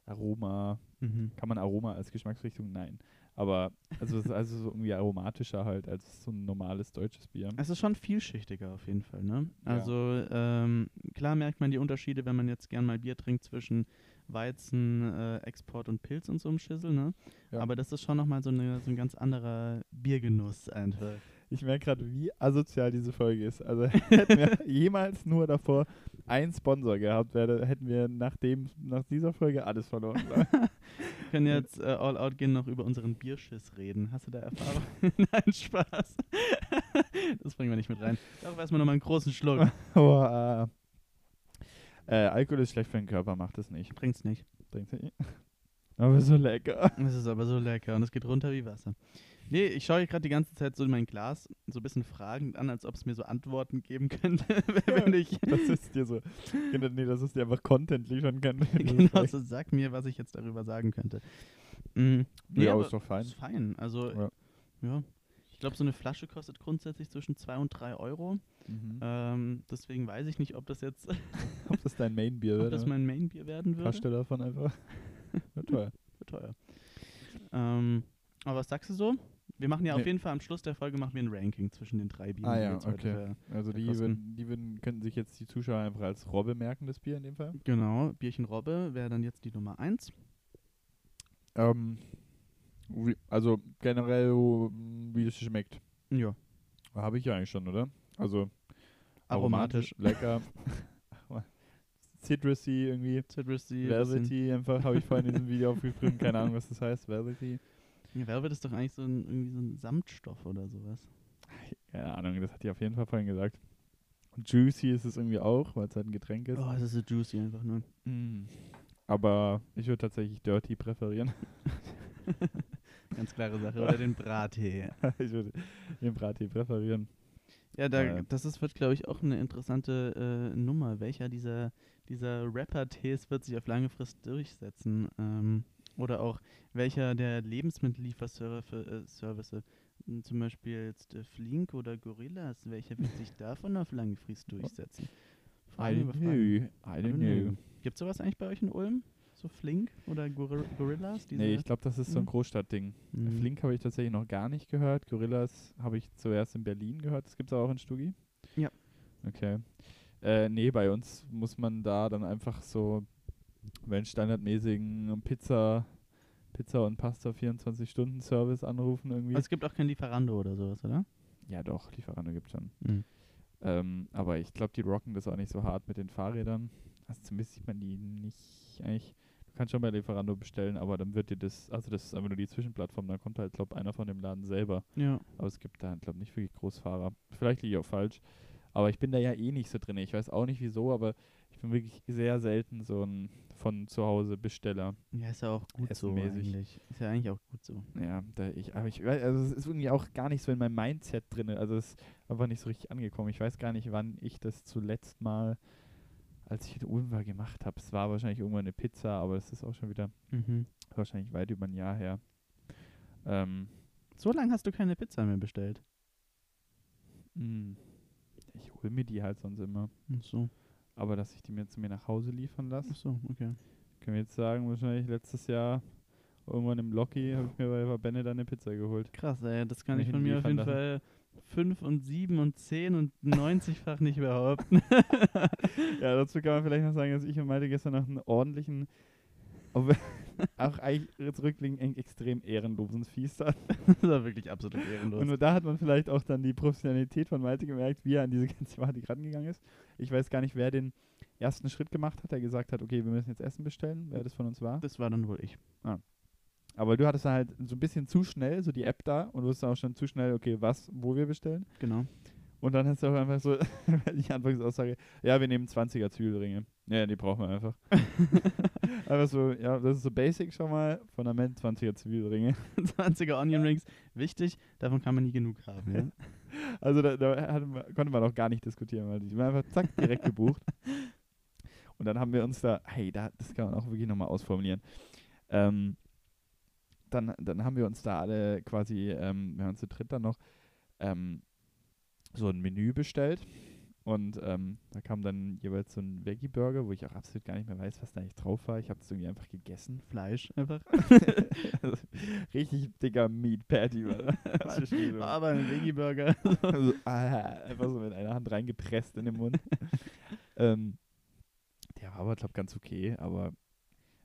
Aroma. 0.06 0.80
Mhm. 0.98 1.30
Kann 1.37 1.48
man 1.48 1.59
Aroma 1.59 1.92
als 1.92 2.11
Geschmacksrichtung? 2.11 2.72
Nein. 2.72 2.98
Aber 3.37 3.70
also 4.00 4.18
es 4.18 4.24
ist 4.24 4.33
also 4.33 4.56
so 4.59 4.68
irgendwie 4.70 4.92
aromatischer 4.92 5.64
halt 5.64 5.88
als 5.88 6.24
so 6.24 6.33
ein 6.33 6.44
normales 6.44 6.90
deutsches 6.92 7.28
Bier. 7.28 7.50
Es 7.56 7.70
ist 7.70 7.78
schon 7.78 7.94
vielschichtiger 7.94 8.72
auf 8.72 8.85
jeden 8.88 9.02
Fall, 9.02 9.22
ne? 9.22 9.48
Ja. 9.64 9.70
Also 9.72 10.26
ähm, 10.30 10.88
klar 11.14 11.37
merkt 11.37 11.61
man 11.61 11.70
die 11.70 11.78
Unterschiede, 11.78 12.24
wenn 12.24 12.35
man 12.35 12.48
jetzt 12.48 12.68
gern 12.68 12.85
mal 12.85 12.98
Bier 12.98 13.16
trinkt 13.16 13.44
zwischen 13.44 13.87
Weizen, 14.32 15.12
äh, 15.12 15.38
Export 15.38 15.88
und 15.88 16.02
Pilz 16.02 16.28
und 16.28 16.40
so 16.40 16.48
einem 16.48 16.58
Schissel, 16.58 16.92
ne? 16.92 17.14
Ja. 17.50 17.60
Aber 17.60 17.76
das 17.76 17.92
ist 17.92 18.02
schon 18.02 18.16
nochmal 18.16 18.42
so, 18.42 18.50
eine, 18.50 18.80
so 18.80 18.90
ein 18.90 18.96
ganz 18.96 19.14
anderer 19.14 19.82
Biergenuss 19.90 20.68
einfach. 20.68 21.14
Ich 21.52 21.62
merke 21.62 21.86
gerade, 21.86 22.08
wie 22.12 22.30
asozial 22.38 22.92
diese 22.92 23.12
Folge 23.12 23.44
ist. 23.44 23.60
Also 23.60 23.84
hätten 24.08 24.38
wir 24.38 24.58
jemals 24.66 25.26
nur 25.26 25.48
davor 25.48 25.84
einen 26.26 26.52
Sponsor 26.52 26.96
gehabt, 26.96 27.34
wäre, 27.34 27.66
hätten 27.66 27.88
wir 27.88 28.06
nach, 28.06 28.36
dem, 28.36 28.70
nach 28.80 29.02
dieser 29.02 29.32
Folge 29.32 29.66
alles 29.66 29.88
verloren. 29.88 30.22
Wir 31.30 31.38
können 31.38 31.46
jetzt 31.46 31.78
äh, 31.78 31.84
all 31.84 32.18
out 32.18 32.36
gehen 32.36 32.52
noch 32.52 32.66
über 32.66 32.84
unseren 32.84 33.14
Bierschiss 33.14 33.76
reden. 33.78 34.10
Hast 34.10 34.26
du 34.26 34.32
da 34.32 34.40
Erfahrung? 34.40 34.82
Nein, 35.16 35.52
Spaß. 35.52 36.16
das 37.40 37.54
bringen 37.54 37.70
wir 37.70 37.76
nicht 37.76 37.88
mit 37.88 38.00
rein. 38.00 38.18
Doch, 38.42 38.58
erstmal 38.58 38.80
nochmal 38.80 38.94
einen 38.94 39.00
großen 39.00 39.32
Schluck. 39.32 39.70
Aber, 39.94 40.68
äh, 42.11 42.27
Alkohol 42.27 42.61
ist 42.62 42.73
schlecht 42.73 42.90
für 42.90 42.99
den 42.99 43.07
Körper, 43.07 43.37
macht 43.37 43.57
es 43.59 43.70
nicht. 43.70 43.94
Bringt's 43.94 44.25
nicht. 44.25 44.44
Trinkst 44.70 44.92
du 44.92 44.96
nicht? 44.96 45.14
Aber 45.96 46.20
so 46.20 46.37
lecker. 46.37 46.90
Es 46.96 47.14
ist 47.14 47.27
aber 47.27 47.44
so 47.44 47.59
lecker 47.59 47.94
und 47.94 48.03
es 48.03 48.11
geht 48.11 48.25
runter 48.25 48.51
wie 48.53 48.64
Wasser. 48.64 48.94
Nee, 49.51 49.66
ich 49.66 49.85
schaue 49.85 50.07
gerade 50.07 50.23
die 50.23 50.31
ganze 50.31 50.55
Zeit 50.55 50.75
so 50.75 50.85
in 50.85 50.90
mein 50.90 51.05
Glas 51.05 51.46
so 51.66 51.79
ein 51.79 51.83
bisschen 51.83 52.05
fragend 52.05 52.57
an, 52.57 52.70
als 52.70 52.87
ob 52.87 52.94
es 52.94 53.05
mir 53.05 53.14
so 53.14 53.25
Antworten 53.25 53.83
geben 53.83 54.09
könnte, 54.09 54.44
wenn 54.87 55.12
ich 55.12 55.38
Das 55.42 55.61
ist 55.61 55.94
dir 55.94 56.07
so. 56.07 56.20
Genau, 56.73 56.88
nee, 56.88 57.05
das 57.05 57.20
ist 57.20 57.37
dir 57.37 57.42
einfach 57.42 57.62
Content 57.62 58.09
liefern 58.09 58.40
kann. 58.40 58.57
genau 58.79 59.27
so 59.27 59.40
sag 59.40 59.73
mir, 59.75 59.92
was 59.92 60.07
ich 60.07 60.16
jetzt 60.16 60.35
darüber 60.37 60.64
sagen 60.64 60.90
könnte. 60.90 61.20
Mm, 61.94 62.20
nee, 62.49 62.64
Ja, 62.64 62.70
aber 62.70 62.79
aber 62.79 62.85
ist 62.87 62.92
doch 62.94 63.03
fein. 63.03 63.23
Ist 63.23 63.35
fein. 63.35 63.75
Also, 63.79 64.11
Ja. 64.11 64.31
ja. 64.81 65.03
Ich 65.61 65.62
glaube, 65.62 65.77
so 65.77 65.85
eine 65.85 65.92
Flasche 65.92 66.27
kostet 66.27 66.59
grundsätzlich 66.59 67.11
zwischen 67.11 67.37
2 67.37 67.59
und 67.59 67.68
3 67.68 67.94
Euro. 67.94 68.38
Mhm. 68.66 68.99
Ähm, 69.03 69.62
deswegen 69.70 70.07
weiß 70.07 70.27
ich 70.27 70.38
nicht, 70.38 70.55
ob 70.57 70.64
das 70.64 70.81
jetzt 70.81 71.07
Ob 71.68 71.83
das 71.83 71.94
dein 71.94 72.14
Mainbier 72.14 72.55
ob 72.55 72.61
wird? 72.62 72.73
das 72.73 72.87
mein 72.87 73.05
Mainbier 73.05 73.46
werden. 73.46 73.77
Hast 73.85 74.03
du 74.03 74.09
davon 74.09 74.40
einfach? 74.40 74.75
Wird 75.55 75.68
teuer. 75.68 75.92
Wird 76.16 76.31
teuer. 76.31 76.55
Ähm, 77.52 78.04
aber 78.46 78.61
was 78.61 78.71
sagst 78.71 78.88
du 78.88 78.94
so? 78.94 79.15
Wir 79.58 79.69
machen 79.69 79.85
ja 79.85 79.92
auf 79.96 80.00
Nee. 80.00 80.06
jeden 80.06 80.19
Fall 80.19 80.33
am 80.33 80.40
Schluss 80.40 80.63
der 80.63 80.75
Folge 80.75 80.96
machen 80.96 81.13
wir 81.13 81.23
ein 81.23 81.29
Ranking 81.29 81.71
zwischen 81.73 81.98
den 81.98 82.08
drei 82.08 82.33
Bieren. 82.33 82.50
Ah 82.50 82.58
ja, 82.58 82.77
okay. 82.79 82.96
ver- 83.13 83.37
Also 83.54 83.75
die, 83.75 83.87
würden, 83.87 84.35
die 84.37 84.48
würden, 84.48 84.81
könnten 84.81 85.02
sich 85.02 85.15
jetzt 85.15 85.38
die 85.40 85.46
Zuschauer 85.46 85.81
einfach 85.83 86.00
als 86.00 86.27
Robbe 86.33 86.54
merken, 86.54 86.87
das 86.87 86.98
Bier 86.98 87.19
in 87.19 87.23
dem 87.23 87.37
Fall. 87.37 87.52
Genau, 87.65 88.15
Bierchen 88.15 88.46
Robbe 88.46 88.94
wäre 88.94 89.11
dann 89.11 89.23
jetzt 89.23 89.44
die 89.44 89.50
Nummer 89.52 89.79
1. 89.79 90.11
Ähm, 91.56 91.98
also 93.28 93.60
generell, 93.80 94.32
wie 94.32 95.26
es 95.26 95.36
schmeckt. 95.36 95.80
Ja. 96.10 96.34
Habe 96.94 97.18
ich 97.18 97.24
ja 97.24 97.36
eigentlich 97.36 97.50
schon, 97.50 97.66
oder? 97.68 97.88
Also 98.16 98.50
Aromatisch. 99.28 99.94
lecker. 99.98 100.40
Citrusy 102.22 102.88
irgendwie. 102.88 103.22
Citrusy. 103.28 103.88
Velvety 103.88 104.52
einfach, 104.52 104.82
habe 104.84 104.98
ich 104.98 105.04
vorhin 105.04 105.26
in 105.26 105.32
diesem 105.32 105.48
Video 105.48 105.70
aufgeschrieben. 105.72 106.18
Keine 106.18 106.38
Ahnung, 106.38 106.54
was 106.54 106.68
das 106.68 106.80
heißt. 106.80 107.08
Velvety. 107.08 107.58
Ja, 108.14 108.26
Velvet 108.26 108.52
ist 108.52 108.64
doch 108.64 108.72
eigentlich 108.72 108.92
so 108.92 109.02
ein, 109.02 109.24
irgendwie 109.24 109.50
so 109.50 109.58
ein 109.60 109.78
Samtstoff 109.78 110.44
oder 110.44 110.68
sowas. 110.68 111.08
Keine 111.92 112.14
Ahnung, 112.14 112.40
das 112.40 112.52
hat 112.52 112.62
die 112.62 112.70
auf 112.70 112.80
jeden 112.80 112.94
Fall 112.94 113.06
vorhin 113.06 113.26
gesagt. 113.26 113.58
Und 114.36 114.50
Juicy 114.50 114.90
ist 114.90 115.04
es 115.04 115.16
irgendwie 115.16 115.38
auch, 115.38 115.74
weil 115.74 115.86
es 115.88 115.96
halt 115.96 116.06
ein 116.06 116.12
Getränk 116.12 116.48
ist. 116.48 116.58
Oh, 116.58 116.72
das 116.72 116.82
ist 116.82 116.92
so 116.92 117.00
juicy 117.00 117.38
einfach 117.38 117.62
nur. 117.62 117.82
Mm. 118.04 118.46
Aber 119.06 119.60
ich 119.74 119.86
würde 119.88 119.98
tatsächlich 119.98 120.40
Dirty 120.42 120.76
präferieren. 120.76 121.32
Ganz 123.17 123.35
klare 123.35 123.58
Sache. 123.58 123.81
Oder 123.83 123.98
den 123.98 124.15
Brattee. 124.15 124.88
ich 125.19 125.31
würde 125.33 125.50
den 126.00 126.15
Brattee 126.15 126.46
präferieren. 126.48 127.08
Ja, 127.77 127.88
da, 127.88 128.02
Äh. 128.02 128.25
das 128.29 128.44
ist, 128.44 128.61
wird, 128.63 128.75
glaube 128.75 128.94
ich, 128.94 129.06
auch 129.08 129.23
eine 129.23 129.38
interessante 129.40 130.50
äh, 130.52 130.56
Nummer. 130.56 131.00
Welcher 131.00 131.29
dieser, 131.29 131.73
dieser 132.08 132.44
Rapper-Tees 132.52 133.31
wird 133.31 133.44
sich 133.44 133.56
auf 133.56 133.67
lange 133.67 133.88
Frist 133.88 134.25
durchsetzen? 134.27 135.08
Ähm, 135.19 135.65
oder 135.96 136.21
auch 136.21 136.40
welcher 136.73 137.15
der 137.15 137.42
Lebensmittellieferservice, 137.42 139.52
äh, 139.52 139.63
m, 140.06 140.23
zum 140.25 140.38
Beispiel 140.38 140.87
jetzt 140.87 141.15
äh, 141.15 141.25
Flink 141.25 141.75
oder 141.75 141.96
Gorillas, 141.96 142.56
welcher 142.65 142.98
wird 142.98 143.17
sich 143.17 143.33
davon 143.35 143.77
auf 143.77 143.92
lange 143.92 144.17
Frist 144.17 144.50
durchsetzen? 144.50 145.04
I 145.04 145.08
Fragen 145.75 146.00
über 146.00 146.13
don't 146.13 146.21
know. 146.21 146.69
I 146.87 147.00
don't 147.02 147.44
know. 147.46 147.56
Gibt 147.83 147.94
es 147.94 147.98
sowas 147.98 148.21
eigentlich 148.21 148.38
bei 148.38 148.46
euch 148.46 148.63
in 148.63 148.71
Ulm? 148.71 149.02
So 149.40 149.48
Flink 149.48 149.90
oder 150.06 150.28
Goril 150.28 150.64
Gorillas? 150.76 151.26
Diese, 151.26 151.40
Nee, 151.40 151.54
ich 151.54 151.64
glaube, 151.64 151.80
das 151.82 151.98
ist 151.98 152.12
so 152.12 152.18
ein 152.18 152.24
Mhm. 152.24 152.28
Großstadtding. 152.28 152.94
Mhm. 153.12 153.38
Flink 153.38 153.62
habe 153.62 153.74
ich 153.74 153.80
tatsächlich 153.80 154.12
noch 154.12 154.28
gar 154.28 154.50
nicht 154.50 154.68
gehört. 154.68 155.06
Gorillas 155.06 155.74
habe 155.78 155.96
ich 155.96 156.12
zuerst 156.16 156.54
in 156.56 156.62
Berlin 156.62 157.00
gehört. 157.00 157.24
Das 157.24 157.36
gibt 157.38 157.50
es 157.50 157.54
auch 157.54 157.70
in 157.70 157.78
Stugi? 157.78 158.12
Ja. 158.56 158.70
Okay. 159.26 159.58
Äh, 160.22 160.50
nee, 160.50 160.70
bei 160.70 160.90
uns 160.90 161.24
muss 161.30 161.56
man 161.56 161.82
da 161.82 162.10
dann 162.10 162.22
einfach 162.22 162.60
so, 162.60 163.02
wenn 163.86 164.04
standardmäßigen 164.04 165.22
Pizza, 165.24 165.86
Pizza 166.52 166.84
und 166.84 166.98
Pasta 166.98 167.30
24-Stunden-Service 167.30 168.62
anrufen 168.64 169.10
irgendwie. 169.10 169.36
Also 169.36 169.46
es 169.46 169.48
gibt 169.48 169.64
auch 169.64 169.72
kein 169.72 169.86
Lieferando 169.86 170.38
oder 170.38 170.54
sowas, 170.54 170.84
oder? 170.84 171.06
ja 171.48 171.62
doch, 171.62 171.90
Lieferando 171.92 172.30
gibt 172.32 172.50
schon. 172.50 172.70
Mhm. 172.80 173.04
Ähm, 173.62 174.08
aber 174.12 174.38
ich 174.38 174.52
glaube, 174.52 174.72
die 174.74 174.82
rocken 174.82 175.14
das 175.14 175.26
auch 175.26 175.36
nicht 175.36 175.50
so 175.50 175.62
hart 175.62 175.88
mit 175.88 175.96
den 175.96 176.10
Fahrrädern. 176.10 176.70
Also 177.06 177.22
zumindest 177.22 177.54
sieht 177.54 177.66
man 177.66 177.80
die 177.80 177.96
nicht 177.96 178.80
eigentlich. 178.82 179.14
Du 179.53 179.57
kannst 179.57 179.73
schon 179.73 179.81
bei 179.81 179.90
Lieferando 179.90 180.37
bestellen, 180.37 180.77
aber 180.77 180.96
dann 180.96 181.15
wird 181.15 181.31
dir 181.31 181.37
das, 181.37 181.71
also 181.71 181.90
das 181.90 182.05
ist 182.05 182.15
einfach 182.15 182.29
nur 182.29 182.37
die 182.37 182.48
Zwischenplattform, 182.48 183.09
dann 183.09 183.21
kommt 183.21 183.38
halt, 183.38 183.53
glaube 183.53 183.77
einer 183.77 183.92
von 183.92 184.07
dem 184.07 184.21
Laden 184.21 184.44
selber. 184.44 184.85
Ja. 184.94 185.21
Aber 185.38 185.48
es 185.48 185.59
gibt 185.59 185.83
da, 185.83 185.94
glaube 185.96 186.19
nicht 186.19 186.35
wirklich 186.37 186.53
Großfahrer. 186.55 187.13
Vielleicht 187.33 187.63
liege 187.63 187.77
ich 187.77 187.81
auch 187.81 187.87
falsch. 187.87 188.21
Aber 188.73 188.88
ich 188.88 188.98
bin 188.98 189.11
da 189.11 189.19
ja 189.19 189.33
eh 189.33 189.53
nicht 189.53 189.69
so 189.69 189.79
drin. 189.79 189.96
Ich 189.98 190.13
weiß 190.13 190.31
auch 190.31 190.46
nicht 190.46 190.61
wieso, 190.61 190.92
aber 190.92 191.15
ich 191.51 191.59
bin 191.59 191.73
wirklich 191.73 192.03
sehr 192.07 192.38
selten 192.38 192.85
so 192.85 193.05
ein 193.05 193.29
von 193.57 193.87
zu 193.87 194.03
Hause 194.05 194.38
Besteller. 194.38 194.94
Ja, 195.13 195.31
ist 195.31 195.42
ja 195.42 195.51
auch 195.51 195.67
gut 195.69 195.94
so 195.94 196.15
eigentlich. 196.15 196.81
Ist 196.88 197.01
ja 197.01 197.11
eigentlich 197.11 197.31
auch 197.31 197.38
gut 197.51 197.63
so. 197.63 197.83
Ja, 198.01 198.23
da 198.35 198.48
ich, 198.51 198.75
aber 198.75 198.88
ich 198.88 199.05
weiß, 199.05 199.23
also 199.23 199.44
es 199.44 199.53
ist 199.53 199.67
irgendwie 199.67 199.90
auch 199.90 200.11
gar 200.15 200.29
nicht 200.31 200.42
so 200.42 200.51
in 200.51 200.59
meinem 200.59 200.75
Mindset 200.75 201.25
drin. 201.29 201.51
Also 201.51 201.77
es 201.77 201.90
ist 201.90 202.03
einfach 202.29 202.46
nicht 202.46 202.61
so 202.61 202.69
richtig 202.69 202.90
angekommen. 202.90 203.29
Ich 203.29 203.40
weiß 203.40 203.59
gar 203.59 203.73
nicht, 203.73 203.92
wann 203.92 204.17
ich 204.23 204.40
das 204.40 204.65
zuletzt 204.65 205.21
mal, 205.21 205.59
als 206.51 206.67
ich 206.67 206.81
in 206.83 206.87
Ulm 206.87 207.11
war, 207.11 207.25
gemacht 207.25 207.65
habe. 207.65 207.79
Es 207.81 207.92
war 207.92 208.11
wahrscheinlich 208.11 208.40
irgendwann 208.40 208.61
eine 208.67 208.73
Pizza, 208.73 209.11
aber 209.21 209.37
es 209.37 209.51
ist 209.53 209.65
auch 209.65 209.73
schon 209.75 209.88
wieder 209.88 210.11
Mhm. 210.31 210.67
wahrscheinlich 210.94 211.33
weit 211.33 211.51
über 211.51 211.67
ein 211.67 211.73
Jahr 211.75 211.96
her. 211.96 212.19
Ähm, 213.25 213.67
So 214.17 214.33
lange 214.33 214.53
hast 214.53 214.67
du 214.67 214.73
keine 214.73 214.96
Pizza 214.96 215.25
mehr 215.25 215.37
bestellt. 215.38 215.81
mh, 217.35 217.77
ich 218.55 218.75
hole 218.83 218.90
mir 218.90 219.05
die 219.05 219.23
halt 219.23 219.38
sonst 219.40 219.61
immer. 219.61 219.88
Ach 220.19 220.23
so. 220.25 220.51
Aber 220.96 221.17
dass 221.17 221.35
ich 221.35 221.42
die 221.42 221.53
mir 221.53 221.67
zu 221.69 221.81
mir 221.81 221.88
nach 221.88 222.07
Hause 222.09 222.31
liefern 222.31 222.69
lasse, 222.69 222.90
Ach 222.92 222.96
so, 222.96 223.21
okay. 223.31 223.55
können 224.01 224.15
wir 224.17 224.23
jetzt 224.23 224.35
sagen, 224.35 224.69
wahrscheinlich 224.69 225.07
letztes 225.09 225.46
Jahr 225.46 225.81
irgendwann 226.46 226.79
im 226.79 226.92
Locky 226.92 227.33
habe 227.33 227.46
ich 227.46 227.57
mir 227.59 227.69
bei 227.98 228.11
dann 228.11 228.27
eine 228.27 228.44
Pizza 228.44 228.75
geholt. 228.75 229.13
Krass, 229.13 229.42
ey. 229.44 229.65
Das 229.67 229.85
kann 229.85 230.01
ich 230.01 230.11
von 230.11 230.23
mir 230.23 230.38
auf 230.38 230.44
jeden 230.44 230.59
liefern 230.59 230.67
Fall 230.75 231.01
5 231.48 231.83
und 231.83 232.00
7 232.00 232.38
und 232.38 232.58
10 232.58 232.94
und 232.94 233.12
90-fach 233.24 234.00
nicht 234.00 234.18
behaupten. 234.18 234.83
Ja, 236.00 236.16
dazu 236.16 236.40
kann 236.40 236.54
man 236.54 236.64
vielleicht 236.64 236.85
noch 236.85 236.92
sagen, 236.92 237.12
dass 237.12 237.24
ich 237.24 237.38
und 237.38 237.46
Malte 237.46 237.68
gestern 237.68 237.92
noch 237.92 238.06
einen 238.06 238.20
ordentlichen, 238.24 238.88
auch 240.56 240.78
eigentlich 240.78 241.35
zurückliegend 241.35 241.96
extrem 241.96 242.42
ehrenlosen 242.44 243.04
Fies 243.04 243.38
hatten. 243.40 243.60
das 243.87 244.10
war 244.10 244.24
wirklich 244.24 244.50
absolut 244.50 244.76
ehrenlos. 244.76 245.20
Und 245.20 245.28
nur 245.28 245.38
da 245.38 245.52
hat 245.54 245.64
man 245.64 245.78
vielleicht 245.78 246.08
auch 246.08 246.22
dann 246.22 246.42
die 246.42 246.52
Professionalität 246.52 247.28
von 247.28 247.40
Malte 247.40 247.66
gemerkt, 247.66 248.04
wie 248.04 248.14
er 248.14 248.24
an 248.24 248.31
diese 248.31 248.46
ganze 248.46 248.64
Thematik 248.64 249.08
rangegangen 249.08 249.48
ist. 249.48 249.62
Ich 249.98 250.10
weiß 250.10 250.31
gar 250.31 250.40
nicht, 250.40 250.56
wer 250.56 250.70
den 250.70 250.92
ersten 251.38 251.68
Schritt 251.68 251.90
gemacht 251.90 252.22
hat, 252.22 252.33
der 252.33 252.40
gesagt 252.40 252.72
hat, 252.72 252.83
okay, 252.83 253.04
wir 253.04 253.12
müssen 253.12 253.31
jetzt 253.31 253.40
Essen 253.40 253.64
bestellen, 253.64 254.08
wer 254.10 254.22
das 254.22 254.35
von 254.35 254.46
uns 254.46 254.60
war. 254.60 254.81
das 254.81 254.98
war 254.98 255.10
dann 255.10 255.28
wohl 255.28 255.38
ich. 255.42 255.58
Aber 256.81 256.96
du 256.96 257.06
hattest 257.06 257.26
dann 257.26 257.35
halt 257.35 257.54
so 257.58 257.76
ein 257.76 257.78
bisschen 257.78 258.06
zu 258.06 258.24
schnell, 258.24 258.62
so 258.62 258.72
die 258.72 258.85
App 258.85 259.04
da, 259.04 259.24
und 259.35 259.42
du 259.42 259.48
wusstest 259.48 259.70
auch 259.70 259.76
schon 259.76 259.94
zu 259.94 260.06
schnell, 260.06 260.33
okay, 260.33 260.56
was, 260.60 260.90
wo 260.94 261.14
wir 261.14 261.26
bestellen. 261.26 261.66
Genau. 261.78 262.06
Und 262.60 262.74
dann 262.74 262.88
hast 262.88 263.02
du 263.02 263.08
auch 263.08 263.16
einfach 263.16 263.38
so 263.38 263.58
die 264.14 264.33
Anfangsaussage, 264.33 264.96
ja, 265.22 265.38
wir 265.38 265.46
nehmen 265.46 265.66
20er 265.66 266.08
Zwiebelringe. 266.08 266.64
Ja, 266.87 267.06
die 267.06 267.16
brauchen 267.16 267.42
wir 267.42 267.50
einfach. 267.50 267.74
einfach 269.06 269.28
so, 269.28 269.52
ja, 269.52 269.78
das 269.78 269.98
ist 269.98 270.04
so 270.04 270.10
basic 270.10 270.54
schon 270.54 270.70
mal. 270.70 270.98
Fundament 271.14 271.60
20er 271.60 271.94
Zwiebelringe. 271.94 272.54
20er 272.78 273.38
Onion 273.38 273.60
Rings. 273.60 273.85
Wichtig, 274.14 274.56
davon 274.78 275.02
kann 275.02 275.14
man 275.14 275.24
nie 275.24 275.33
genug 275.33 275.56
haben. 275.66 275.94
Ja? 275.94 276.06
Also 276.81 277.02
da, 277.02 277.18
da 277.18 277.60
man, 277.60 277.94
konnte 277.94 278.10
man 278.10 278.24
auch 278.24 278.35
gar 278.35 278.48
nicht 278.48 278.64
diskutieren, 278.64 279.06
weil 279.10 279.20
die 279.20 279.37
waren 279.37 279.54
einfach 279.54 279.70
zack, 279.70 279.94
direkt 279.96 280.24
gebucht. 280.24 280.62
Und 281.98 282.06
dann 282.06 282.18
haben 282.18 282.33
wir 282.33 282.42
uns 282.42 282.62
da, 282.62 282.81
hey, 282.85 283.12
da, 283.12 283.28
das 283.37 283.52
kann 283.52 283.66
man 283.66 283.74
auch 283.74 283.85
wirklich 283.85 284.08
nochmal 284.08 284.28
ausformulieren. 284.28 284.81
Ähm, 285.50 285.98
dann, 287.11 287.35
dann 287.40 287.65
haben 287.65 287.77
wir 287.77 287.87
uns 287.87 288.02
da 288.02 288.21
alle 288.21 288.63
quasi, 288.63 289.11
ähm, 289.11 289.56
wir 289.56 289.65
haben 289.65 289.71
uns 289.71 289.81
zu 289.81 289.87
dritt 289.87 290.13
dann 290.13 290.23
noch 290.23 290.38
ähm, 290.98 291.42
so 292.35 292.48
ein 292.48 292.61
Menü 292.61 292.92
bestellt. 292.92 293.46
Und 294.02 294.40
ähm, 294.42 294.79
da 294.92 295.00
kam 295.02 295.21
dann 295.23 295.58
jeweils 295.61 295.92
so 295.92 296.00
ein 296.00 296.25
Veggie-Burger, 296.25 296.87
wo 296.87 296.92
ich 296.92 297.04
auch 297.04 297.13
absolut 297.13 297.44
gar 297.44 297.54
nicht 297.54 297.69
mehr 297.69 297.79
weiß, 297.79 298.00
was 298.00 298.13
da 298.13 298.21
eigentlich 298.21 298.35
drauf 298.35 298.67
war. 298.67 298.79
Ich 298.79 298.88
habe 298.88 298.98
das 298.98 299.11
irgendwie 299.11 299.29
einfach 299.29 299.48
gegessen. 299.50 300.00
Fleisch 300.08 300.50
einfach. 300.56 300.81
also, 301.83 301.96
richtig 302.54 302.98
dicker 302.98 303.29
Meat 303.29 303.69
Patty 303.69 304.06
war. 305.19 305.29
Aber 305.29 305.48
ein 305.48 305.71
Veggie-Burger. 305.71 306.35
Also, 306.63 306.94
ah, 307.04 307.61
einfach 307.67 307.88
so 307.90 308.00
mit 308.00 308.15
einer 308.15 308.35
Hand 308.35 308.50
reingepresst 308.50 309.19
in 309.19 309.27
den 309.27 309.37
Mund. 309.37 309.61
ähm, 310.56 310.96
der 312.00 312.11
war 312.13 312.21
aber, 312.21 312.37
glaube 312.37 312.54
ganz 312.54 312.75
okay, 312.75 313.15
aber 313.19 313.52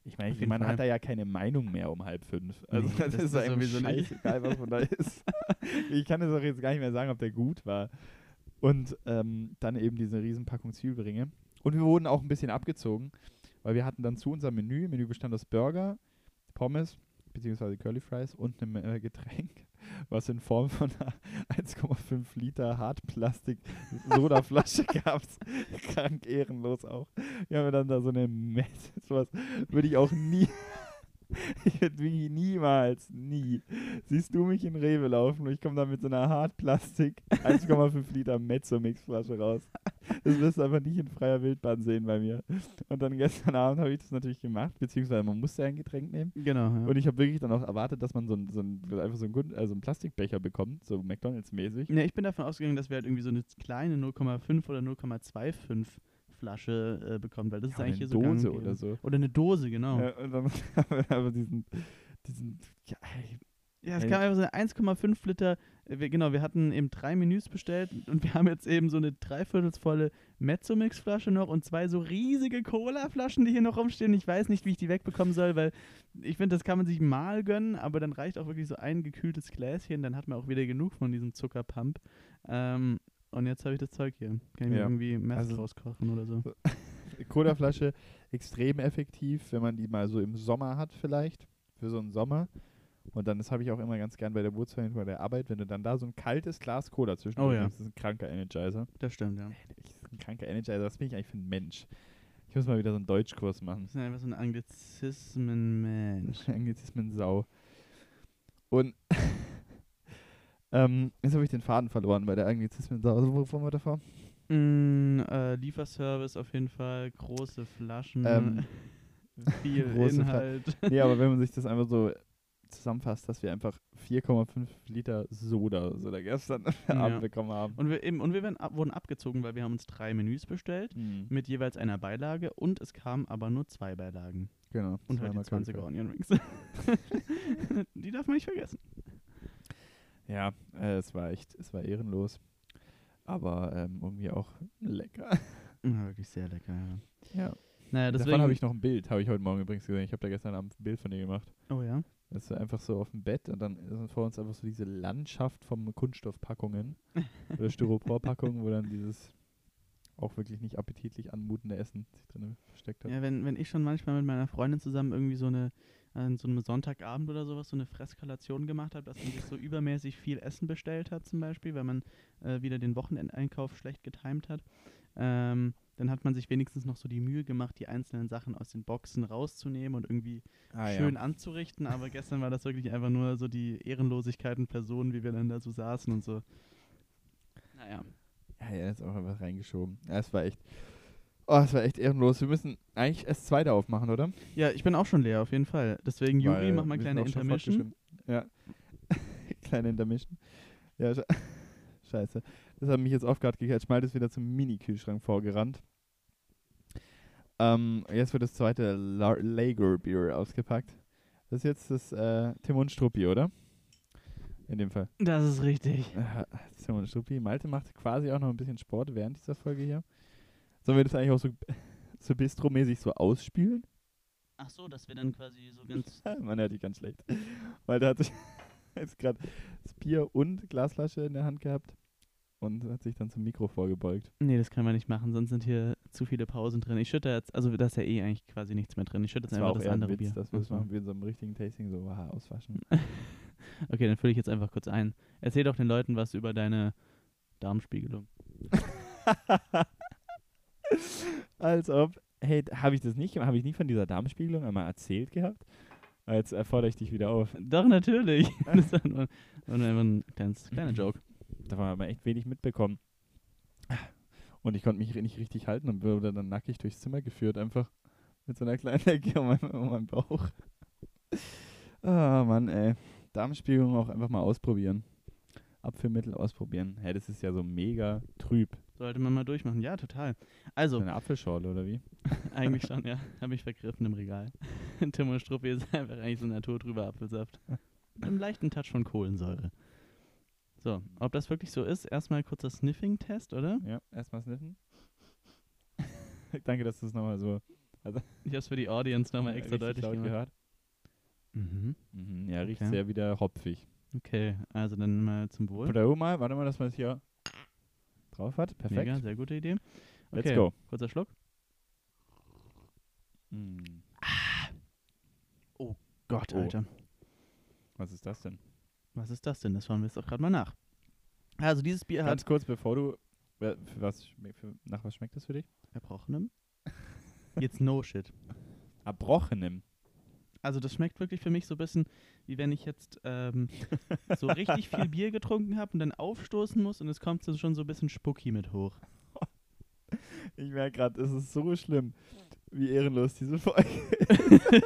ich 0.06 0.18
meine, 0.18 0.36
man 0.48 0.62
Fall. 0.62 0.70
hat 0.70 0.80
da 0.80 0.84
ja 0.84 1.00
keine 1.00 1.26
Meinung 1.26 1.72
mehr 1.72 1.92
um 1.92 2.06
halb 2.06 2.24
fünf. 2.26 2.64
Also 2.68 2.88
Nee, 2.88 2.94
das, 2.98 3.12
das 3.14 3.24
ist 3.24 3.36
eigentlich 3.36 3.72
scheißegal, 3.72 4.44
was 4.44 4.58
man 4.60 4.70
da 4.70 4.78
ist. 4.98 5.24
ich 5.92 6.06
kann 6.06 6.22
es 6.22 6.32
auch 6.32 6.42
jetzt 6.44 6.62
gar 6.62 6.70
nicht 6.70 6.80
mehr 6.80 6.92
sagen, 6.92 7.10
ob 7.10 7.18
der 7.18 7.32
gut 7.32 7.66
war. 7.66 7.90
Und 8.62 8.96
ähm, 9.06 9.56
dann 9.60 9.76
eben 9.76 9.98
diese 9.98 10.22
Riesenpackung 10.22 10.74
Zwiebelringe. 10.74 11.30
Und 11.64 11.74
wir 11.74 11.82
wurden 11.82 12.06
auch 12.08 12.22
ein 12.22 12.28
bisschen 12.28 12.52
abgezogen, 12.52 13.12
weil 13.64 13.74
wir 13.76 13.84
hatten 13.84 14.04
dann 14.04 14.16
zu 14.16 14.32
unserem 14.32 14.56
Menü, 14.56 14.88
Menü 14.88 15.08
bestand 15.08 15.34
aus 15.34 15.44
Burger, 15.44 15.98
Pommes, 16.54 16.98
beziehungsweise 17.34 17.76
Curly 17.76 18.00
Fries 18.00 18.36
und 18.36 18.62
einem 18.62 18.76
äh, 18.76 19.00
Getränk, 19.00 19.52
was 20.10 20.30
in 20.30 20.40
Form 20.40 20.70
von 20.70 20.92
einer 21.00 21.14
1,5 21.54 22.26
Liter 22.36 22.78
Hartplastik-Sodaflasche 22.78 24.84
gab. 25.04 25.22
Krank 25.94 26.28
ehrenlos 26.28 26.86
auch. 26.86 27.08
Wir 27.50 27.60
haben 27.60 27.72
dann 27.72 27.88
da 27.88 28.02
so 28.02 28.10
eine 28.10 28.28
Messe, 28.28 28.92
sowas 29.08 29.28
würde 29.70 29.88
ich 29.88 29.98
auch 29.98 30.12
nie, 30.12 30.48
ich 31.66 31.82
würde 31.82 31.98
wirklich 31.98 32.30
niemals, 32.30 33.10
nie, 33.10 33.62
siehst 34.06 34.34
du 34.34 34.46
mich 34.46 34.64
in 34.66 34.76
Rewe 34.76 35.08
laufen 35.08 35.46
und 35.46 35.54
ich 35.54 35.62
komme 35.62 35.76
da 35.76 35.86
mit 35.86 36.02
so 36.02 36.08
einer 36.08 36.30
Hartplastik 36.30 37.22
1,5 37.30 38.14
Liter 38.14 38.40
Mezzo-Mix-Flasche 38.40 39.38
raus. 39.38 39.70
Das 40.24 40.40
wirst 40.40 40.58
du 40.58 40.64
einfach 40.64 40.82
nicht 40.82 40.98
in 40.98 41.08
freier 41.08 41.42
Wildbahn 41.42 41.82
sehen 41.82 42.06
bei 42.06 42.20
mir. 42.20 42.44
Und 42.90 43.02
dann 43.02 43.18
gestern 43.18 43.56
Abend 43.56 43.80
habe 43.80 43.92
ich 43.92 44.00
das 44.00 44.12
natürlich 44.12 44.40
gemacht, 44.40 44.78
beziehungsweise 44.80 45.24
man 45.24 45.40
musste 45.40 45.64
ja 45.64 45.70
ein 45.70 45.76
Getränk 45.76 46.12
nehmen. 46.12 46.32
Genau. 46.36 46.74
Ja. 46.74 46.86
Und 46.86 46.98
ich 46.98 47.08
habe 47.08 47.18
wirklich 47.18 47.40
dann 47.40 47.52
auch 47.52 47.64
erwartet, 47.64 48.02
dass 48.02 48.14
man 48.14 48.28
so, 48.28 48.36
ein, 48.36 48.50
so 48.50 48.62
ein, 48.62 48.82
einfach 49.00 49.18
so 49.18 49.26
einen, 49.26 49.56
also 49.56 49.72
einen 49.74 49.82
Plastikbecher 49.82 50.40
bekommt, 50.40 50.86
so 50.86 51.00
McDonalds-mäßig. 51.00 51.90
Ne, 51.90 52.06
ich 52.06 52.14
bin 52.14 52.24
davon 52.24 52.46
ausgegangen, 52.46 52.76
dass 52.76 52.90
wir 52.90 52.96
halt 52.96 53.06
irgendwie 53.06 53.24
so 53.24 53.30
eine 53.30 53.44
kleine 53.60 53.96
0,5 53.96 54.70
oder 54.70 54.80
0,25 54.80 55.86
Flasche 56.36 57.16
äh, 57.16 57.20
bekommen, 57.20 57.52
weil 57.52 57.62
das 57.62 57.72
ist 57.72 57.80
Ja, 57.80 57.86
eigentlich 57.86 57.96
eine 58.02 58.08
hier 58.08 58.08
so 58.08 58.20
gang 58.20 58.36
Dose 58.36 58.52
oder 58.54 58.76
so. 58.76 58.98
Oder 59.02 59.16
eine 59.16 59.30
Dose, 59.30 59.70
genau. 59.70 60.00
Ja, 60.00 60.18
und 60.18 60.32
dann 60.32 60.52
aber 61.10 61.32
diesen, 61.32 61.66
diesen 62.28 62.60
ja, 62.86 62.98
Ja, 63.82 63.98
es 63.98 64.08
kam 64.08 64.22
einfach 64.22 64.36
so 64.36 64.42
eine 64.42 64.54
1,5 64.54 65.28
Liter. 65.28 65.58
äh, 65.86 66.00
Wir, 66.00 66.10
genau, 66.10 66.34
wir 66.34 66.42
hatten 66.42 66.72
eben 66.72 66.90
drei 66.90 67.16
Menüs 67.16 67.50
bestellt 67.50 67.92
und 68.08 68.24
wir 68.24 68.34
haben 68.34 68.48
jetzt 68.48 68.66
eben 68.68 68.90
so 68.90 68.98
eine 68.98 69.12
dreiviertelsvolle 69.12 70.12
Mezzo-Mix-Flasche 70.40 71.32
noch 71.32 71.50
und 71.50 71.64
zwei 71.66 71.88
so 71.88 72.00
riesige 72.00 72.64
Cola-Flaschen, 72.64 73.46
die 73.46 73.52
hier 73.52 73.62
noch 73.62 73.78
rumstehen. 73.78 74.14
Ich 74.14 74.28
weiß 74.28 74.50
nicht, 74.50 74.66
wie 74.66 74.72
ich 74.72 74.78
die 74.78 74.90
wegbekommen 74.90 75.34
soll, 75.34 75.56
weil 75.56 75.72
ich 76.22 76.38
finde, 76.38 76.56
das 76.56 76.64
kann 76.64 76.78
man 76.78 76.88
sich 76.88 77.00
mal 77.00 77.44
gönnen, 77.44 77.76
aber 77.76 78.00
dann 78.00 78.14
reicht 78.14 78.38
auch 78.38 78.48
wirklich 78.48 78.68
so 78.68 78.76
ein 78.76 79.04
gekühltes 79.04 79.52
Gläschen, 79.52 80.02
dann 80.02 80.16
hat 80.16 80.28
man 80.28 80.38
auch 80.40 80.48
wieder 80.48 80.66
genug 80.66 80.94
von 80.94 81.12
diesem 81.12 81.34
Zuckerpump. 81.34 82.00
Ähm, 82.48 83.00
und 83.36 83.46
jetzt 83.48 83.66
habe 83.66 83.74
ich 83.76 83.80
das 83.80 83.92
Zeug 83.92 84.16
hier. 84.18 84.30
Kann 84.30 84.40
ich 84.60 84.68
mir 84.70 84.78
Ja, 84.78 84.84
irgendwie 84.84 85.18
Mess 85.18 85.38
also- 85.40 85.56
draus 85.58 85.76
kochen 85.76 86.10
oder 86.10 86.26
so. 86.26 86.42
Colaflasche 87.30 87.94
extrem 88.32 88.80
effektiv, 88.80 89.52
wenn 89.52 89.62
man 89.62 89.76
die 89.78 89.88
mal 89.88 90.08
so 90.08 90.20
im 90.20 90.36
Sommer 90.36 90.78
hat 90.78 90.92
vielleicht, 90.94 91.48
für 91.80 91.90
so 91.90 92.00
einen 92.00 92.12
Sommer. 92.12 92.48
Und 93.14 93.28
dann, 93.28 93.38
das 93.38 93.52
habe 93.52 93.62
ich 93.64 93.72
auch 93.72 93.80
immer 93.80 93.98
ganz 93.98 94.18
gern 94.18 94.34
bei 94.34 94.42
der 94.42 94.54
Wurzeln 94.54 94.92
bei 94.94 95.06
der 95.06 95.22
Arbeit, 95.22 95.50
wenn 95.50 95.58
du 95.60 95.66
dann 95.66 95.82
da 95.84 95.98
so 95.98 96.06
ein 96.08 96.16
kaltes 96.16 96.60
Glas 96.60 96.90
Cola 96.92 97.16
zwischen 97.16 97.40
Oh 97.40 97.52
ja. 97.54 97.64
Das 97.66 97.76
ist 97.76 97.82
ein 97.86 97.94
kranker 97.96 98.28
Energizer. 98.30 98.88
Das 99.00 99.14
stimmt, 99.14 99.38
ja. 99.38 99.50
Das 99.84 99.94
ist 99.94 100.12
ein 100.12 100.18
kranker 100.18 100.48
Energizer, 100.48 100.82
was 100.84 100.98
bin 100.98 101.08
ich 101.08 101.14
eigentlich 101.14 101.28
für 101.28 101.38
ein 101.38 101.48
Mensch? 101.48 101.88
Ich 102.50 102.56
muss 102.56 102.66
mal 102.66 102.78
wieder 102.78 102.92
so 102.92 102.98
einen 102.98 103.06
Deutschkurs 103.06 103.62
machen. 103.62 103.84
Das 103.84 103.96
ist 103.96 104.02
einfach 104.02 104.20
so 104.20 104.28
ein 104.28 104.34
Anglizismen-Mensch. 104.34 106.50
Anglizismen 106.50 107.12
Sau. 107.12 107.46
Und 108.70 108.96
ähm, 110.72 111.12
jetzt 111.24 111.34
habe 111.34 111.44
ich 111.44 111.50
den 111.50 111.62
Faden 111.62 111.90
verloren 111.90 112.26
bei 112.26 112.36
der 112.36 112.48
Anglizismen. 112.48 113.04
Also, 113.06 113.34
wovon 113.34 113.64
war 113.64 113.72
davor? 113.72 114.00
Mm, 114.50 115.20
äh, 115.30 115.56
Lieferservice 115.56 116.38
auf 116.38 116.54
jeden 116.54 116.68
Fall, 116.70 117.12
große 117.12 117.66
Flaschen, 117.66 118.26
Ähm, 118.28 118.66
viel 119.62 119.86
Inhalt. 119.96 120.78
nee, 120.90 121.00
aber 121.02 121.18
wenn 121.18 121.30
man 121.30 121.40
sich 121.40 121.52
das 121.52 121.66
einfach 121.66 121.88
so 121.88 122.12
zusammenfasst, 122.70 123.30
dass 123.30 123.42
wir 123.42 123.52
einfach 123.52 123.80
4,5 124.10 124.68
Liter 124.90 125.26
Soda 125.30 125.98
so 125.98 126.12
da 126.12 126.20
gestern 126.20 126.64
Ja. 126.90 126.96
Abend 126.96 127.22
bekommen 127.22 127.52
haben. 127.52 127.74
Und 127.78 127.90
wir, 127.90 128.04
eben, 128.04 128.20
und 128.22 128.34
wir 128.34 128.44
werden 128.44 128.58
ab, 128.58 128.76
wurden 128.76 128.92
abgezogen, 128.92 129.44
weil 129.44 129.56
wir 129.56 129.64
haben 129.64 129.72
uns 129.74 129.86
drei 129.86 130.14
Menüs 130.14 130.46
bestellt 130.46 130.96
Mhm. 130.96 131.28
mit 131.30 131.48
jeweils 131.48 131.78
einer 131.78 131.98
Beilage 131.98 132.52
und 132.54 132.82
es 132.82 132.92
kamen 132.92 133.28
aber 133.28 133.50
nur 133.50 133.68
zwei 133.68 133.96
Beilagen. 133.96 134.50
Genau. 134.72 135.00
Und 135.08 135.22
halt 135.22 135.34
die 135.36 135.42
zweimal 135.44 135.64
20er 135.64 135.74
Curry. 135.74 135.86
Onion 135.88 136.08
Rings. 136.08 136.28
die 137.94 138.12
darf 138.12 138.28
man 138.28 138.34
nicht 138.36 138.46
vergessen. 138.46 138.80
Ja, 140.28 140.54
äh, 140.80 140.98
es 140.98 141.14
war 141.14 141.32
echt, 141.32 141.56
es 141.56 141.74
war 141.74 141.84
ehrenlos. 141.84 142.40
Aber 143.26 143.74
ähm, 143.76 144.00
irgendwie 144.02 144.30
auch 144.30 144.52
lecker. 144.80 145.30
Ja, 145.84 146.08
wirklich 146.08 146.30
sehr 146.30 146.48
lecker, 146.48 146.74
ja. 146.74 147.00
Ja. 147.34 147.56
Naja, 147.92 148.12
Davon 148.12 148.42
habe 148.42 148.52
ich 148.54 148.62
noch 148.62 148.72
ein 148.72 148.82
Bild, 148.82 149.10
habe 149.10 149.22
ich 149.22 149.30
heute 149.30 149.42
Morgen 149.42 149.62
übrigens 149.62 149.86
gesehen. 149.86 150.04
Ich 150.04 150.12
habe 150.12 150.22
da 150.22 150.30
gestern 150.30 150.56
Abend 150.56 150.80
ein 150.80 150.84
Bild 150.84 151.00
von 151.00 151.12
dir 151.12 151.20
gemacht. 151.20 151.54
oh 151.70 151.82
ja. 151.82 152.04
Das 152.32 152.46
ist 152.46 152.52
einfach 152.52 152.80
so 152.80 153.00
auf 153.00 153.12
dem 153.12 153.24
Bett 153.24 153.48
und 153.50 153.60
dann 153.60 153.78
ist 153.78 154.12
vor 154.12 154.26
uns 154.26 154.40
einfach 154.40 154.56
so 154.56 154.66
diese 154.66 154.84
Landschaft 154.84 155.64
von 155.64 155.94
Kunststoffpackungen 155.94 156.96
oder 157.58 157.70
Styroporpackungen, 157.70 158.64
wo 158.64 158.70
dann 158.70 158.90
dieses 158.90 159.30
auch 160.18 160.36
wirklich 160.36 160.60
nicht 160.62 160.78
appetitlich 160.78 161.32
anmutende 161.34 161.78
Essen 161.78 162.06
sich 162.12 162.26
drin 162.28 162.58
versteckt 162.68 163.04
hat. 163.04 163.12
Ja, 163.12 163.22
wenn, 163.22 163.46
wenn 163.46 163.56
ich 163.56 163.70
schon 163.70 163.84
manchmal 163.84 164.18
mit 164.18 164.26
meiner 164.26 164.48
Freundin 164.48 164.80
zusammen 164.80 165.12
irgendwie 165.12 165.36
so 165.36 165.48
eine, 165.48 165.72
an 166.16 166.38
so 166.38 166.48
einem 166.48 166.62
Sonntagabend 166.62 167.30
oder 167.30 167.46
sowas, 167.46 167.70
so 167.70 167.76
eine 167.76 167.86
Freskalation 167.86 168.68
gemacht 168.68 168.96
hat, 168.96 169.06
dass 169.08 169.22
man 169.24 169.32
sich 169.34 169.44
so 169.44 169.56
übermäßig 169.56 170.18
viel 170.18 170.40
Essen 170.40 170.68
bestellt 170.68 171.12
hat 171.12 171.26
zum 171.26 171.40
Beispiel, 171.40 171.76
weil 171.76 171.84
man 171.84 172.04
äh, 172.42 172.62
wieder 172.62 172.80
den 172.80 172.96
Wochenendeinkauf 172.96 173.78
schlecht 173.78 174.04
getimt 174.04 174.50
hat, 174.50 174.64
ähm, 175.18 175.74
dann 175.98 176.10
hat 176.10 176.24
man 176.26 176.34
sich 176.34 176.50
wenigstens 176.50 176.86
noch 176.86 176.98
so 176.98 177.08
die 177.08 177.20
Mühe 177.22 177.44
gemacht, 177.44 177.78
die 177.80 177.88
einzelnen 177.88 178.28
Sachen 178.28 178.56
aus 178.56 178.70
den 178.70 178.84
Boxen 178.84 179.24
rauszunehmen 179.24 179.96
und 179.96 180.10
irgendwie 180.10 180.42
Ah, 180.74 180.88
schön 180.88 181.18
anzurichten, 181.18 181.88
aber 181.88 182.10
gestern 182.10 182.42
war 182.42 182.50
das 182.50 182.66
wirklich 182.66 182.92
einfach 182.92 183.10
nur 183.10 183.38
so 183.38 183.48
die 183.48 183.78
Ehrenlosigkeiten 183.84 184.68
Personen, 184.68 185.14
wie 185.14 185.24
wir 185.24 185.32
dann 185.32 185.50
da 185.50 185.60
so 185.60 185.72
saßen 185.72 186.12
und 186.14 186.24
so. 186.24 186.42
Naja. 187.78 188.04
Ja, 188.62 188.74
ja, 188.76 188.90
ist 188.90 189.02
auch 189.02 189.16
einfach 189.16 189.40
reingeschoben. 189.42 189.98
Ja, 190.08 190.20
es 190.20 190.34
war 190.34 190.44
echt. 190.44 190.60
Oh, 191.48 191.62
es 191.64 191.74
war 191.74 191.84
echt 191.84 192.00
ehrenlos. 192.00 192.42
Wir 192.42 192.48
müssen 192.48 192.78
eigentlich 192.96 193.28
erst 193.28 193.46
zweite 193.46 193.74
aufmachen, 193.74 194.10
oder? 194.10 194.30
Ja, 194.56 194.72
ich 194.72 194.84
bin 194.84 194.96
auch 194.96 195.06
schon 195.06 195.22
leer, 195.22 195.42
auf 195.42 195.52
jeden 195.52 195.66
Fall. 195.66 196.00
Deswegen, 196.06 196.40
Juri, 196.40 196.58
Weil 196.58 196.74
mach 196.74 196.86
mal 196.86 196.98
kleine 196.98 197.22
Intermission. 197.22 197.94
Ja. 198.28 198.46
kleine 199.62 199.90
Intermission. 199.90 200.38
Ja, 200.98 201.14
sche 201.14 201.26
scheiße. 202.10 202.42
Das 202.80 202.90
hat 202.90 203.00
mich 203.00 203.12
jetzt 203.12 203.26
aufgehört 203.26 203.60
gecatcht. 203.60 203.90
Malte 203.90 204.08
ist 204.08 204.16
wieder 204.16 204.30
zum 204.30 204.56
Mini-Kühlschrank 204.56 205.22
vorgerannt. 205.22 205.82
Ähm, 207.60 208.04
jetzt 208.12 208.34
wird 208.34 208.44
das 208.44 208.54
zweite 208.54 208.96
La 208.96 209.36
Lager 209.40 209.98
Beer 209.98 210.38
ausgepackt. 210.38 210.96
Das 211.50 211.60
ist 211.60 211.64
jetzt 211.64 211.92
das 211.92 212.12
äh, 212.12 212.54
Tim 212.64 212.78
und 212.78 212.92
Struppi, 212.92 213.28
oder? 213.28 213.52
In 214.68 214.80
dem 214.80 214.90
Fall. 214.90 215.08
Das 215.20 215.44
ist 215.44 215.62
richtig. 215.62 216.16
Äh, 216.16 216.44
Tim 216.84 216.96
und 216.96 217.08
Struppi. 217.08 217.40
Malte 217.40 217.68
macht 217.68 217.94
quasi 217.94 218.32
auch 218.32 218.40
noch 218.40 218.50
ein 218.50 218.58
bisschen 218.58 218.80
Sport 218.80 219.14
während 219.14 219.38
dieser 219.38 219.54
Folge 219.54 219.84
hier. 219.84 220.04
Sollen 220.86 220.98
wir 220.98 221.04
das 221.04 221.16
eigentlich 221.16 221.32
auch 221.32 221.40
so, 221.40 221.50
so 222.20 222.36
Bistro-mäßig 222.36 223.00
so 223.00 223.12
ausspielen? 223.14 223.84
Ach 224.58 224.70
so, 224.70 224.88
dass 224.88 225.08
wir 225.08 225.16
dann 225.16 225.32
quasi 225.34 225.72
so 225.76 225.84
ganz. 225.86 226.22
Man 226.40 226.60
hört 226.60 226.72
die 226.72 226.80
ganz 226.80 226.98
schlecht. 226.98 227.24
Weil 227.88 228.00
der 228.00 228.10
hat 228.10 228.20
sich 228.20 228.32
jetzt 228.96 229.18
gerade 229.18 229.40
das 229.84 229.94
Bier 229.96 230.30
und 230.34 230.70
Glasflasche 230.70 231.22
in 231.22 231.34
der 231.34 231.44
Hand 231.44 231.60
gehabt 231.60 231.94
und 232.60 232.84
hat 232.86 233.02
sich 233.04 233.16
dann 233.16 233.30
zum 233.30 233.44
Mikro 233.44 233.68
vorgebeugt. 233.68 234.32
Nee, 234.40 234.58
das 234.58 234.70
können 234.70 234.86
wir 234.86 234.94
nicht 234.94 235.10
machen, 235.10 235.34
sonst 235.34 235.50
sind 235.50 235.64
hier 235.64 235.98
zu 236.12 236.24
viele 236.26 236.46
Pausen 236.46 236.80
drin. 236.82 236.98
Ich 236.98 237.10
schütte 237.10 237.30
jetzt, 237.30 237.54
also 237.54 237.76
da 237.76 237.88
ist 237.88 237.98
ja 237.98 238.04
eh 238.04 238.22
eigentlich 238.22 238.46
quasi 238.48 238.76
nichts 238.76 238.96
mehr 238.96 239.06
drin. 239.06 239.24
Ich 239.24 239.32
schütte 239.32 239.46
jetzt 239.46 239.52
Das 239.52 239.58
einfach 239.58 239.72
auch 239.72 239.76
das 239.76 239.86
eher 239.86 239.92
ein 239.92 239.96
andere 239.96 240.12
Witz, 240.12 240.20
Bier. 240.20 240.36
wir 240.36 240.44
das 240.44 240.54
Ach 240.54 240.64
so. 240.64 240.76
machen 240.76 240.92
wie 240.92 240.98
in 240.98 241.04
so 241.04 241.12
einem 241.12 241.24
richtigen 241.24 241.56
Tasting, 241.56 241.90
so 241.90 242.08
aha, 242.08 242.30
auswaschen. 242.30 242.80
Okay, 243.90 244.08
dann 244.08 244.18
fülle 244.18 244.32
ich 244.32 244.38
jetzt 244.38 244.48
einfach 244.50 244.72
kurz 244.72 244.88
ein. 244.88 245.14
Erzähl 245.42 245.64
doch 245.64 245.76
den 245.76 245.88
Leuten 245.88 246.16
was 246.16 246.34
über 246.36 246.54
deine 246.54 246.94
Darmspiegelung. 247.60 248.28
Als 251.58 251.90
ob, 251.90 252.22
hey, 252.42 252.64
habe 252.64 252.96
ich 252.96 253.02
das 253.02 253.16
nicht, 253.16 253.38
habe 253.38 253.58
ich 253.58 253.64
nie 253.64 253.74
von 253.74 253.88
dieser 253.88 254.06
Darmspiegelung 254.06 254.64
einmal 254.64 254.86
erzählt 254.86 255.32
gehabt? 255.32 255.66
Aber 256.26 256.36
Jetzt 256.36 256.52
erfordere 256.54 256.90
ich 256.90 256.96
dich 256.96 257.12
wieder 257.12 257.30
auf. 257.30 257.56
Doch, 257.60 257.86
natürlich. 257.88 258.50
das 258.66 258.92
war 258.92 259.02
nur, 259.08 259.28
war 259.68 259.78
nur 259.78 259.88
einfach 259.88 260.02
ein 260.02 260.24
kleines, 260.36 260.70
kleiner 260.70 260.92
Joke. 260.92 261.22
Davon 261.68 261.86
haben 261.86 262.00
wir 262.00 262.08
echt 262.08 262.26
wenig 262.26 262.46
mitbekommen. 262.46 263.00
Und 264.62 264.76
ich 264.76 264.84
konnte 264.84 264.98
mich 264.98 265.14
nicht 265.14 265.38
richtig 265.38 265.68
halten 265.68 265.90
und 265.90 266.02
wurde 266.02 266.34
dann 266.34 266.50
nackig 266.50 266.80
durchs 266.80 267.00
Zimmer 267.00 267.22
geführt, 267.22 267.58
einfach 267.58 267.92
mit 268.48 268.58
so 268.58 268.66
einer 268.66 268.78
kleinen 268.78 269.00
Ecke 269.06 269.40
um 269.40 269.48
meinen, 269.48 269.72
um 269.72 269.90
meinen 269.90 270.08
Bauch. 270.08 270.50
Ah, 272.02 272.44
Mann, 272.44 272.68
ey. 272.70 272.96
Darmspiegelung 273.34 273.96
auch 273.96 274.10
einfach 274.10 274.30
mal 274.30 274.42
ausprobieren. 274.42 275.04
Abführmittel 275.82 276.34
ausprobieren. 276.34 276.98
Hä, 277.02 277.14
das 277.14 277.30
ist 277.30 277.44
ja 277.44 277.52
so 277.52 277.62
mega 277.62 278.22
trüb. 278.38 278.76
Sollte 278.98 279.20
man 279.20 279.34
mal 279.34 279.44
durchmachen. 279.44 279.82
Ja, 279.82 279.98
total. 279.98 280.36
Also, 280.74 281.00
Eine 281.00 281.14
Apfelschorle 281.14 281.70
oder 281.70 281.86
wie? 281.86 282.00
eigentlich 282.54 282.84
schon, 282.86 283.04
ja. 283.06 283.20
Habe 283.42 283.56
ich 283.56 283.64
vergriffen 283.64 284.06
im 284.06 284.14
Regal. 284.14 284.52
Tim 285.12 285.30
und 285.30 285.40
Struppi 285.42 285.72
ist 285.72 285.94
einfach 285.94 286.18
eigentlich 286.18 286.40
so 286.40 286.48
naturtrüber 286.48 287.06
Apfelsaft. 287.08 287.60
Mit 288.16 288.28
einem 288.30 288.38
leichten 288.38 288.70
Touch 288.70 288.90
von 288.92 289.04
Kohlensäure. 289.04 289.72
So, 290.78 291.02
ob 291.20 291.32
das 291.34 291.50
wirklich 291.50 291.72
so 291.72 291.84
ist, 291.84 292.06
erstmal 292.06 292.44
kurzer 292.44 292.70
Sniffing-Test, 292.70 293.54
oder? 293.54 293.80
Ja, 293.86 294.00
erstmal 294.12 294.42
sniffen. 294.44 294.78
Danke, 296.64 296.84
dass 296.86 297.00
du 297.02 297.08
es 297.08 297.14
nochmal 297.14 297.38
so 297.38 297.60
Ich 298.04 298.06
habe 298.06 298.58
es 298.58 298.68
für 298.68 298.76
die 298.78 298.88
Audience 298.88 299.36
nochmal 299.36 299.58
extra 299.58 299.78
deutlich 299.78 300.04
laut 300.04 300.14
gemacht. 300.14 300.30
gehört. 300.30 300.50
Mhm. 301.54 301.96
Mhm, 302.14 302.50
ja, 302.50 302.62
riecht 302.62 302.82
Okay. 302.82 302.92
sehr 302.92 303.08
wieder 303.08 303.40
hopfig. 303.40 303.86
Okay, 304.16 304.56
also 304.70 304.96
dann 304.96 305.22
mal 305.24 305.50
zum 305.50 305.68
Wohl. 305.70 305.92
Probe 305.92 306.16
mal, 306.16 306.40
warte 306.40 306.56
mal, 306.56 306.64
dass 306.66 306.80
man 306.80 306.90
es 306.90 306.96
hier 306.96 307.20
drauf 308.36 308.58
hat. 308.58 308.78
Perfekt. 308.78 309.00
Mega, 309.00 309.20
sehr 309.20 309.36
gute 309.36 309.56
Idee. 309.56 309.76
Let's 310.32 310.48
Okay, 310.48 310.56
go. 310.56 310.74
Kurzer 310.90 311.10
Schluck. 311.10 311.28
Mm. 313.52 313.78
Gott, 316.28 316.54
Oh. 316.56 316.60
Alter. 316.60 316.86
Was 317.98 318.12
ist 318.12 318.26
das 318.26 318.42
denn? 318.42 318.58
Was 319.14 319.30
ist 319.30 319.46
das 319.46 319.60
denn? 319.60 319.74
Das 319.76 319.86
schauen 319.86 320.02
wir 320.02 320.08
jetzt 320.08 320.18
doch 320.18 320.26
gerade 320.26 320.42
mal 320.42 320.50
nach. 320.50 320.74
Also 321.58 321.82
dieses 321.82 322.04
Bier 322.04 322.24
hat 322.24 322.30
Ganz 322.30 322.46
kurz, 322.46 322.66
bevor 322.66 322.96
du. 322.96 323.18
Für 323.60 323.78
was, 323.98 324.26
für, 324.58 324.76
nach 324.84 325.04
was 325.04 325.16
schmeckt 325.16 325.36
das 325.36 325.46
für 325.46 325.54
dich? 325.54 325.66
Erbrochenem. 325.94 326.50
Jetzt 327.60 327.80
no 327.80 328.04
shit. 328.04 328.34
Erbrochenem. 329.06 329.82
Also 330.62 330.80
das 330.80 330.94
schmeckt 330.94 331.20
wirklich 331.20 331.40
für 331.42 331.52
mich 331.52 331.66
so 331.68 331.76
ein 331.76 331.78
bisschen, 331.78 332.06
wie 332.48 332.58
wenn 332.58 332.72
ich 332.72 332.86
jetzt 332.86 333.20
ähm, 333.24 333.70
so 334.38 334.48
richtig 334.48 334.90
viel 334.90 335.08
Bier 335.08 335.32
getrunken 335.32 335.78
habe 335.78 335.94
und 335.94 336.00
dann 336.00 336.12
aufstoßen 336.12 336.82
muss 336.82 337.02
und 337.02 337.10
es 337.10 337.20
kommt 337.20 337.44
so 337.44 337.56
schon 337.58 337.76
so 337.76 337.82
ein 337.82 337.88
bisschen 337.88 338.10
Spucki 338.10 338.52
mit 338.52 338.74
hoch. 338.74 338.96
Ich 340.56 340.70
merke 340.70 340.98
gerade, 340.98 341.22
es 341.22 341.32
ist 341.32 341.52
so 341.52 341.76
schlimm, 341.76 342.14
wie 342.72 342.90
ehrenlos 342.90 343.34
diese 343.34 343.58
Folge 343.58 343.90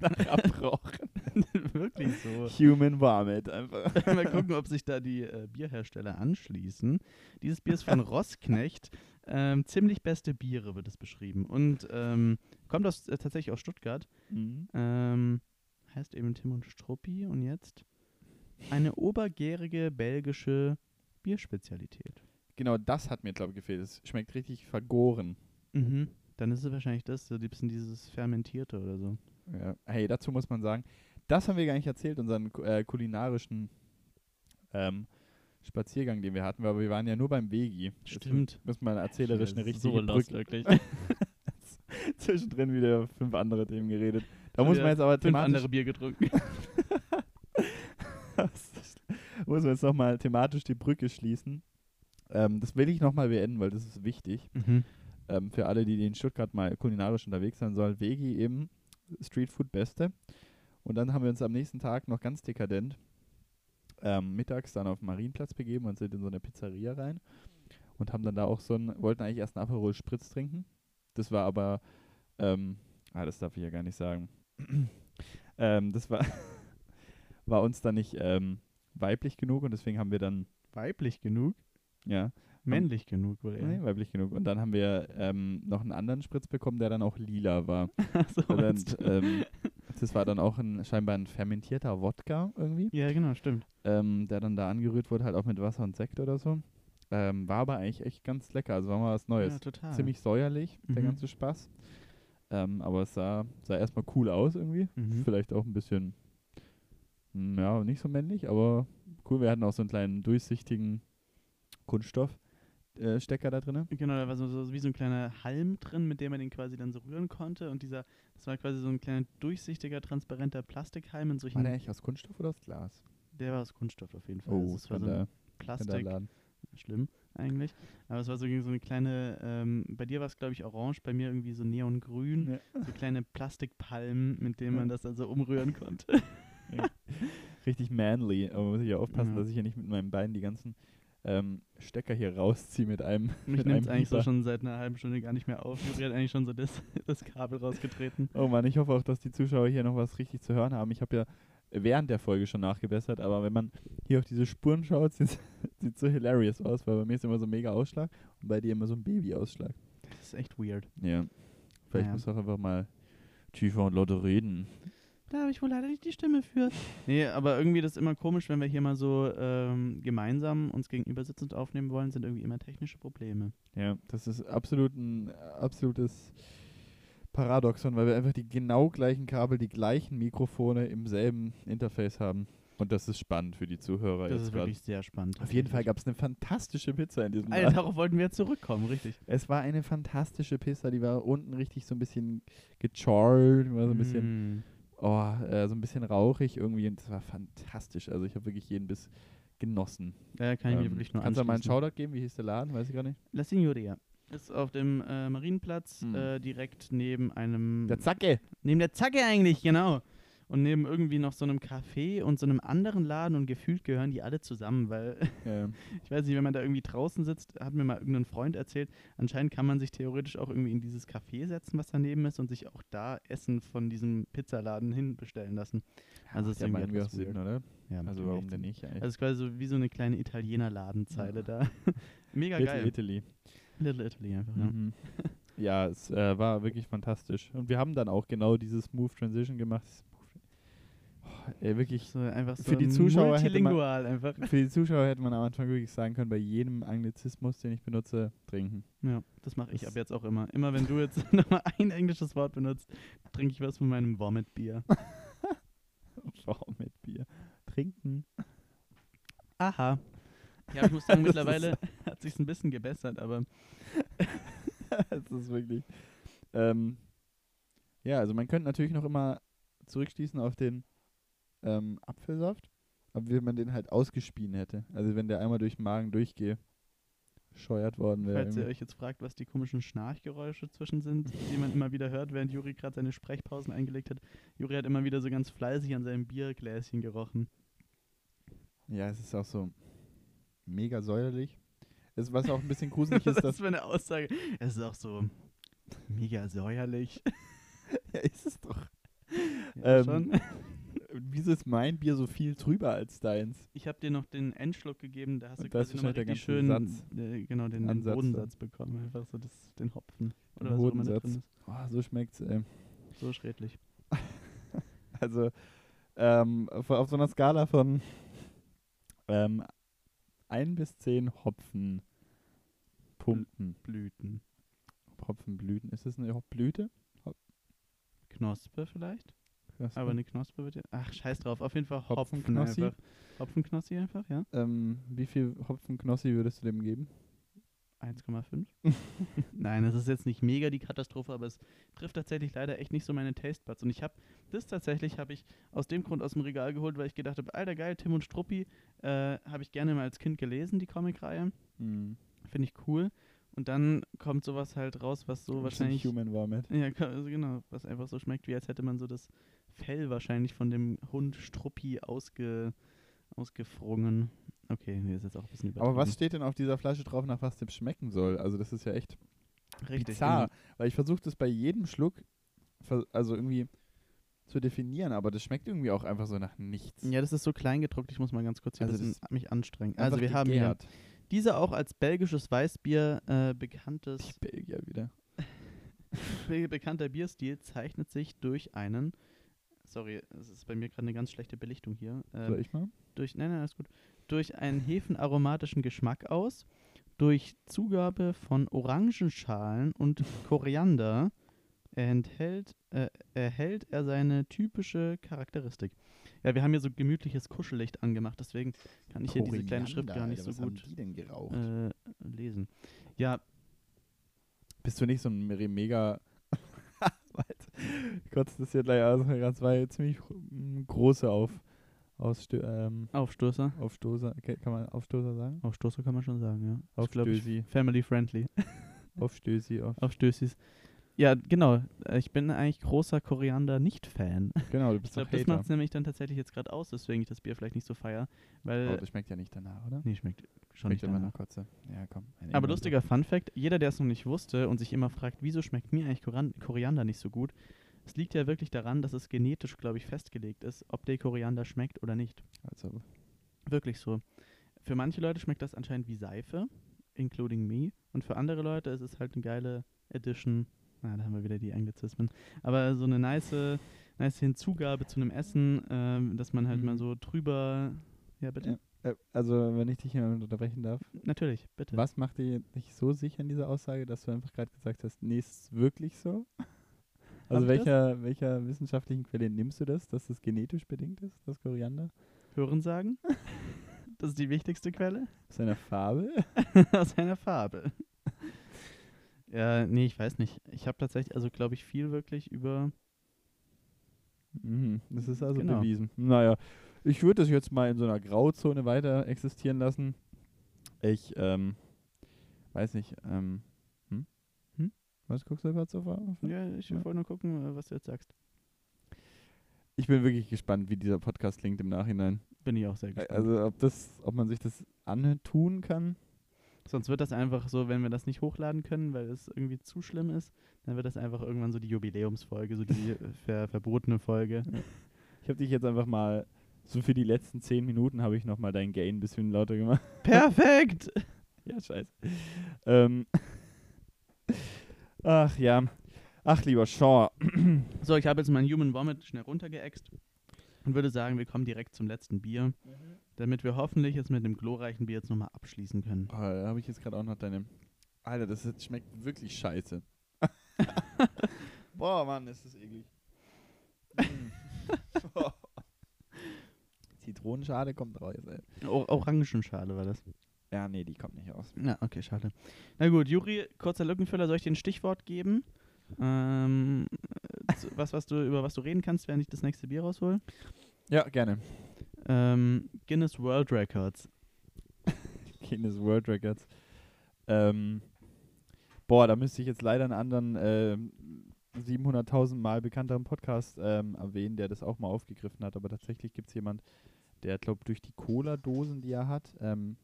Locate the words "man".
30.48-30.62, 44.78-44.88, 49.62-49.72, 116.30-116.40, 134.76-134.88, 153.52-153.70, 216.44-216.52, 219.64-219.80, 243.60-243.72, 245.20-245.32, 268.34-268.46, 273.44-273.56, 281.56-281.72, 358.82-358.98, 424.72-424.88, 426.14-426.22, 466.52-466.68, 514.34-514.48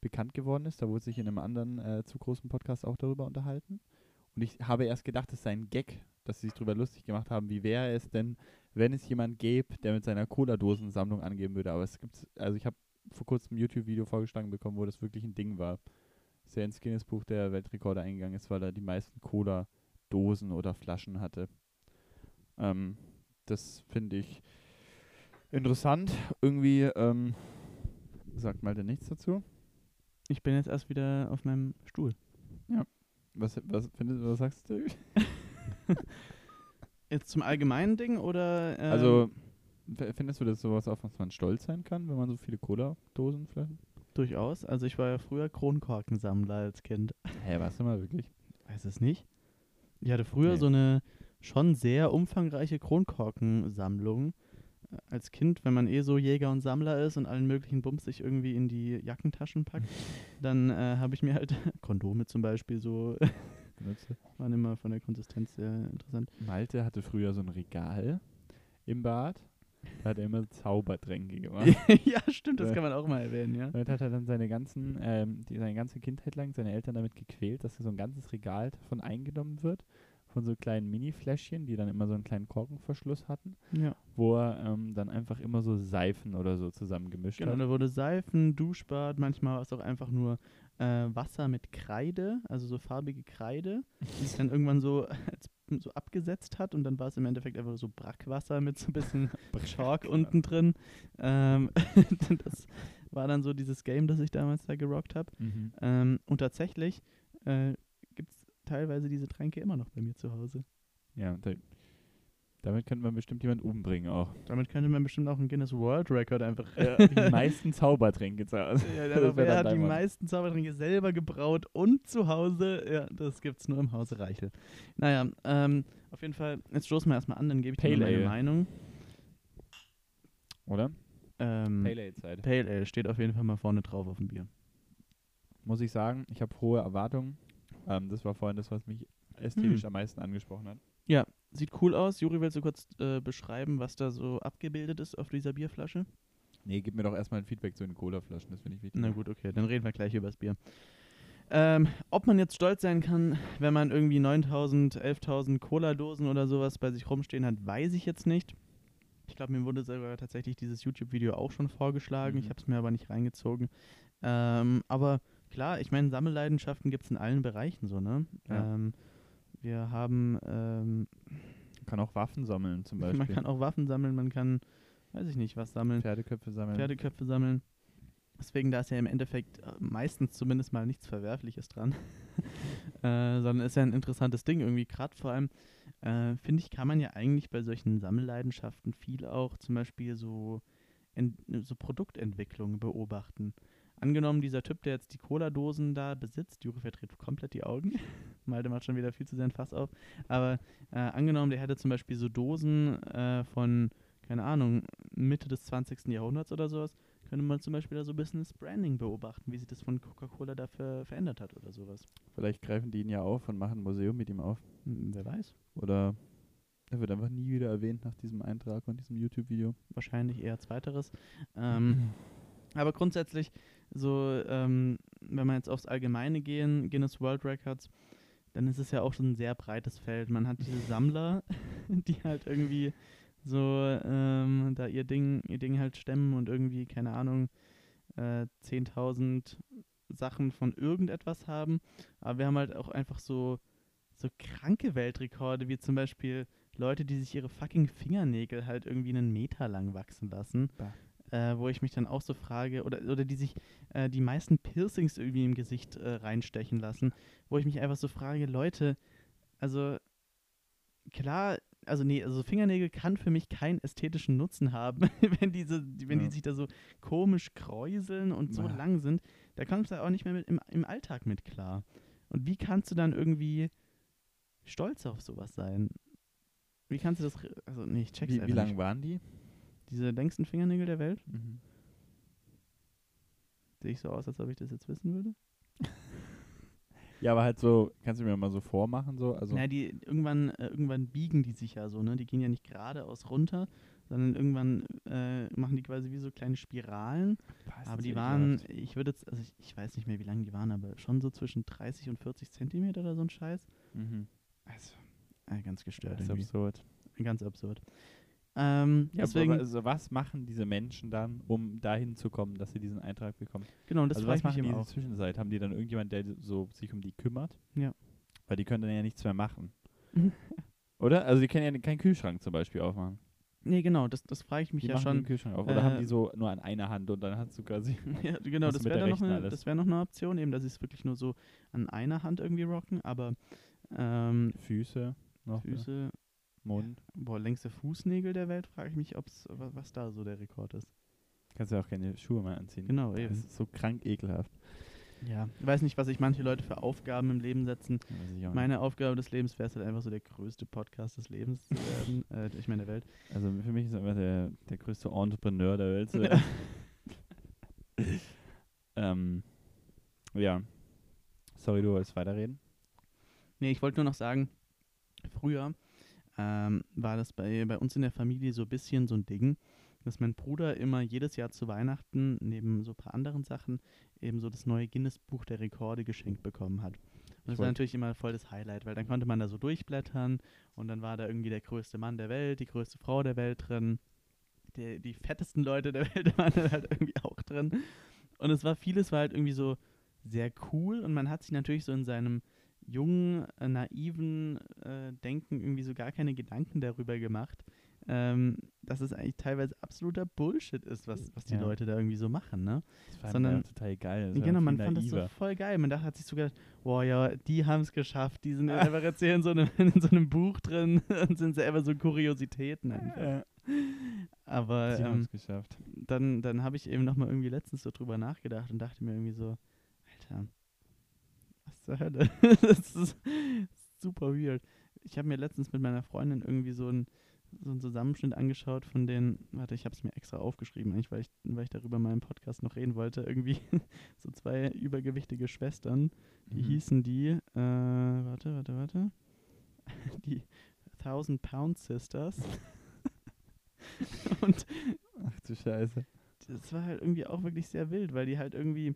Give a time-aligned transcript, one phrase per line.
[0.00, 0.80] bekannt geworden ist.
[0.82, 3.80] Da wurde sich in einem anderen äh, zu großen Podcast auch darüber unterhalten.
[4.36, 7.30] Und ich habe erst gedacht, es sei ein Gag, dass sie sich darüber lustig gemacht
[7.30, 7.48] haben.
[7.48, 8.36] Wie wäre es denn,
[8.74, 11.72] wenn es jemand gäbe, der mit seiner Cola-Dosensammlung angeben würde?
[11.72, 12.76] Aber es gibt, also ich habe
[13.12, 15.78] vor kurzem ein YouTube-Video vorgeschlagen bekommen, wo das wirklich ein Ding war.
[16.46, 21.48] Sehr ins Guinness-Buch der Weltrekorde eingegangen ist, weil er die meisten Cola-Dosen oder Flaschen hatte.
[22.58, 22.96] Ähm,
[23.46, 24.42] das finde ich
[25.50, 26.12] interessant.
[26.42, 27.34] Irgendwie ähm,
[28.34, 29.42] sagt mal denn nichts dazu.
[30.28, 32.14] Ich bin jetzt erst wieder auf meinem Stuhl.
[33.34, 34.86] Was, was, findest, was sagst du?
[37.10, 38.78] Jetzt zum allgemeinen Ding oder?
[38.78, 39.30] Ähm, Also,
[40.16, 43.46] findest du das sowas, auf was man stolz sein kann, wenn man so viele Cola-Dosen
[43.46, 43.72] vielleicht?
[44.14, 44.64] durchaus.
[44.64, 47.12] Also ich war ja früher Kronkorkensammler als Kind.
[47.44, 48.24] Hä, warst du mal wirklich?
[48.68, 49.26] Weiß es nicht.
[50.00, 50.56] Ich hatte früher Nee.
[50.58, 51.02] so eine
[51.40, 54.32] schon sehr umfangreiche Kronkorkensammlung.
[54.92, 58.04] Äh, Als Kind, wenn man eh so Jäger und Sammler ist und allen möglichen Bums
[58.04, 59.86] sich irgendwie in die Jackentaschen packt,
[60.40, 63.16] dann äh, habe ich mir halt Kondome zum Beispiel so,
[63.76, 63.94] Du?
[64.38, 66.30] waren immer von der Konsistenz sehr interessant.
[66.40, 68.20] Malte hatte früher so ein Regal
[68.86, 69.40] im Bad.
[70.02, 71.66] Da hat er immer Zaubertränke gemacht.
[72.04, 73.70] ja, stimmt, das kann man auch mal erwähnen, ja.
[73.70, 77.14] Damit hat er dann seine ganzen, ähm, die, seine ganze Kindheit lang seine Eltern damit
[77.14, 79.84] gequält, dass so ein ganzes Regal davon eingenommen wird.
[80.28, 84.64] Von so kleinen Mini-Fläschchen, die dann immer so einen kleinen Korkenverschluss hatten, Ja, wo er
[84.66, 87.52] ähm, dann einfach immer so Seifen oder so zusammengemischt genau.
[87.52, 87.60] hat.
[87.60, 90.40] Da wurde Seifen, Duschbad, manchmal war es auch einfach nur
[90.78, 95.50] äh, Wasser mit Kreide, also so farbige Kreide, die sich dann irgendwann so, als,
[95.82, 98.92] so abgesetzt hat und dann war es im Endeffekt einfach so Brackwasser mit so ein
[98.92, 99.30] bisschen
[99.64, 100.74] Chalk unten drin.
[101.18, 101.70] Ähm,
[102.44, 102.66] das
[103.10, 105.30] war dann so dieses Game, das ich damals da gerockt habe.
[105.38, 105.72] Mhm.
[105.80, 107.02] Ähm, und tatsächlich
[107.44, 107.74] äh,
[108.14, 110.64] gibt es teilweise diese Tränke immer noch bei mir zu Hause.
[111.14, 111.52] Ja, da,
[112.64, 114.34] damit könnte man bestimmt jemand umbringen auch.
[114.46, 116.64] Damit könnte man bestimmt auch einen Guinness World Record einfach.
[116.98, 118.84] die meisten Zaubertränke Hause.
[118.96, 119.88] Ja, der wer hat die Wort.
[119.88, 122.84] meisten Zaubertränke selber gebraut und zu Hause.
[122.90, 124.50] Ja, das gibt's nur im Hause Reichel.
[124.96, 127.98] Naja, ähm, auf jeden Fall, jetzt stoßen wir erstmal an, dann gebe ich dir Pale
[127.98, 128.24] mal meine Ale.
[128.28, 128.66] Meinung.
[130.66, 130.90] Oder?
[131.38, 132.42] Ähm, Pale Ale Zeit.
[132.42, 134.46] Pale Ale steht auf jeden Fall mal vorne drauf auf dem Bier.
[135.64, 137.36] Muss ich sagen, ich habe hohe Erwartungen.
[137.86, 139.06] Ähm, das war vorhin das, was mich
[139.38, 139.86] ästhetisch Hm.
[139.88, 140.78] am meisten angesprochen hat.
[141.56, 142.20] Sieht cool aus.
[142.20, 146.04] Juri, willst du kurz äh, beschreiben, was da so abgebildet ist auf dieser Bierflasche?
[146.64, 149.00] Nee, gib mir doch erstmal ein Feedback zu den Cola-Flaschen, das finde ich wichtig.
[149.00, 150.56] Na gut, okay, dann reden wir gleich über das Bier.
[151.50, 156.78] Ähm, ob man jetzt stolz sein kann, wenn man irgendwie 9000, 11.000 Cola-Dosen oder sowas
[156.78, 158.54] bei sich rumstehen hat, weiß ich jetzt nicht.
[159.28, 162.38] Ich glaube, mir wurde sogar tatsächlich dieses YouTube-Video auch schon vorgeschlagen.
[162.38, 162.50] Ich Mhm.
[162.50, 163.68] habe es mir aber nicht reingezogen.
[164.22, 168.24] Ähm, aber klar, ich meine, Sammelleidenschaften gibt es in allen Bereichen so, ne?
[168.48, 168.74] Ja.
[168.74, 168.92] Ähm,
[169.64, 173.18] wir haben, ähm, Man kann auch Waffen sammeln zum Beispiel.
[173.18, 174.60] man kann auch Waffen sammeln, man kann,
[175.12, 176.02] weiß ich nicht, was sammeln.
[176.02, 176.76] Pferdeköpfe sammeln.
[176.76, 177.62] Pferdeköpfe sammeln.
[178.38, 181.92] Deswegen, da ist ja im Endeffekt äh, meistens zumindest mal nichts Verwerfliches dran,
[183.02, 184.86] äh, sondern ist ja ein interessantes Ding irgendwie.
[184.86, 185.50] Gerade vor allem,
[186.00, 190.60] äh, finde ich, kann man ja eigentlich bei solchen Sammelleidenschaften viel auch zum Beispiel so,
[191.60, 193.54] so Produktentwicklung beobachten.
[194.04, 197.92] Angenommen, dieser Typ, der jetzt die Cola-Dosen da besitzt, Juri verdreht komplett die Augen.
[198.44, 199.88] Malte macht schon wieder viel zu sehr ein Fass auf.
[200.28, 200.58] Aber
[200.90, 203.88] äh, angenommen, der hätte zum Beispiel so Dosen äh, von,
[204.20, 204.82] keine Ahnung,
[205.14, 206.08] Mitte des 20.
[206.08, 206.94] Jahrhunderts oder sowas,
[207.30, 209.98] könnte man zum Beispiel da so ein bisschen das Branding beobachten, wie sich das von
[209.98, 212.04] Coca-Cola dafür verändert hat oder sowas.
[212.34, 214.58] Vielleicht greifen die ihn ja auf und machen ein Museum mit ihm auf.
[214.84, 215.54] Hm, wer weiß.
[215.76, 216.14] Oder
[216.90, 219.74] er wird einfach nie wieder erwähnt nach diesem Eintrag und diesem YouTube-Video.
[219.94, 221.10] Wahrscheinlich eher zweiteres.
[221.56, 222.10] Ähm,
[222.74, 223.50] aber grundsätzlich,
[223.92, 227.90] so, ähm, wenn wir jetzt aufs Allgemeine gehen, Guinness World Records,
[228.52, 230.30] dann ist es ja auch schon ein sehr breites Feld.
[230.30, 231.42] Man hat diese Sammler,
[231.88, 232.92] die halt irgendwie
[233.44, 233.58] so
[234.04, 237.48] ähm, da ihr Ding, ihr Ding halt stemmen und irgendwie, keine Ahnung,
[238.16, 239.56] äh, 10.000
[240.08, 241.80] Sachen von irgendetwas haben.
[242.20, 243.58] Aber wir haben halt auch einfach so,
[244.14, 249.32] so kranke Weltrekorde, wie zum Beispiel Leute, die sich ihre fucking Fingernägel halt irgendwie einen
[249.32, 250.70] Meter lang wachsen lassen.
[250.78, 250.94] Bah.
[251.34, 253.56] Äh, wo ich mich dann auch so frage, oder, oder die sich
[253.92, 257.12] äh, die meisten Piercings irgendwie im Gesicht äh, reinstechen lassen,
[257.48, 258.96] wo ich mich einfach so frage, Leute,
[259.58, 259.96] also
[261.12, 265.00] klar, also nee, also Fingernägel kann für mich keinen ästhetischen Nutzen haben,
[265.40, 266.26] wenn diese, die- wenn Ja.
[266.26, 266.66] die sich da so
[267.00, 268.76] komisch kräuseln und so Bah.
[268.76, 269.20] lang sind,
[269.56, 271.84] da kommst du auch nicht mehr mit im, im Alltag mit klar.
[272.28, 273.70] Und wie kannst du dann irgendwie
[274.64, 275.90] stolz auf sowas sein?
[276.88, 278.76] Wie kannst du das, also nee, ich check's Wie, wie lang nicht.
[278.78, 279.20] waren die?
[279.90, 281.22] Diese längsten Fingernägel der Welt?
[281.26, 281.60] Mhm.
[283.80, 285.34] Sehe ich so aus, als ob ich das jetzt wissen würde?
[287.20, 289.34] Ja, aber halt so, kannst du mir mal so vormachen, so?
[289.34, 292.16] Also, Na, die irgendwann, äh, irgendwann biegen die sich ja so, ne?
[292.16, 293.66] Die gehen ja nicht geradeaus runter,
[294.08, 297.38] sondern irgendwann äh, machen die quasi wie so kleine Spiralen.
[297.64, 298.70] was, aber die waren, gehabt.
[298.70, 301.20] ich würde jetzt, also ich, ich weiß nicht mehr, wie lang die waren, aber schon
[301.22, 303.66] so zwischen 30 und 40 Zentimeter oder so ein Scheiß.
[303.94, 304.26] Mhm.
[304.66, 304.92] Also,
[305.46, 306.42] äh, ganz gestört Das ist irgendwie.
[306.42, 306.84] absurd.
[307.22, 307.80] Ganz absurd.
[308.56, 312.78] Ähm, Ja, deswegen, also, was machen diese Menschen dann, um dahin zu kommen, dass sie
[312.78, 313.64] diesen Eintrag bekommen?
[313.86, 314.84] genau, das also frage was machen die in der.
[314.84, 315.38] Zwischenzeit?
[315.38, 317.58] Haben die dann irgendjemand, der so sich um die kümmert?
[317.74, 317.92] Ja.
[318.46, 319.72] Weil die können dann ja nichts mehr machen.
[320.98, 321.24] Oder?
[321.26, 323.18] Also die können ja keinen Kühlschrank zum Beispiel aufmachen.
[323.64, 325.16] nee, genau, das, das frage ich mich Die ja machen schon.
[325.18, 325.66] den Kühlschrank auf.
[325.66, 327.96] Oder haben äh, die so nur an einer Hand und dann hast du quasi.
[328.22, 330.68] Ja, genau, das mit wäre noch eine, das wäre noch eine Option, eben, dass sie
[330.68, 331.34] es wirklich nur so
[331.72, 333.34] an einer Hand irgendwie rocken, aber
[333.96, 335.64] ähm, Füße noch.
[335.64, 336.10] ja.
[336.64, 337.02] Mund.
[337.14, 340.74] Boah, längste Fußnägel der Welt, frage ich mich, ob's, wa- was da so der Rekord
[340.74, 340.88] ist.
[341.56, 342.86] Kannst ja auch keine Schuhe mehr anziehen.
[342.88, 343.34] Genau, Das eben.
[343.34, 344.50] ist so krank ekelhaft.
[345.28, 347.98] Ja, ich weiß nicht, was sich manche Leute für Aufgaben im Leben setzen.
[348.52, 351.74] Meine Aufgabe des Lebens wäre es halt einfach so der größte Podcast des Lebens zu
[351.74, 352.24] werden.
[352.54, 353.04] äh, ich meine der Welt.
[353.32, 356.12] Also für mich ist er einfach der, der größte Entrepreneur der Welt.
[356.14, 356.42] Ja.
[358.96, 359.42] ähm,
[360.34, 360.60] ja.
[361.56, 362.58] Sorry, du wolltest weiterreden?
[363.60, 364.50] Nee, ich wollte nur noch sagen,
[365.40, 365.72] früher
[366.38, 369.56] ähm, war das bei, bei uns in der Familie so ein bisschen so ein Ding,
[370.02, 373.80] dass mein Bruder immer jedes Jahr zu Weihnachten, neben so ein paar anderen Sachen,
[374.20, 376.94] eben so das neue Guinness-Buch der Rekorde geschenkt bekommen hat.
[377.46, 380.38] Und das war natürlich immer voll das Highlight, weil dann konnte man da so durchblättern
[380.74, 383.64] und dann war da irgendwie der größte Mann der Welt, die größte Frau der Welt
[383.68, 383.98] drin,
[384.76, 387.82] die, die fettesten Leute der Welt waren da halt irgendwie auch drin.
[388.38, 389.76] Und es war vieles war halt irgendwie so
[390.24, 392.40] sehr cool und man hat sich natürlich so in seinem
[392.86, 397.64] jungen, äh, naiven äh, Denken irgendwie so gar keine Gedanken darüber gemacht,
[398.06, 401.60] ähm, dass es eigentlich teilweise absoluter Bullshit ist, was, was die Ja.
[401.60, 402.82] Leute da irgendwie so machen, ne?
[403.06, 404.34] Das war Sondern- Sondern, total geil.
[404.34, 405.78] Das genau, man fand das so voll geil.
[405.78, 409.02] Man dachte, hat sich so gedacht, boah, ja, die haben es geschafft, die sind einfach
[409.02, 412.92] jetzt hier in so, einem, in so einem Buch drin und sind selber so Kuriositäten
[412.92, 413.22] einfach.
[413.22, 413.44] Ja,
[414.44, 415.26] Aber ähm,
[416.06, 419.32] dann, dann habe ich eben nochmal irgendwie letztens so drüber nachgedacht und dachte mir irgendwie
[419.32, 419.56] so,
[420.20, 420.46] Alter,
[421.66, 422.30] was zur Hölle?
[422.62, 423.16] das ist
[423.98, 424.62] super weird.
[425.02, 427.06] Ich habe mir letztens mit meiner Freundin irgendwie so ein
[427.60, 431.20] so einen Zusammenschnitt angeschaut von den, warte, ich habe es mir extra aufgeschrieben, eigentlich, weil
[431.20, 433.58] ich, weil ich darüber mal im Podcast noch reden wollte, irgendwie
[434.18, 436.10] so zwei übergewichtige Schwestern,
[436.46, 436.64] wie Mhm.
[436.66, 437.28] hießen die?
[437.28, 439.10] Äh, warte, warte, warte.
[440.26, 440.42] Die
[440.98, 442.40] Thousand Pound Sisters.
[444.40, 444.66] Und
[445.24, 446.04] Ach du Scheiße.
[446.48, 448.94] das war halt irgendwie auch wirklich sehr wild, weil die halt irgendwie,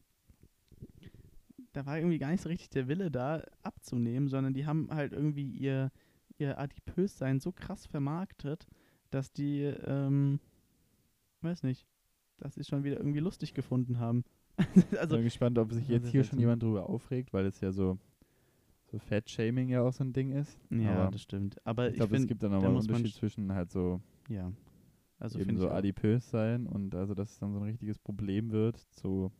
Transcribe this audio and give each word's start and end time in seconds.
da 1.78 1.86
war 1.86 1.96
irgendwie 1.96 2.18
gar 2.18 2.30
nicht 2.32 2.42
so 2.42 2.48
richtig 2.48 2.70
der 2.70 2.88
Wille 2.88 3.08
da 3.08 3.44
abzunehmen, 3.62 4.28
sondern 4.28 4.52
die 4.52 4.66
haben 4.66 4.88
halt 4.90 5.12
irgendwie 5.12 5.44
ihr, 5.48 5.92
ihr 6.36 6.58
Adipössein 6.58 7.38
so 7.38 7.52
krass 7.52 7.86
vermarktet, 7.86 8.66
dass 9.10 9.32
die, 9.32 9.62
ähm, 9.62 10.40
weiß 11.42 11.62
nicht, 11.62 11.86
dass 12.38 12.54
sie 12.54 12.60
es 12.62 12.68
schon 12.68 12.82
wieder 12.84 12.96
irgendwie 12.98 13.20
lustig 13.20 13.54
gefunden 13.54 14.00
haben. 14.00 14.24
Also, 14.76 14.88
also, 14.98 15.16
bin 15.16 15.24
gespannt, 15.24 15.58
ob 15.58 15.72
sich 15.72 15.86
Ja, 15.88 15.94
jetzt 15.94 16.08
hier 16.08 16.24
schon 16.24 16.38
jemand 16.40 16.62
drüber 16.62 16.88
aufregt, 16.88 17.32
weil 17.32 17.46
es 17.46 17.60
ja 17.60 17.70
so, 17.72 17.98
so 18.90 18.98
Fat-Shaming 18.98 19.68
ja 19.68 19.82
auch 19.82 19.92
so 19.92 20.04
ein 20.04 20.12
Ding 20.12 20.32
ist. 20.32 20.58
ja, 20.70 21.06
Aber 21.06 21.10
das 21.10 21.22
stimmt. 21.22 21.56
Aber 21.66 21.88
ich 21.88 21.94
ich, 21.94 21.98
glaube, 21.98 22.14
es 22.16 22.26
gibt 22.26 22.42
dann 22.42 22.52
da 22.52 22.56
nochmal 22.56 22.70
einen 22.70 22.80
Unterschied 22.80 23.14
sch- 23.14 23.14
zwischen 23.14 23.52
halt 23.52 23.70
so, 23.70 24.00
ja. 24.28 24.52
Also 25.18 25.38
eben 25.38 25.56
so 25.58 25.68
ich 25.68 25.70
adipös 25.70 26.30
sein 26.30 26.66
und 26.66 26.94
also, 26.94 27.14
dass 27.14 27.32
es 27.32 27.38
dann 27.38 27.52
so 27.52 27.58
ein 27.60 27.64
richtiges 27.64 27.98
Problem 27.98 28.50
wird. 28.52 28.78
So, 28.90 29.32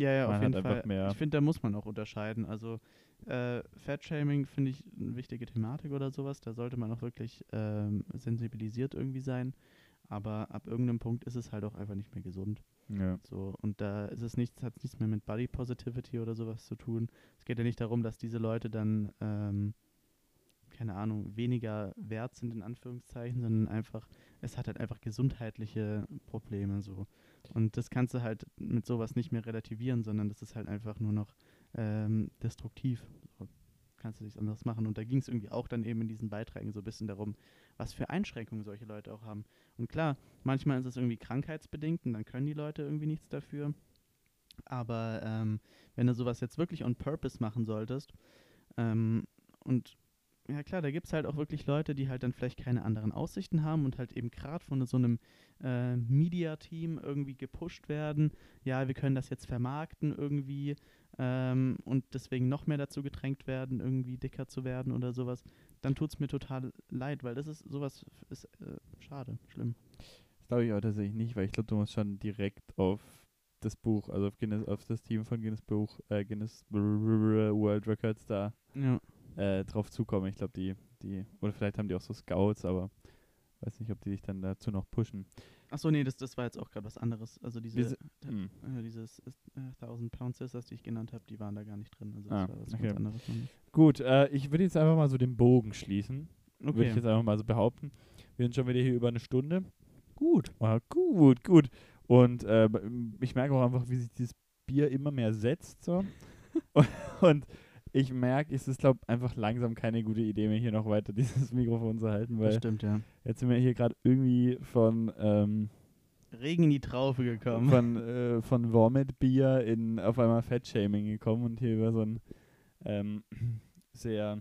Ja, 0.00 0.12
ja, 0.12 0.26
Man 0.26 0.36
auf 0.36 0.42
jeden 0.42 0.62
Fall. 0.62 1.08
Ich 1.10 1.16
finde, 1.16 1.36
da 1.36 1.40
muss 1.40 1.62
man 1.62 1.74
auch 1.74 1.86
unterscheiden. 1.86 2.46
Also 2.46 2.80
äh, 3.26 3.62
Fatshaming 3.76 4.46
finde 4.46 4.70
ich 4.70 4.84
eine 4.98 5.14
wichtige 5.16 5.46
Thematik 5.46 5.92
oder 5.92 6.10
sowas. 6.10 6.40
Da 6.40 6.54
sollte 6.54 6.76
man 6.78 6.90
auch 6.90 7.02
wirklich 7.02 7.44
ähm, 7.52 8.04
sensibilisiert 8.14 8.94
irgendwie 8.94 9.20
sein. 9.20 9.54
Aber 10.08 10.50
ab 10.50 10.66
irgendeinem 10.66 10.98
Punkt 10.98 11.24
ist 11.24 11.36
es 11.36 11.52
halt 11.52 11.64
auch 11.64 11.74
einfach 11.74 11.94
nicht 11.94 12.12
mehr 12.14 12.22
gesund. 12.22 12.62
ja. 12.88 13.18
So, 13.22 13.54
und 13.60 13.80
da 13.80 14.06
ist 14.06 14.22
es 14.22 14.36
nichts, 14.36 14.62
hat 14.62 14.74
nichts 14.82 14.98
mehr 14.98 15.06
mit 15.08 15.24
Body 15.24 15.46
Positivity 15.46 16.18
oder 16.18 16.34
sowas 16.34 16.64
zu 16.66 16.74
tun. 16.74 17.08
Es 17.38 17.44
geht 17.44 17.58
ja 17.58 17.64
nicht 17.64 17.80
darum, 17.80 18.02
dass 18.02 18.18
diese 18.18 18.38
Leute 18.38 18.70
dann, 18.70 19.12
ähm, 19.20 19.74
keine 20.70 20.94
Ahnung, 20.94 21.36
weniger 21.36 21.92
wert 21.96 22.34
sind 22.34 22.52
in 22.52 22.62
Anführungszeichen, 22.62 23.40
sondern 23.40 23.68
einfach, 23.68 24.08
es 24.40 24.56
hat 24.56 24.66
halt 24.66 24.80
einfach 24.80 25.00
gesundheitliche 25.00 26.08
Probleme 26.26 26.82
so. 26.82 27.06
Und 27.54 27.76
das 27.76 27.90
kannst 27.90 28.14
du 28.14 28.22
halt 28.22 28.46
mit 28.58 28.86
sowas 28.86 29.16
nicht 29.16 29.32
mehr 29.32 29.44
relativieren, 29.44 30.02
sondern 30.02 30.28
das 30.28 30.42
ist 30.42 30.56
halt 30.56 30.68
einfach 30.68 31.00
nur 31.00 31.12
noch 31.12 31.34
ähm, 31.74 32.30
destruktiv. 32.42 33.04
So, 33.38 33.48
kannst 33.96 34.20
du 34.20 34.24
nichts 34.24 34.38
anderes 34.38 34.64
machen. 34.64 34.86
Und 34.86 34.98
da 34.98 35.04
ging 35.04 35.18
es 35.18 35.28
irgendwie 35.28 35.50
auch 35.50 35.68
dann 35.68 35.84
eben 35.84 36.00
in 36.00 36.08
diesen 36.08 36.30
Beiträgen 36.30 36.72
so 36.72 36.80
ein 36.80 36.84
bisschen 36.84 37.06
darum, 37.06 37.34
was 37.76 37.92
für 37.92 38.10
Einschränkungen 38.10 38.64
solche 38.64 38.84
Leute 38.84 39.12
auch 39.12 39.22
haben. 39.22 39.44
Und 39.76 39.88
klar, 39.88 40.16
manchmal 40.42 40.80
ist 40.80 40.86
es 40.86 40.96
irgendwie 40.96 41.16
krankheitsbedingt 41.16 42.06
und 42.06 42.14
dann 42.14 42.24
können 42.24 42.46
die 42.46 42.54
Leute 42.54 42.82
irgendwie 42.82 43.06
nichts 43.06 43.28
dafür. 43.28 43.74
Aber 44.64 45.20
ähm, 45.24 45.60
wenn 45.96 46.06
du 46.06 46.14
sowas 46.14 46.40
jetzt 46.40 46.58
wirklich 46.58 46.84
on 46.84 46.94
purpose 46.94 47.38
machen 47.40 47.64
solltest, 47.64 48.12
ähm, 48.76 49.24
und 49.64 49.96
ja 50.50 50.62
klar, 50.62 50.82
da 50.82 50.90
gibt 50.90 51.06
es 51.06 51.12
halt 51.12 51.26
auch 51.26 51.36
wirklich 51.36 51.66
Leute, 51.66 51.94
die 51.94 52.08
halt 52.08 52.22
dann 52.22 52.32
vielleicht 52.32 52.58
keine 52.58 52.82
anderen 52.82 53.12
Aussichten 53.12 53.62
haben 53.62 53.84
und 53.84 53.98
halt 53.98 54.12
eben 54.12 54.30
gerade 54.30 54.64
von 54.64 54.84
so 54.86 54.96
einem 54.96 55.18
äh, 55.62 55.96
Media-Team 55.96 56.98
irgendwie 56.98 57.34
gepusht 57.34 57.88
werden. 57.88 58.32
Ja, 58.64 58.86
wir 58.86 58.94
können 58.94 59.14
das 59.14 59.30
jetzt 59.30 59.46
vermarkten 59.46 60.14
irgendwie 60.14 60.76
ähm, 61.18 61.76
und 61.84 62.04
deswegen 62.12 62.48
noch 62.48 62.66
mehr 62.66 62.78
dazu 62.78 63.02
gedrängt 63.02 63.46
werden, 63.46 63.80
irgendwie 63.80 64.16
dicker 64.16 64.46
zu 64.46 64.64
werden 64.64 64.92
oder 64.92 65.12
sowas. 65.12 65.42
Dann 65.80 65.94
tut 65.94 66.10
es 66.10 66.20
mir 66.20 66.28
total 66.28 66.72
leid, 66.90 67.24
weil 67.24 67.34
das 67.34 67.46
ist 67.46 67.60
sowas 67.68 68.04
ist 68.30 68.44
äh, 68.60 68.76
schade, 69.00 69.38
schlimm. 69.48 69.74
Das 70.38 70.48
glaube 70.48 70.64
ich 70.66 70.72
auch 70.72 70.80
tatsächlich 70.80 71.14
nicht, 71.14 71.36
weil 71.36 71.46
ich 71.46 71.52
glaube, 71.52 71.68
du 71.68 71.76
musst 71.76 71.92
schon 71.92 72.18
direkt 72.18 72.78
auf 72.78 73.00
das 73.60 73.76
Buch, 73.76 74.08
also 74.08 74.28
auf, 74.28 74.38
Guinness, 74.38 74.66
auf 74.66 74.84
das 74.86 75.02
Team 75.02 75.24
von 75.24 75.40
Guinness 75.40 75.62
Buch, 75.62 76.00
äh, 76.08 76.24
Guinness 76.24 76.64
World 76.70 77.86
Records 77.86 78.24
da 78.26 78.54
Ja. 78.74 79.00
Äh, 79.36 79.64
drauf 79.64 79.90
zukommen. 79.90 80.26
Ich 80.28 80.36
glaube, 80.36 80.52
die, 80.54 80.74
die, 81.02 81.24
oder 81.40 81.52
vielleicht 81.52 81.78
haben 81.78 81.88
die 81.88 81.94
auch 81.94 82.00
so 82.00 82.12
Scouts, 82.12 82.64
aber 82.64 82.90
weiß 83.60 83.78
nicht, 83.80 83.90
ob 83.92 84.00
die 84.00 84.10
dich 84.10 84.22
dann 84.22 84.40
dazu 84.42 84.70
noch 84.70 84.88
pushen. 84.90 85.26
Achso, 85.70 85.90
nee, 85.90 86.02
das, 86.02 86.16
das 86.16 86.36
war 86.36 86.44
jetzt 86.44 86.58
auch 86.58 86.70
gerade 86.70 86.84
was 86.86 86.98
anderes. 86.98 87.38
Also 87.42 87.60
diese, 87.60 87.84
si- 87.90 87.94
äh, 88.24 88.28
Hm. 88.28 88.50
äh, 88.78 88.82
dieses 88.82 89.20
äh, 89.20 89.60
1000 89.80 90.10
Pound 90.10 90.34
Sisters, 90.36 90.66
die 90.66 90.74
ich 90.74 90.82
genannt 90.82 91.12
habe, 91.12 91.22
die 91.28 91.38
waren 91.38 91.54
da 91.54 91.62
gar 91.62 91.76
nicht 91.76 91.90
drin. 91.98 92.12
Also 92.16 92.30
Ah, 92.30 92.46
das 92.46 92.48
war 92.56 92.60
was 92.62 92.74
okay. 92.74 92.82
ganz 92.88 92.96
anderes. 92.96 93.22
Gut, 93.72 94.00
äh, 94.00 94.28
ich 94.28 94.50
würde 94.50 94.64
jetzt 94.64 94.76
einfach 94.76 94.96
mal 94.96 95.08
so 95.08 95.16
den 95.18 95.36
Bogen 95.36 95.72
schließen. 95.74 96.28
Würde 96.58 96.82
ich 96.82 96.88
Okay. 96.88 96.96
jetzt 96.96 97.06
einfach 97.06 97.22
mal 97.22 97.38
so 97.38 97.44
behaupten. 97.44 97.92
Wir 98.36 98.44
sind 98.46 98.54
schon 98.54 98.66
wieder 98.66 98.80
hier 98.80 98.94
über 98.94 99.08
eine 99.08 99.20
Stunde. 99.20 99.62
Gut. 100.16 100.50
Ah, 100.58 100.78
gut, 100.88 101.44
gut. 101.44 101.68
Und 102.06 102.42
äh, 102.44 102.68
ich 103.20 103.34
merke 103.34 103.54
auch 103.54 103.64
einfach, 103.64 103.88
wie 103.88 103.96
sich 103.96 104.10
dieses 104.12 104.34
Bier 104.66 104.90
immer 104.90 105.10
mehr 105.12 105.32
setzt. 105.32 105.84
So. 105.84 106.04
und 107.20 107.46
ich 107.92 108.12
merke, 108.12 108.54
es 108.54 108.68
ist, 108.68 108.80
glaube 108.80 109.00
einfach 109.06 109.36
langsam 109.36 109.74
keine 109.74 110.02
gute 110.02 110.20
Idee 110.20 110.48
mehr, 110.48 110.58
hier 110.58 110.72
noch 110.72 110.86
weiter 110.86 111.12
dieses 111.14 111.52
Mikrofon 111.52 111.98
zu 111.98 112.10
halten, 112.10 112.38
Das 112.38 112.46
weil 112.46 112.58
stimmt, 112.58 112.82
ja. 112.82 113.00
jetzt 113.24 113.40
sind 113.40 113.48
wir 113.48 113.56
hier 113.56 113.74
gerade 113.74 113.96
irgendwie 114.02 114.58
von, 114.60 115.12
ähm, 115.18 115.70
Regen 116.32 116.64
in 116.64 116.70
die 116.70 116.80
Traufe 116.80 117.24
gekommen. 117.24 117.68
von, 117.68 117.96
äh, 117.96 118.42
von 118.42 118.72
Vomit-Bier 118.72 119.64
in 119.64 119.98
auf 119.98 120.18
einmal 120.18 120.42
Fettshaming 120.42 121.06
gekommen 121.06 121.44
und 121.44 121.58
hier 121.58 121.74
über 121.74 121.92
so 121.92 122.02
einen 122.02 122.20
ähm, 122.84 123.24
sehr 123.92 124.40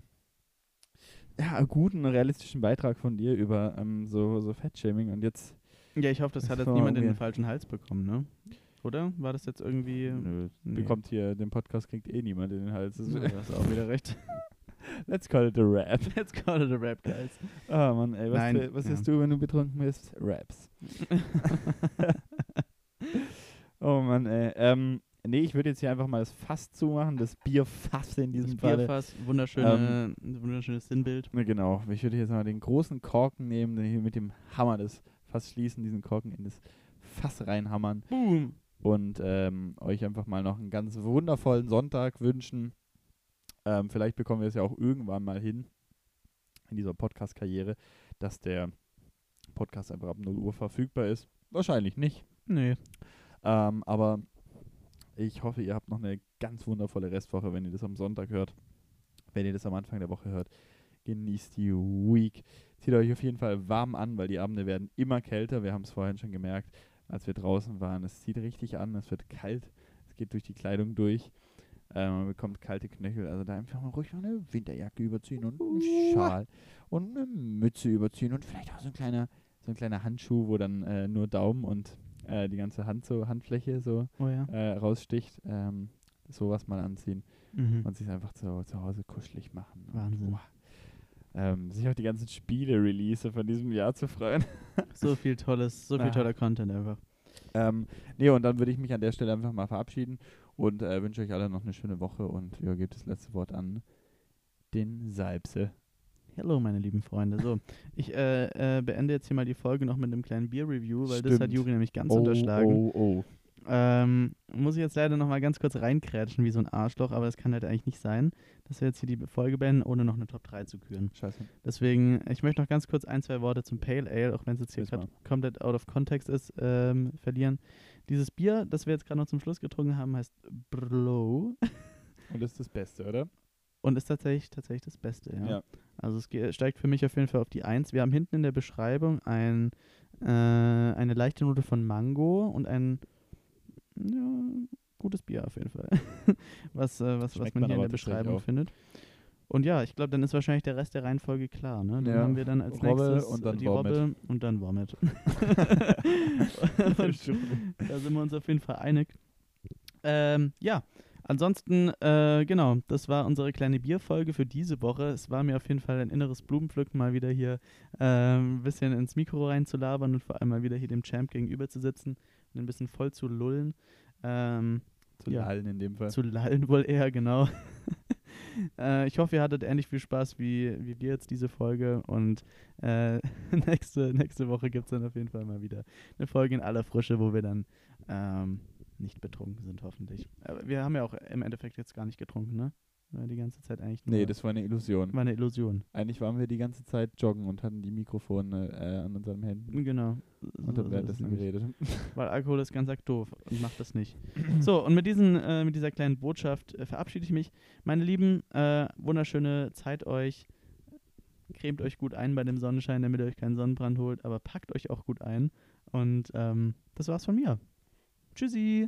ja, 1.39 1.62
guten, 1.64 2.06
realistischen 2.06 2.62
Beitrag 2.62 2.97
von 2.97 3.18
dir 3.18 3.34
über 3.34 3.76
ähm, 3.78 4.08
so, 4.08 4.39
so 4.39 4.54
Fettshaming 4.54 5.12
und 5.12 5.24
jetzt 5.24 5.56
Ja, 5.95 6.12
ich 6.12 6.22
hoffe, 6.22 6.34
das 6.36 6.50
hat 6.50 6.60
jetzt 6.60 6.68
niemand 6.68 6.97
in 6.97 7.06
den 7.06 7.16
falschen 7.16 7.47
Hals 7.47 7.66
bekommen, 7.66 8.06
ne? 8.06 8.26
Oder? 8.84 9.11
War 9.17 9.34
das 9.34 9.45
jetzt 9.45 9.61
irgendwie. 9.61 10.09
Nö, 10.09 10.49
nee. 10.63 10.75
bekommt 10.75 11.07
hier, 11.07 11.36
den 11.36 11.49
Podcast 11.49 11.88
kriegt 11.89 12.07
eh 12.07 12.21
niemand 12.21 12.53
in 12.53 12.65
den 12.65 12.73
Hals. 12.73 12.97
Das 12.97 13.07
Ja, 13.11 13.19
ist- 13.21 13.34
du 13.34 13.38
hast 13.38 13.53
auch 13.53 13.69
wieder 13.69 13.88
recht. 13.88 14.17
Let's 15.07 15.27
call 15.30 15.47
it 15.47 15.57
a 15.57 15.61
rap. 15.63 15.99
Let's 16.15 16.32
call 16.34 16.61
it 16.61 16.71
a 16.71 16.75
rap, 16.75 17.03
guys. 17.03 17.38
Ah, 17.67 17.93
Mann, 17.93 18.13
ey, 18.13 18.32
was, 18.32 18.38
Nein, 18.38 18.69
was 18.73 18.86
ja. 18.88 18.93
isst 18.93 19.07
du, 19.07 19.19
wenn 19.19 19.30
du 19.30 19.38
betrunken 19.38 19.77
bist? 19.77 20.11
Raps. 20.19 20.69
oh 23.80 24.01
Mann, 24.01 24.25
ey. 24.25 24.51
Ähm, 24.55 25.01
nee, 25.27 25.41
ich 25.41 25.53
würde 25.53 25.69
jetzt 25.69 25.80
hier 25.82 25.91
einfach 25.91 26.07
mal 26.07 26.19
das 26.19 26.32
Fass 26.32 26.71
zumachen, 26.71 27.17
das 27.17 27.36
Bierfass 27.43 28.17
in 28.17 28.32
diesem 28.32 28.51
Das 28.51 28.61
Falle. 28.61 28.77
Bierfass, 28.77 29.13
wunderschöne, 29.25 30.13
wunderschönes 30.21 30.88
Sinnbild. 30.88 31.30
Genau. 31.34 31.84
Ich 31.89 32.03
würde 32.03 32.17
jetzt 32.17 32.30
mal 32.30 32.43
den 32.43 32.59
großen 32.59 33.01
Korken 33.01 33.47
nehmen, 33.47 33.75
den 33.75 33.86
hier 33.86 34.01
mit 34.01 34.15
dem 34.15 34.32
Hammer 34.57 34.77
das 34.77 35.01
Fass 35.27 35.51
schließen, 35.51 35.84
diesen 35.84 36.01
Korken 36.01 36.32
in 36.32 36.43
das 36.45 36.59
Fass 36.99 37.45
reinhammern 37.45 38.01
Boom. 38.09 38.53
Und 38.82 39.19
ähm, 39.23 39.75
euch 39.80 40.03
einfach 40.05 40.25
mal 40.25 40.43
noch 40.43 40.57
einen 40.57 40.69
ganz 40.69 40.97
wundervollen 40.97 41.67
Sonntag 41.67 42.21
wünschen. 42.21 42.73
Ähm, 43.65 43.89
vielleicht 43.89 44.15
bekommen 44.15 44.41
wir 44.41 44.47
es 44.47 44.55
ja 44.55 44.61
auch 44.61 44.77
irgendwann 44.77 45.23
mal 45.23 45.39
hin 45.39 45.67
in 46.69 46.77
dieser 46.77 46.93
Podcast-Karriere, 46.93 47.75
dass 48.19 48.39
der 48.39 48.69
Podcast 49.53 49.91
einfach 49.91 50.09
ab 50.09 50.17
0 50.19 50.36
Uhr 50.36 50.53
verfügbar 50.53 51.07
ist. 51.07 51.27
Wahrscheinlich 51.51 51.97
nicht. 51.97 52.25
Nee. 52.45 52.77
Ähm, 53.43 53.84
aber 53.86 54.19
ich 55.15 55.43
hoffe, 55.43 55.61
ihr 55.61 55.75
habt 55.75 55.89
noch 55.89 55.97
eine 55.97 56.19
ganz 56.39 56.65
wundervolle 56.67 57.11
Restwoche, 57.11 57.51
wenn 57.51 57.65
ihr 57.65 57.71
das 57.71 57.84
am 57.84 57.95
Sonntag 57.95 58.30
hört. 58.30 58.55
Wenn 59.34 59.45
ihr 59.45 59.53
das 59.53 59.65
am 59.65 59.73
Anfang 59.73 59.99
der 59.99 60.09
Woche 60.09 60.30
hört, 60.30 60.49
genießt 61.03 61.57
die 61.57 61.73
Week. 61.73 62.43
Zieht 62.80 62.93
euch 62.93 63.11
auf 63.11 63.21
jeden 63.23 63.38
Fall 63.38 63.67
warm 63.67 63.95
an, 63.95 64.17
weil 64.17 64.27
die 64.27 64.39
Abende 64.39 64.65
werden 64.65 64.89
immer 64.95 65.21
kälter. 65.21 65.63
Wir 65.63 65.73
haben 65.73 65.84
es 65.84 65.91
vorhin 65.91 66.17
schon 66.17 66.32
gemerkt, 66.32 66.69
als 67.10 67.28
wir 67.28 67.34
draußen 67.34 67.80
waren. 67.82 68.03
Es 68.03 68.22
zieht 68.22 68.38
richtig 68.38 68.78
an, 68.78 68.95
es 68.95 69.12
wird 69.12 69.30
kalt, 69.30 69.70
es 70.07 70.16
geht 70.16 70.32
durch 70.34 70.43
die 70.43 70.53
Kleidung 70.53 70.95
durch. 70.95 71.32
Ähm, 71.95 72.12
man 72.14 72.28
bekommt 72.28 72.62
kalte 72.62 72.88
Knöchel. 72.88 73.28
Also 73.28 73.43
da 73.43 73.57
einfach 73.57 73.82
mal 73.82 73.89
ruhig 73.89 74.14
mal 74.14 74.24
eine 74.24 74.41
Winterjacke 74.51 75.03
überziehen 75.03 75.43
und 75.43 75.60
einen 75.60 75.82
Schal 76.14 76.47
und 76.89 77.18
eine 77.18 77.26
Mütze 77.26 77.89
überziehen 77.89 78.32
und 78.34 78.45
vielleicht 78.45 78.72
auch 78.74 78.80
so 78.80 78.88
ein 78.88 78.93
kleiner, 78.93 79.28
so 79.66 79.72
ein 79.72 79.76
kleiner 79.76 80.03
Handschuh, 80.03 80.47
wo 80.47 80.57
dann 80.57 80.84
äh, 80.84 81.07
nur 81.07 81.28
Daumen 81.28 81.64
und 81.66 81.97
äh, 82.28 82.47
die 82.47 82.57
ganze 82.57 82.86
Hand 82.86 83.05
so, 83.05 83.28
Handfläche 83.28 83.82
so 83.82 84.07
Oh 84.20 84.28
ja. 84.28 84.45
äh, 84.45 84.74
raussticht. 84.78 85.41
Ähm, 85.45 85.89
sowas 86.32 86.68
mal 86.68 86.80
anziehen 86.80 87.24
Mhm. 87.53 87.82
und 87.84 87.97
sich 87.97 88.07
einfach 88.07 88.32
zu, 88.34 88.64
zu 88.66 88.80
Hause 88.84 89.03
kuschelig 89.03 89.51
machen. 89.55 89.86
Und, 89.88 89.95
Wahnsinn. 89.95 90.38
Ähm, 91.34 91.71
sich 91.71 91.88
auf 91.88 91.95
die 91.95 92.03
ganzen 92.03 92.27
Spiele-Release 92.27 93.32
von 93.32 93.45
diesem 93.45 93.71
Jahr 93.71 93.93
zu 93.93 94.07
freuen. 94.07 94.43
So 94.93 95.15
viel 95.15 95.36
tolles, 95.36 95.88
so 95.88 95.97
viel 95.97 96.07
Ah. 96.07 96.11
toller 96.11 96.34
Content 96.34 96.71
einfach. 96.71 96.97
ähm, 97.53 97.86
nee, 98.17 98.30
und 98.30 98.43
dann 98.43 98.59
würde 98.59 98.71
ich 98.71 98.77
mich 98.77 98.93
an 98.93 99.01
der 99.01 99.11
Stelle 99.11 99.34
einfach 99.34 99.51
mal 99.51 99.67
verabschieden 99.67 100.19
und 100.55 100.82
äh, 100.82 101.01
wünsche 101.03 101.21
euch 101.21 101.32
alle 101.34 101.49
noch 101.49 101.63
eine 101.63 101.73
schöne 101.73 101.99
Woche 101.99 102.25
und 102.27 102.57
übergebe 102.59 102.88
das 102.93 103.05
letzte 103.05 103.34
Wort 103.34 103.53
an 103.53 103.82
den 104.73 105.11
Salbse. 105.11 105.71
Hallo, 106.38 106.59
meine 106.61 106.80
lieben 106.80 107.01
Freunde. 107.01 107.39
So, 107.41 107.59
ich 107.95 108.13
äh, 108.15 108.77
äh, 108.77 108.82
beende 108.82 109.13
jetzt 109.13 109.27
hier 109.27 109.36
mal 109.36 109.43
die 109.45 109.53
Folge 109.53 109.86
noch 109.86 109.97
mit 109.97 110.13
einem 110.13 110.21
kleinen 110.21 110.49
Bier-Review, 110.49 111.09
weil 111.09 111.21
das 111.21 111.34
hat 111.34 111.38
Stimmt. 111.49 111.53
Juri 111.53 111.71
nämlich 111.71 111.91
ganz 111.91 112.13
oh, 112.13 112.17
unterschlagen. 112.19 112.71
oh, 112.71 112.91
oh. 112.93 113.25
Ähm, 113.68 114.36
muss 114.51 114.76
ich 114.76 114.82
jetzt 114.82 114.95
leider 114.95 115.18
noch 115.18 115.28
mal 115.28 115.41
ganz 115.41 115.60
kurz 115.60 115.76
reinkrätschen 115.76 116.43
wie 116.43 116.51
so 116.51 116.60
ein 116.60 116.68
Arschloch, 116.68 117.12
aber 117.12 117.26
das 117.26 117.38
kann 117.38 117.53
halt 117.53 117.66
eigentlich 117.66 117.86
nicht 117.86 117.99
sein, 117.99 118.32
dass 118.66 118.82
wir 118.82 118.88
jetzt 118.88 118.99
hier 118.99 119.07
die 119.07 119.28
Folge 119.28 119.57
beenden, 119.57 119.84
ohne 119.84 120.05
noch 120.05 120.16
eine 120.16 120.28
Top 120.28 120.43
3 120.43 120.66
zu 120.66 120.78
küren. 120.78 121.12
Scheiße. 121.14 121.43
Deswegen, 121.66 122.22
ich 122.30 122.43
möchte 122.43 122.62
noch 122.62 122.70
ganz 122.70 122.88
kurz 122.88 123.05
ein, 123.05 123.22
zwei 123.22 123.41
Worte 123.41 123.64
zum 123.64 123.80
Pale 123.80 124.10
Ale, 124.10 124.34
auch 124.36 124.45
wenn 124.45 124.55
es 124.55 124.62
jetzt 124.62 124.76
hier 124.76 124.86
gerade 124.86 125.07
komplett 125.24 125.62
out 125.62 125.76
of 125.76 125.86
context 125.86 126.30
ist, 126.30 126.53
ähm, 126.57 127.12
verlieren. 127.22 127.60
Dieses 128.10 128.32
Bier, 128.32 128.66
das 128.66 128.86
wir 128.86 128.93
jetzt 128.93 129.05
gerade 129.05 129.20
noch 129.20 129.28
zum 129.28 129.39
Schluss 129.39 129.60
getrunken 129.60 129.97
haben, 129.97 130.16
heißt 130.16 130.34
Brlo 130.72 131.55
Und 132.34 132.43
ist 132.43 132.60
das 132.60 132.70
Beste, 132.70 133.07
oder? 133.07 133.28
und 133.82 133.97
ist 133.97 134.05
tatsächlich, 134.05 134.49
tatsächlich 134.49 134.82
das 134.82 134.97
Beste. 134.97 135.36
Ja. 135.36 135.49
Ja. 135.49 135.64
Also 135.97 136.18
es 136.18 136.55
steigt 136.55 136.80
für 136.80 136.88
mich 136.88 137.05
auf 137.05 137.16
jeden 137.16 137.28
Fall 137.28 137.41
auf 137.41 137.49
die 137.49 137.64
1. 137.64 137.93
Wir 137.93 138.01
haben 138.01 138.12
hinten 138.12 138.38
in 138.38 138.43
der 138.43 138.51
Beschreibung 138.51 139.20
ein, 139.24 139.72
äh, 140.22 140.26
eine 140.26 141.14
leichte 141.14 141.45
Note 141.45 141.62
von 141.62 141.86
Mango 141.86 142.47
und 142.47 142.68
ein 142.68 142.99
ja, 144.00 144.43
gutes 144.97 145.22
Bier 145.22 145.45
auf 145.45 145.56
jeden 145.56 145.70
Fall. 145.70 145.89
was, 146.74 147.02
äh, 147.02 147.06
was, 147.06 147.22
was 147.22 147.34
Schmeckt 147.36 147.56
man 147.56 147.62
man 147.62 147.70
hier 147.72 147.76
in 147.78 147.82
der 147.84 147.89
Beschreibung 147.89 148.39
findet. 148.39 148.72
Und 149.47 149.66
ja, 149.66 149.82
ich 149.82 149.95
glaube, 149.95 150.12
dann 150.12 150.22
ist 150.22 150.34
wahrscheinlich 150.36 150.62
der 150.62 150.78
Rest 150.78 150.93
der 150.93 151.04
Reihenfolge 151.04 151.50
klar. 151.50 151.84
Ne? 151.84 152.04
Dann 152.04 152.06
Ja. 152.06 152.22
haben 152.22 152.36
wir 152.36 152.45
dann 152.45 152.62
als 152.62 152.76
Robbe 152.84 152.88
nächstes 152.88 153.26
und 153.26 153.43
dann 153.43 153.58
die 153.58 153.66
Vomit. 153.66 153.93
Robbe 153.93 154.16
und 154.28 154.43
dann 154.43 154.62
Vomit. 154.62 154.93
und 156.97 157.89
da 157.89 157.97
sind 157.97 158.14
wir 158.14 158.22
uns 158.22 158.34
auf 158.34 158.47
jeden 158.47 158.60
Fall 158.60 158.76
einig. 158.76 159.08
Ähm, 160.04 160.54
ja, 160.60 160.84
ansonsten, 161.24 161.89
äh, 162.00 162.45
genau, 162.45 162.76
das 162.88 163.10
war 163.10 163.26
unsere 163.26 163.52
kleine 163.52 163.80
Bierfolge 163.80 164.34
für 164.34 164.45
diese 164.45 164.84
Woche. 164.84 165.06
Es 165.06 165.32
war 165.32 165.43
mir 165.43 165.56
auf 165.56 165.68
jeden 165.68 165.82
Fall 165.82 166.00
ein 166.00 166.12
inneres 166.12 166.43
Blumenpflücken, 166.43 167.00
mal 167.00 167.14
wieder 167.14 167.32
hier 167.32 167.60
ähm, 168.00 168.58
ein 168.58 168.64
bisschen 168.64 168.93
ins 168.93 169.16
Mikro 169.16 169.47
reinzulabern 169.47 170.14
und 170.14 170.24
vor 170.24 170.39
allem 170.39 170.50
mal 170.50 170.62
wieder 170.62 170.78
hier 170.78 170.88
dem 170.88 171.02
Champ 171.02 171.32
gegenüber 171.32 171.68
zu 171.68 171.80
sitzen 171.80 172.18
ein 172.56 172.66
bisschen 172.66 172.88
voll 172.88 173.12
zu 173.12 173.28
lullen. 173.28 173.74
Ähm, 174.24 174.82
Zu 175.20 175.32
Ja. 175.32 175.45
lallen 175.45 175.66
in 175.66 175.80
dem 175.80 175.95
Fall. 175.97 176.10
zu 176.10 176.22
lallen 176.22 176.68
wohl 176.68 176.84
eher, 176.89 177.12
genau. 177.12 177.47
äh, 178.78 179.08
ich 179.08 179.20
hoffe, 179.20 179.36
ihr 179.38 179.41
hattet 179.41 179.64
ähnlich 179.64 179.88
viel 179.88 180.00
Spaß 180.00 180.39
wie, 180.39 180.76
wie 180.86 181.00
wir 181.00 181.10
jetzt 181.10 181.32
diese 181.32 181.50
Folge. 181.50 182.02
Und 182.04 182.43
äh, 182.82 183.20
nächste, 183.68 184.14
nächste 184.14 184.47
Woche 184.47 184.70
gibt 184.70 184.86
es 184.86 184.91
dann 184.91 185.06
auf 185.06 185.16
jeden 185.16 185.30
Fall 185.30 185.45
mal 185.45 185.62
wieder 185.62 185.84
eine 186.18 186.28
Folge 186.28 186.56
in 186.56 186.62
aller 186.62 186.84
Frische, 186.84 187.20
wo 187.20 187.34
wir 187.34 187.41
dann 187.41 187.66
ähm, 188.08 188.60
nicht 188.97 189.22
betrunken 189.22 189.64
sind, 189.64 189.82
hoffentlich. 189.84 190.28
Aber 190.43 190.68
wir 190.68 190.84
haben 190.84 190.95
ja 190.95 191.04
auch 191.04 191.14
im 191.14 191.41
Endeffekt 191.41 191.78
jetzt 191.78 191.93
gar 191.93 192.06
nicht 192.06 192.18
getrunken, 192.18 192.56
ne? 192.56 192.72
War 193.12 193.26
die 193.26 193.38
ganze 193.38 193.60
Zeit 193.64 193.82
eigentlich 193.82 194.05
nur 194.05 194.16
nee, 194.16 194.26
das 194.28 194.43
war 194.43 194.51
eine 194.51 194.64
Illusion. 194.64 195.12
war 195.14 195.22
eine 195.22 195.34
Illusion. 195.34 195.84
Eigentlich 195.93 196.22
waren 196.22 196.38
wir 196.38 196.45
die 196.45 196.57
ganze 196.57 196.86
Zeit 196.86 197.10
joggen 197.18 197.47
und 197.47 197.64
hatten 197.64 197.82
die 197.82 197.89
Mikrofone 197.89 198.70
äh, 198.72 199.05
an 199.05 199.16
unseren 199.16 199.41
Händen 199.41 199.84
Genau. 199.84 200.12
und 200.41 200.51
So- 200.51 200.68
haben 200.68 200.76
so 200.76 200.91
währenddessen 200.91 201.24
nämlich. 201.24 201.39
geredet. 201.39 201.64
Weil 202.16 202.28
Alkohol 202.28 202.60
ist 202.60 202.72
ganz 202.72 202.88
arg 202.88 203.03
doof 203.05 203.34
und 203.49 203.62
macht 203.62 203.80
das 203.80 203.95
nicht. 203.95 204.16
So, 204.60 204.86
und 204.86 204.93
mit, 204.93 205.07
diesen, 205.07 205.36
äh, 205.38 205.66
mit 205.66 205.74
dieser 205.76 205.89
kleinen 205.89 206.20
Botschaft 206.20 206.76
äh, 206.76 206.86
verabschiede 206.86 207.26
ich 207.26 207.32
mich. 207.32 207.51
Meine 207.84 208.03
Lieben, 208.03 208.43
äh, 208.51 208.88
wunderschöne 208.97 209.72
Zeit 209.74 210.05
euch. 210.05 210.47
Cremt 211.55 211.82
euch 211.82 211.97
gut 211.97 212.14
ein 212.14 212.36
bei 212.36 212.43
dem 212.43 212.57
Sonnenschein, 212.60 213.01
damit 213.01 213.22
ihr 213.22 213.26
euch 213.26 213.38
keinen 213.38 213.55
Sonnenbrand 213.55 213.97
holt, 213.97 214.24
aber 214.24 214.38
packt 214.38 214.76
euch 214.76 214.91
auch 214.91 215.03
gut 215.03 215.24
ein. 215.24 215.49
Und 215.91 216.30
ähm, 216.36 216.76
das 216.93 217.07
war's 217.07 217.26
von 217.26 217.34
mir. 217.34 217.57
Tschüssi. 218.36 218.88